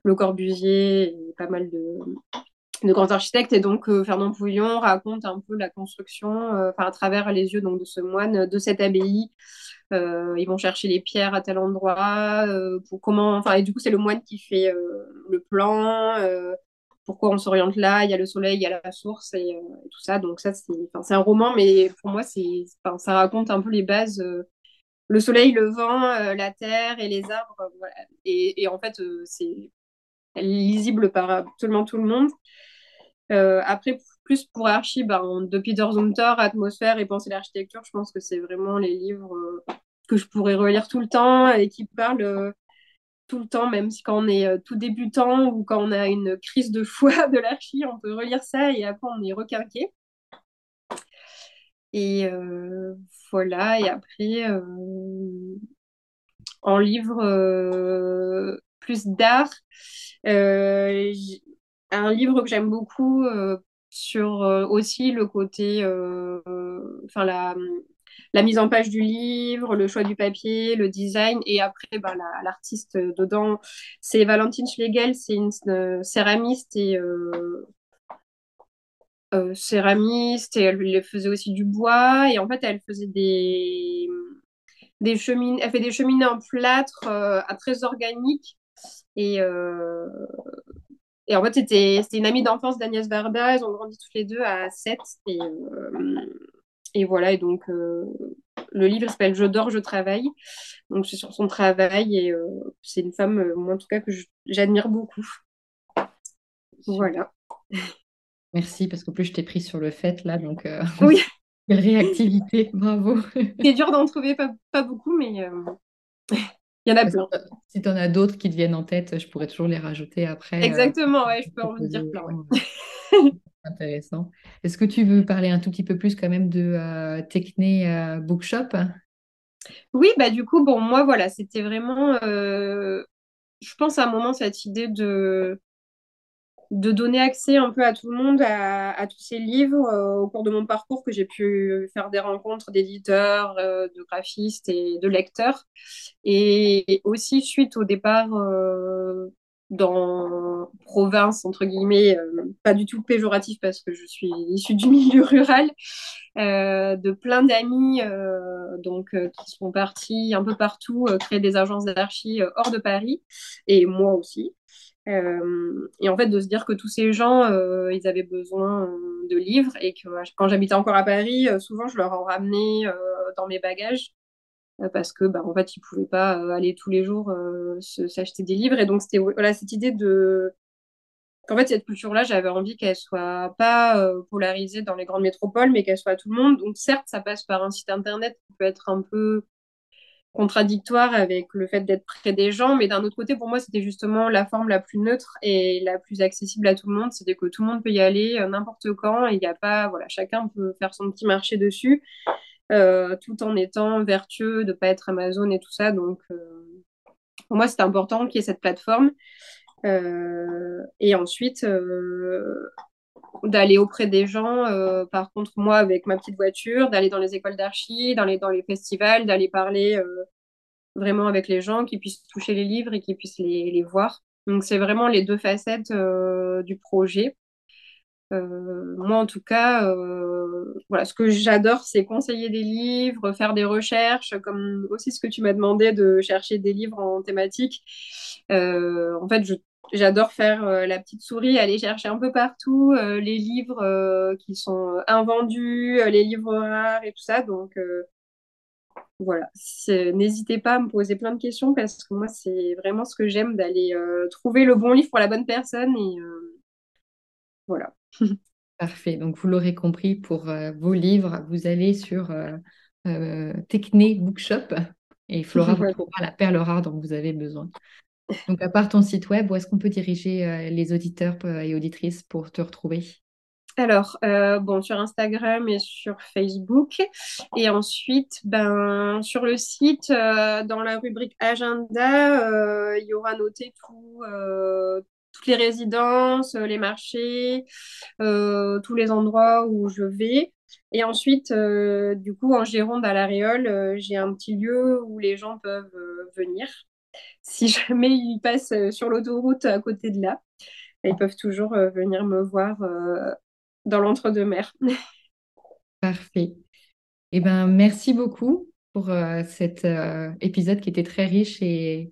Le 0.03 0.15
Corbusier 0.15 1.13
et 1.13 1.33
pas 1.37 1.47
mal 1.49 1.69
de, 1.69 1.99
de 2.84 2.93
grands 2.93 3.11
architectes. 3.11 3.53
Et 3.53 3.59
donc, 3.59 3.86
Fernand 4.03 4.32
Pouillon 4.32 4.80
raconte 4.80 5.25
un 5.25 5.39
peu 5.47 5.55
la 5.57 5.69
construction, 5.69 6.30
enfin, 6.30 6.86
à 6.86 6.91
travers 6.91 7.32
les 7.32 7.53
yeux 7.53 7.61
donc, 7.61 7.80
de 7.80 7.86
ce 7.86 8.01
moine, 8.01 8.47
de 8.47 8.59
cette 8.59 8.82
abbaye. 8.82 9.32
ils 9.91 10.45
vont 10.47 10.57
chercher 10.57 10.88
les 10.88 11.01
pierres 11.01 11.34
à 11.34 11.41
tel 11.41 11.57
endroit, 11.57 12.45
pour 12.89 13.01
comment, 13.01 13.38
enfin, 13.38 13.53
et 13.53 13.63
du 13.63 13.73
coup, 13.73 13.80
c'est 13.80 13.89
le 13.89 13.97
moine 13.97 14.21
qui 14.23 14.39
fait 14.39 14.73
le 15.30 15.39
plan, 15.41 16.15
pourquoi 17.09 17.32
on 17.32 17.39
s'oriente 17.39 17.75
là, 17.75 18.05
il 18.05 18.11
y 18.11 18.13
a 18.13 18.17
le 18.17 18.27
soleil, 18.27 18.57
il 18.57 18.61
y 18.61 18.67
a 18.67 18.82
la 18.84 18.91
source 18.91 19.34
et, 19.34 19.55
euh, 19.55 19.61
tout 19.91 19.99
ça. 19.99 20.19
Donc 20.19 20.39
ça, 20.39 20.53
c'est 20.53 21.13
un 21.15 21.19
roman, 21.19 21.55
mais 21.55 21.91
pour 22.01 22.11
moi, 22.11 22.21
c'est 22.21 22.65
ça 22.99 23.13
raconte 23.15 23.49
un 23.49 23.61
peu 23.61 23.71
les 23.71 23.82
bases. 23.82 24.19
Euh, 24.19 24.43
le 25.07 25.19
soleil, 25.19 25.51
le 25.53 25.69
vent, 25.71 26.03
euh, 26.03 26.36
la 26.36 26.51
terre 26.51 26.99
et 26.99 27.09
les 27.09 27.23
arbres. 27.32 27.71
Voilà. 27.80 27.95
Et, 28.25 28.61
et, 28.61 28.67
en 28.67 28.80
fait, 28.80 29.01
c'est 29.25 29.71
lisible 30.36 31.11
par 31.11 31.32
absolument 31.32 31.86
tout 31.86 31.97
le 31.97 32.03
monde. 32.03 32.30
Après, 33.30 33.97
plus 34.23 34.45
pour 34.45 34.67
Archie, 34.67 35.03
ben, 35.03 35.41
de 35.41 35.57
Peter 35.59 35.88
Zumthor, 35.91 36.39
Atmosphère 36.39 36.99
et 36.99 37.05
Penser 37.05 37.30
l'architecture, 37.30 37.82
je 37.86 37.91
pense 37.91 38.11
que 38.11 38.19
c'est 38.19 38.39
vraiment 38.39 38.77
les 38.77 38.95
livres 38.95 39.36
que 40.07 40.17
je 40.17 40.27
pourrais 40.27 40.55
relire 40.55 40.88
tout 40.88 40.99
le 40.99 41.07
temps 41.07 41.51
et 41.51 41.69
qui 41.69 41.86
parlent 41.86 42.53
tout 43.30 43.39
le 43.39 43.47
temps, 43.47 43.69
même 43.69 43.91
si 43.91 44.03
quand 44.03 44.17
on 44.25 44.27
est 44.27 44.45
euh, 44.47 44.57
tout 44.65 44.75
débutant 44.75 45.45
ou 45.47 45.63
quand 45.63 45.82
on 45.82 45.91
a 45.93 46.07
une 46.07 46.38
crise 46.39 46.71
de 46.71 46.84
foi 46.84 47.11
de 47.30 47.39
l'archi, 47.39 47.84
on 47.86 47.99
peut 47.99 48.13
relire 48.13 48.43
ça 48.43 48.71
et 48.71 48.84
après 48.84 49.07
on 49.17 49.23
est 49.23 49.34
requinqué. 49.34 49.93
Et 51.93 52.25
euh, 52.25 52.95
voilà, 53.32 53.80
et 53.80 53.89
après, 53.89 54.49
euh, 54.49 54.61
en 56.61 56.77
livre 56.80 58.57
plus 58.80 59.05
d'art, 59.07 59.49
un 61.91 62.13
livre 62.13 62.41
que 62.41 62.47
j'aime 62.47 62.69
beaucoup 62.69 63.25
sur 63.89 64.41
aussi 64.69 65.11
le 65.11 65.25
côté, 65.25 65.83
enfin 67.05 67.25
la 68.33 68.43
mise 68.43 68.59
en 68.59 68.69
page 68.69 68.89
du 68.89 69.01
livre, 69.01 69.75
le 69.75 69.87
choix 69.87 70.03
du 70.03 70.15
papier, 70.15 70.75
le 70.75 70.89
design. 70.89 71.39
Et 71.45 71.61
après, 71.61 71.99
bah, 71.99 72.15
l'artiste 72.43 72.97
dedans, 72.97 73.59
c'est 74.01 74.25
Valentine 74.25 74.67
Schlegel, 74.67 75.15
c'est 75.15 75.35
une 75.35 75.51
euh, 75.67 76.03
céramiste 76.03 76.75
et 76.75 76.97
euh, 76.97 77.65
euh, 79.33 79.53
céramiste 79.53 80.57
et 80.57 80.63
elle, 80.63 81.03
faisait 81.03 81.29
aussi 81.29 81.53
du 81.53 81.65
bois. 81.65 82.31
Et 82.31 82.39
en 82.39 82.47
fait, 82.47 82.59
elle 82.63 82.81
faisait 82.81 83.07
des, 83.07 84.07
des 85.01 85.17
cheminées, 85.17 85.61
elle 85.63 85.71
fait 85.71 85.79
des 85.79 85.91
cheminées 85.91 86.25
en 86.25 86.39
plâtre 86.39 87.09
très 87.59 87.83
organiques. 87.83 88.57
Et, 89.15 89.39
et 91.30 91.36
en 91.36 91.43
fait, 91.43 91.53
c'était 91.53 92.01
une 92.11 92.25
amie 92.25 92.43
d'enfance 92.43 92.77
d'Agnès 92.77 93.07
Varda. 93.07 93.55
Elles 93.55 93.63
ont 93.63 93.71
grandi 93.71 93.97
toutes 93.97 94.13
les 94.15 94.25
deux 94.25 94.41
à 94.41 94.69
7. 94.69 94.97
Et, 95.27 95.38
et 96.93 97.05
voilà, 97.05 97.32
et 97.32 97.38
donc 97.38 97.69
euh, 97.69 98.05
le 98.71 98.88
livre 98.88 99.09
s'appelle 99.09 99.36
Je 99.36 99.45
dors, 99.45 99.69
je 99.69 99.80
travaille. 99.80 100.27
Donc 100.89 101.05
c'est 101.05 101.17
sur 101.17 101.34
son 101.34 101.47
travail 101.47 102.17
et 102.17 102.32
euh, 102.32 102.45
c'est 102.82 103.01
une 103.01 103.13
femme, 103.13 103.39
euh, 103.39 103.55
moi 103.55 103.75
en 103.75 103.77
tout 103.77 103.88
cas, 103.88 103.99
que 103.99 104.11
j'admire 104.47 104.89
beaucoup. 104.89 105.25
Voilà. 106.88 107.32
Merci, 108.53 108.88
parce 108.88 109.03
qu'en 109.03 109.11
plus 109.11 109.25
je 109.25 109.34
t'ai 109.34 109.43
pris 109.43 109.61
sur 109.61 109.80
le 109.80 109.91
fait 109.91 110.23
là, 110.23 110.38
donc 110.38 110.67
oui. 111.01 111.21
quelle 111.67 111.80
réactivité, 111.80 112.71
bravo. 112.73 113.17
C'est 113.63 113.73
dur 113.73 113.91
d'en 113.91 114.05
trouver 114.05 114.36
pas, 114.36 114.51
pas 114.71 114.84
beaucoup, 114.84 115.15
mais 115.15 115.47
il 116.86 116.89
y 116.89 116.93
en 116.93 116.97
a 116.97 117.05
plein. 117.05 117.27
Si 117.67 117.82
tu 117.82 117.89
en 117.89 117.95
as 117.95 118.07
d'autres 118.07 118.38
qui 118.38 118.49
te 118.49 118.55
viennent 118.55 118.75
en 118.75 118.84
tête, 118.84 119.19
je 119.19 119.27
pourrais 119.27 119.47
toujours 119.47 119.67
les 119.67 119.77
rajouter 119.77 120.25
après. 120.25 120.63
Exactement, 120.63 121.25
ouais, 121.27 121.43
je 121.43 121.49
peux 121.51 121.63
en 121.63 121.75
dire 121.75 122.03
plein. 122.11 122.25
Intéressant. 123.63 124.32
Est-ce 124.63 124.77
que 124.77 124.86
tu 124.86 125.03
veux 125.03 125.25
parler 125.25 125.49
un 125.49 125.59
tout 125.59 125.69
petit 125.69 125.84
peu 125.84 125.97
plus 125.97 126.15
quand 126.15 126.30
même 126.30 126.49
de 126.49 126.73
euh, 126.75 127.21
euh 127.21 128.19
Bookshop? 128.19 128.69
Oui, 129.93 130.09
bah 130.17 130.30
du 130.30 130.45
coup, 130.45 130.63
bon, 130.63 130.80
moi, 130.80 131.03
voilà, 131.03 131.30
c'était 131.30 131.61
vraiment, 131.61 132.17
euh, 132.23 133.03
je 133.61 133.75
pense 133.75 133.99
à 133.99 134.07
un 134.07 134.11
moment, 134.11 134.34
cette 134.34 134.65
idée 134.65 134.88
de, 134.88 135.61
de 136.72 136.91
donner 136.91 137.20
accès 137.20 137.57
un 137.57 137.72
peu 137.72 137.84
à 137.84 137.93
tout 137.93 138.11
le 138.11 138.17
monde 138.17 138.41
à, 138.41 139.07
tous 139.07 139.20
ces 139.20 139.39
livres 139.39 139.86
euh, 139.88 140.17
au 140.20 140.28
cours 140.30 140.43
de 140.43 140.51
mon 140.51 140.65
parcours, 140.65 141.03
que 141.03 141.11
j'ai 141.11 141.26
pu 141.26 141.89
faire 141.93 142.09
des 142.09 142.20
rencontres 142.20 142.72
d'éditeurs, 142.72 143.55
de 143.55 144.03
graphistes 144.03 144.70
et 144.70 144.99
de 144.99 145.07
lecteurs. 145.07 145.65
Et 146.24 147.01
aussi 147.03 147.41
suite 147.41 147.78
au 147.78 147.84
départ 147.84 148.30
dans 149.70 150.72
province, 150.86 151.45
entre 151.45 151.65
guillemets, 151.65 152.17
euh, 152.17 152.55
pas 152.63 152.74
du 152.74 152.86
tout 152.86 153.03
péjoratif 153.03 153.59
parce 153.61 153.82
que 153.82 153.93
je 153.93 154.05
suis 154.05 154.30
issue 154.49 154.76
du 154.76 154.88
milieu 154.89 155.24
rural, 155.24 155.70
euh, 156.38 156.95
de 156.95 157.11
plein 157.11 157.43
d'amis 157.43 158.01
euh, 158.01 158.78
donc 158.80 159.11
qui 159.11 159.51
sont 159.51 159.72
partis 159.72 160.34
un 160.34 160.43
peu 160.43 160.55
partout 160.55 161.05
créer 161.20 161.39
des 161.39 161.55
agences 161.55 161.86
d'archi 161.86 162.41
hors 162.55 162.72
de 162.72 162.78
Paris 162.78 163.22
et 163.67 163.86
moi 163.86 164.13
aussi. 164.13 164.53
Et 165.10 166.10
en 166.10 166.18
fait, 166.18 166.28
de 166.28 166.39
se 166.39 166.47
dire 166.47 166.66
que 166.66 166.74
tous 166.74 166.88
ces 166.88 167.14
gens, 167.14 167.47
ils 167.89 168.07
avaient 168.07 168.24
besoin 168.24 168.89
de 169.30 169.38
livres 169.38 169.74
et 169.82 169.93
que 169.93 170.10
quand 170.38 170.47
j'habitais 170.47 170.76
encore 170.76 170.95
à 170.95 171.03
Paris, 171.03 171.47
souvent 171.60 171.88
je 171.88 171.97
leur 171.97 172.14
en 172.14 172.24
ramenais 172.24 172.84
dans 173.38 173.47
mes 173.47 173.60
bagages 173.60 174.14
euh, 174.82 174.89
parce 174.89 175.12
que 175.14 175.26
bah, 175.26 175.41
en 175.43 175.53
fait 175.53 175.76
ils 175.76 175.82
pouvaient 175.82 176.05
pas 176.05 176.39
euh, 176.39 176.51
aller 176.51 176.76
tous 176.76 176.89
les 176.89 177.03
jours 177.03 177.32
euh, 177.32 177.80
s'acheter 177.82 178.43
des 178.43 178.55
livres. 178.55 178.80
Et 178.80 178.86
donc 178.86 179.01
c'était 179.01 179.18
voilà 179.18 179.53
cette 179.53 179.72
idée 179.72 179.91
de 179.91 180.53
qu'en 181.47 181.57
fait 181.57 181.68
cette 181.68 181.86
culture 181.86 182.14
là 182.14 182.24
j'avais 182.24 182.49
envie 182.49 182.78
qu'elle 182.78 182.95
soit 182.95 183.55
pas 183.57 184.12
polarisée 184.30 184.82
dans 184.84 184.95
les 184.95 185.05
grandes 185.05 185.24
métropoles 185.24 185.72
mais 185.72 185.84
qu'elle 185.84 185.97
soit 185.97 186.14
à 186.14 186.16
tout 186.16 186.30
le 186.30 186.36
monde. 186.41 186.57
Donc 186.60 186.78
certes 186.78 187.05
ça 187.07 187.22
passe 187.22 187.43
par 187.43 187.64
un 187.64 187.72
site 187.72 187.89
internet 187.89 188.38
qui 188.47 188.53
peut 188.53 188.66
être 188.66 188.89
un 188.89 189.01
peu 189.01 189.45
contradictoire 190.39 191.13
avec 191.13 191.49
le 191.53 191.67
fait 191.67 191.81
d'être 191.81 192.05
près 192.05 192.31
des 192.31 192.53
gens, 192.53 192.77
mais 192.77 192.87
d'un 192.87 193.03
autre 193.03 193.17
côté, 193.17 193.35
pour 193.35 193.49
moi, 193.49 193.59
c'était 193.59 193.81
justement 193.81 194.29
la 194.29 194.45
forme 194.45 194.69
la 194.69 194.79
plus 194.79 194.97
neutre 194.97 195.33
et 195.41 195.81
la 195.83 195.99
plus 195.99 196.21
accessible 196.21 196.65
à 196.69 196.75
tout 196.75 196.87
le 196.87 196.95
monde. 196.95 197.11
C'était 197.11 197.35
que 197.35 197.47
tout 197.47 197.61
le 197.61 197.67
monde 197.67 197.83
peut 197.83 197.89
y 197.89 197.99
aller 197.99 198.37
euh, 198.39 198.47
n'importe 198.47 198.93
quand 198.93 199.27
et 199.27 199.33
il 199.33 199.39
n'y 199.39 199.45
a 199.47 199.53
pas, 199.53 199.89
voilà, 199.89 200.07
chacun 200.07 200.47
peut 200.47 200.77
faire 200.79 200.93
son 200.93 201.11
petit 201.11 201.25
marché 201.25 201.57
dessus, 201.57 202.03
euh, 202.71 203.17
tout 203.21 203.43
en 203.43 203.57
étant 203.57 204.01
vertueux, 204.05 204.63
de 204.63 204.71
pas 204.71 204.87
être 204.87 205.09
Amazon 205.09 205.51
et 205.51 205.59
tout 205.59 205.73
ça. 205.73 205.91
Donc, 205.91 206.21
euh, 206.31 206.85
pour 207.49 207.57
moi, 207.57 207.67
c'était 207.67 207.83
important 207.83 208.25
qu'il 208.25 208.39
y 208.39 208.39
ait 208.39 208.45
cette 208.45 208.61
plateforme. 208.61 209.11
et 209.83 211.15
ensuite, 211.15 211.65
d'aller 213.43 213.77
auprès 213.77 214.07
des 214.07 214.27
gens, 214.27 214.65
par 215.11 215.32
contre, 215.34 215.51
moi, 215.57 215.77
avec 215.77 216.05
ma 216.07 216.17
petite 216.17 216.36
voiture, 216.36 216.89
d'aller 216.89 217.09
dans 217.09 217.17
les 217.19 217.36
écoles 217.36 217.55
d'archi, 217.55 218.15
dans 218.15 218.25
les, 218.25 218.38
dans 218.38 218.49
les 218.49 218.63
festivals, 218.63 219.25
d'aller 219.25 219.49
parler 219.49 220.01
vraiment 220.95 221.27
avec 221.27 221.47
les 221.47 221.61
gens, 221.61 221.86
qui 221.86 221.99
puissent 221.99 222.23
toucher 222.34 222.53
les 222.53 222.65
livres 222.65 222.93
et 222.93 223.01
qui 223.01 223.15
puissent 223.15 223.39
les, 223.39 223.71
les 223.71 223.84
voir. 223.84 224.23
Donc, 224.47 224.63
c'est 224.63 224.77
vraiment 224.80 225.07
les 225.07 225.23
deux 225.23 225.38
facettes 225.38 225.91
du 226.65 226.77
projet. 226.77 227.38
moi, 228.32 229.17
en 229.17 229.25
tout 229.25 229.41
cas, 229.41 229.93
voilà, 230.89 231.05
ce 231.05 231.13
que 231.13 231.30
j'adore, 231.30 231.84
c'est 231.84 232.05
conseiller 232.05 232.49
des 232.49 232.63
livres, 232.63 233.34
faire 233.34 233.53
des 233.53 233.65
recherches, 233.65 234.36
comme 234.43 234.88
aussi 234.91 235.11
ce 235.11 235.19
que 235.19 235.27
tu 235.27 235.41
m'as 235.41 235.53
demandé 235.53 235.91
de 235.93 236.21
chercher 236.21 236.57
des 236.59 236.73
livres 236.73 236.99
en 236.99 237.21
thématique. 237.21 237.84
en 238.49 239.27
fait, 239.30 239.43
je 239.43 239.55
J'adore 239.93 240.31
faire 240.31 240.63
euh, 240.65 240.85
la 240.85 240.99
petite 240.99 241.21
souris, 241.21 241.57
aller 241.57 241.77
chercher 241.77 242.09
un 242.09 242.17
peu 242.17 242.31
partout 242.31 242.93
euh, 242.93 243.19
les 243.19 243.37
livres 243.37 243.81
euh, 243.81 244.35
qui 244.35 244.55
sont 244.55 245.01
invendus, 245.07 245.99
les 246.05 246.23
livres 246.23 246.55
rares 246.55 247.03
et 247.03 247.11
tout 247.11 247.23
ça. 247.23 247.41
Donc 247.41 247.77
voilà, 249.19 249.49
n'hésitez 249.87 250.59
pas 250.59 250.75
à 250.75 250.79
me 250.79 250.87
poser 250.87 251.15
plein 251.15 251.33
de 251.33 251.41
questions 251.41 251.73
parce 251.73 252.03
que 252.03 252.13
moi, 252.13 252.27
c'est 252.27 252.75
vraiment 252.75 253.03
ce 253.03 253.15
que 253.15 253.27
j'aime 253.27 253.55
d'aller 253.55 253.93
trouver 254.31 254.63
le 254.63 254.75
bon 254.75 254.93
livre 254.93 255.09
pour 255.09 255.19
la 255.19 255.27
bonne 255.27 255.45
personne. 255.45 255.95
Et 255.97 256.17
voilà. 257.67 257.93
Parfait. 258.77 259.17
Donc, 259.17 259.37
vous 259.37 259.49
l'aurez 259.49 259.75
compris, 259.75 260.15
pour 260.15 260.45
vos 260.77 260.93
livres, 260.93 261.45
vous 261.49 261.67
allez 261.67 261.93
sur 261.93 262.33
Techné 263.67 264.15
Bookshop 264.15 264.73
et 265.27 265.43
Flora 265.43 265.73
vous 265.75 265.91
trouvera 265.91 266.21
la 266.21 266.31
perle 266.31 266.57
rare 266.57 266.81
dont 266.81 266.97
vous 266.99 267.11
avez 267.11 267.33
besoin. 267.33 267.69
Donc, 268.47 268.61
à 268.61 268.69
part 268.69 268.89
ton 268.89 269.01
site 269.01 269.30
web, 269.30 269.49
où 269.49 269.55
est-ce 269.55 269.67
qu'on 269.67 269.77
peut 269.77 269.89
diriger 269.89 270.45
euh, 270.45 270.69
les 270.69 270.93
auditeurs 270.93 271.38
euh, 271.45 271.61
et 271.61 271.75
auditrices 271.75 272.23
pour 272.23 272.51
te 272.51 272.61
retrouver? 272.61 273.03
Alors, 273.77 274.17
euh, 274.25 274.59
bon, 274.59 274.82
sur 274.82 274.99
Instagram 274.99 275.67
et 275.69 275.80
sur 275.80 276.21
Facebook. 276.34 277.01
Et 277.55 277.69
ensuite, 277.69 278.41
ben, 278.43 279.21
sur 279.21 279.45
le 279.45 279.55
site, 279.57 280.09
dans 280.09 280.82
la 280.84 280.99
rubrique 280.99 281.36
agenda, 281.39 282.97
il 282.97 283.05
y 283.07 283.13
aura 283.13 283.36
noté 283.38 283.73
tout, 283.88 284.21
toutes 285.32 285.47
les 285.47 285.55
résidences, 285.55 286.55
les 286.55 286.77
marchés, 286.77 287.63
tous 288.19 288.95
les 288.95 289.11
endroits 289.11 289.65
où 289.67 289.88
je 289.88 290.03
vais. 290.03 290.51
Et 290.91 291.05
ensuite, 291.05 291.53
du 291.53 292.36
coup, 292.36 292.53
en 292.53 292.65
Gironde, 292.65 293.05
à 293.05 293.13
La 293.13 293.27
Réole, 293.27 293.97
j'ai 293.97 294.17
un 294.17 294.34
petit 294.34 294.57
lieu 294.57 295.01
où 295.05 295.19
les 295.19 295.38
gens 295.38 295.57
peuvent 295.59 295.89
venir 296.36 296.67
si 297.41 297.68
jamais 297.68 298.10
ils 298.10 298.39
passent 298.41 298.72
euh, 298.72 298.91
sur 298.91 299.10
l'autoroute 299.10 299.66
à 299.66 299.80
côté 299.80 300.12
de 300.12 300.22
là, 300.22 300.41
ils 301.03 301.16
peuvent 301.16 301.36
toujours 301.36 301.74
euh, 301.74 301.89
venir 301.89 302.26
me 302.26 302.41
voir 302.41 302.82
euh, 302.82 303.32
dans 303.86 303.99
l'entre-deux-mer. 303.99 304.74
Parfait. 306.01 306.53
Eh 307.32 307.41
ben, 307.41 307.68
merci 307.68 308.14
beaucoup 308.14 308.68
pour 308.93 309.12
cet 309.47 309.86
épisode 310.41 310.80
qui 310.82 310.89
était 310.89 311.03
très 311.03 311.26
riche 311.26 311.62
et, 311.62 312.10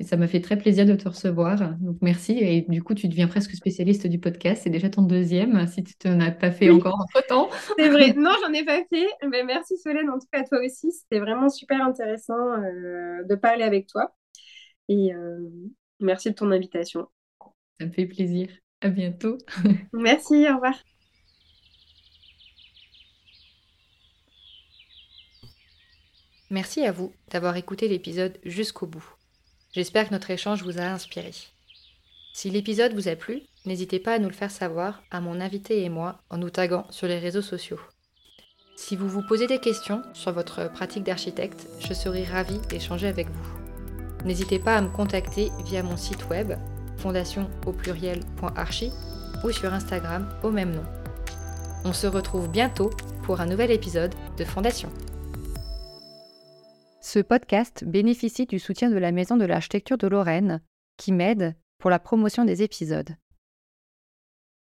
ça 0.00 0.16
m'a 0.16 0.26
fait 0.26 0.40
très 0.40 0.56
plaisir 0.56 0.86
de 0.86 0.94
te 0.94 1.06
recevoir. 1.06 1.74
Donc 1.78 1.98
merci. 2.00 2.32
Et 2.40 2.62
du 2.62 2.82
coup, 2.82 2.94
tu 2.94 3.06
deviens 3.06 3.28
presque 3.28 3.54
spécialiste 3.54 4.06
du 4.06 4.18
podcast. 4.18 4.62
C'est 4.64 4.70
déjà 4.70 4.88
ton 4.88 5.02
deuxième, 5.02 5.66
si 5.66 5.84
tu 5.84 6.08
n'en 6.08 6.20
as 6.20 6.30
pas 6.30 6.50
fait 6.50 6.70
encore 6.70 6.98
entre-temps. 6.98 7.50
C'est 7.78 7.90
vrai. 7.90 8.14
Non, 8.14 8.30
j'en 8.42 8.52
ai 8.54 8.64
pas 8.64 8.82
fait. 8.90 9.06
Mais 9.30 9.44
merci 9.44 9.76
Solène, 9.76 10.08
en 10.08 10.18
tout 10.18 10.26
cas 10.32 10.42
toi 10.42 10.58
aussi. 10.64 10.90
C'était 10.90 11.20
vraiment 11.20 11.50
super 11.50 11.84
intéressant 11.84 12.56
de 12.56 13.34
parler 13.34 13.62
avec 13.62 13.88
toi. 13.88 14.14
Et 14.90 15.14
euh, 15.14 15.48
merci 16.00 16.30
de 16.30 16.34
ton 16.34 16.50
invitation. 16.50 17.06
Ça 17.78 17.86
me 17.86 17.92
fait 17.92 18.06
plaisir. 18.06 18.48
À 18.80 18.88
bientôt. 18.88 19.38
merci, 19.92 20.48
au 20.50 20.54
revoir. 20.54 20.74
Merci 26.50 26.84
à 26.84 26.90
vous 26.90 27.12
d'avoir 27.30 27.56
écouté 27.56 27.86
l'épisode 27.86 28.36
jusqu'au 28.44 28.88
bout. 28.88 29.14
J'espère 29.72 30.08
que 30.08 30.12
notre 30.12 30.32
échange 30.32 30.64
vous 30.64 30.80
a 30.80 30.82
inspiré. 30.82 31.30
Si 32.32 32.50
l'épisode 32.50 32.92
vous 32.92 33.06
a 33.06 33.14
plu, 33.14 33.42
n'hésitez 33.66 34.00
pas 34.00 34.14
à 34.14 34.18
nous 34.18 34.28
le 34.28 34.34
faire 34.34 34.50
savoir 34.50 35.04
à 35.12 35.20
mon 35.20 35.40
invité 35.40 35.84
et 35.84 35.88
moi 35.88 36.20
en 36.30 36.38
nous 36.38 36.50
taguant 36.50 36.90
sur 36.90 37.06
les 37.06 37.20
réseaux 37.20 37.42
sociaux. 37.42 37.80
Si 38.74 38.96
vous 38.96 39.08
vous 39.08 39.22
posez 39.22 39.46
des 39.46 39.60
questions 39.60 40.02
sur 40.14 40.32
votre 40.32 40.72
pratique 40.72 41.04
d'architecte, 41.04 41.68
je 41.78 41.94
serai 41.94 42.24
ravie 42.24 42.58
d'échanger 42.68 43.06
avec 43.06 43.28
vous. 43.28 43.59
N'hésitez 44.24 44.58
pas 44.58 44.76
à 44.76 44.80
me 44.80 44.88
contacter 44.88 45.50
via 45.64 45.82
mon 45.82 45.96
site 45.96 46.28
web 46.28 46.52
fondation 46.98 47.48
ou 49.42 49.50
sur 49.50 49.72
Instagram 49.72 50.28
au 50.42 50.50
même 50.50 50.72
nom. 50.72 50.84
On 51.84 51.92
se 51.92 52.06
retrouve 52.06 52.50
bientôt 52.50 52.90
pour 53.22 53.40
un 53.40 53.46
nouvel 53.46 53.70
épisode 53.70 54.14
de 54.36 54.44
Fondation. 54.44 54.90
Ce 57.00 57.18
podcast 57.18 57.84
bénéficie 57.86 58.44
du 58.44 58.58
soutien 58.58 58.90
de 58.90 58.98
la 58.98 59.12
Maison 59.12 59.36
de 59.36 59.46
l'Architecture 59.46 59.96
de 59.96 60.06
Lorraine 60.06 60.60
qui 60.98 61.12
m'aide 61.12 61.56
pour 61.78 61.88
la 61.88 61.98
promotion 61.98 62.44
des 62.44 62.62
épisodes. 62.62 63.16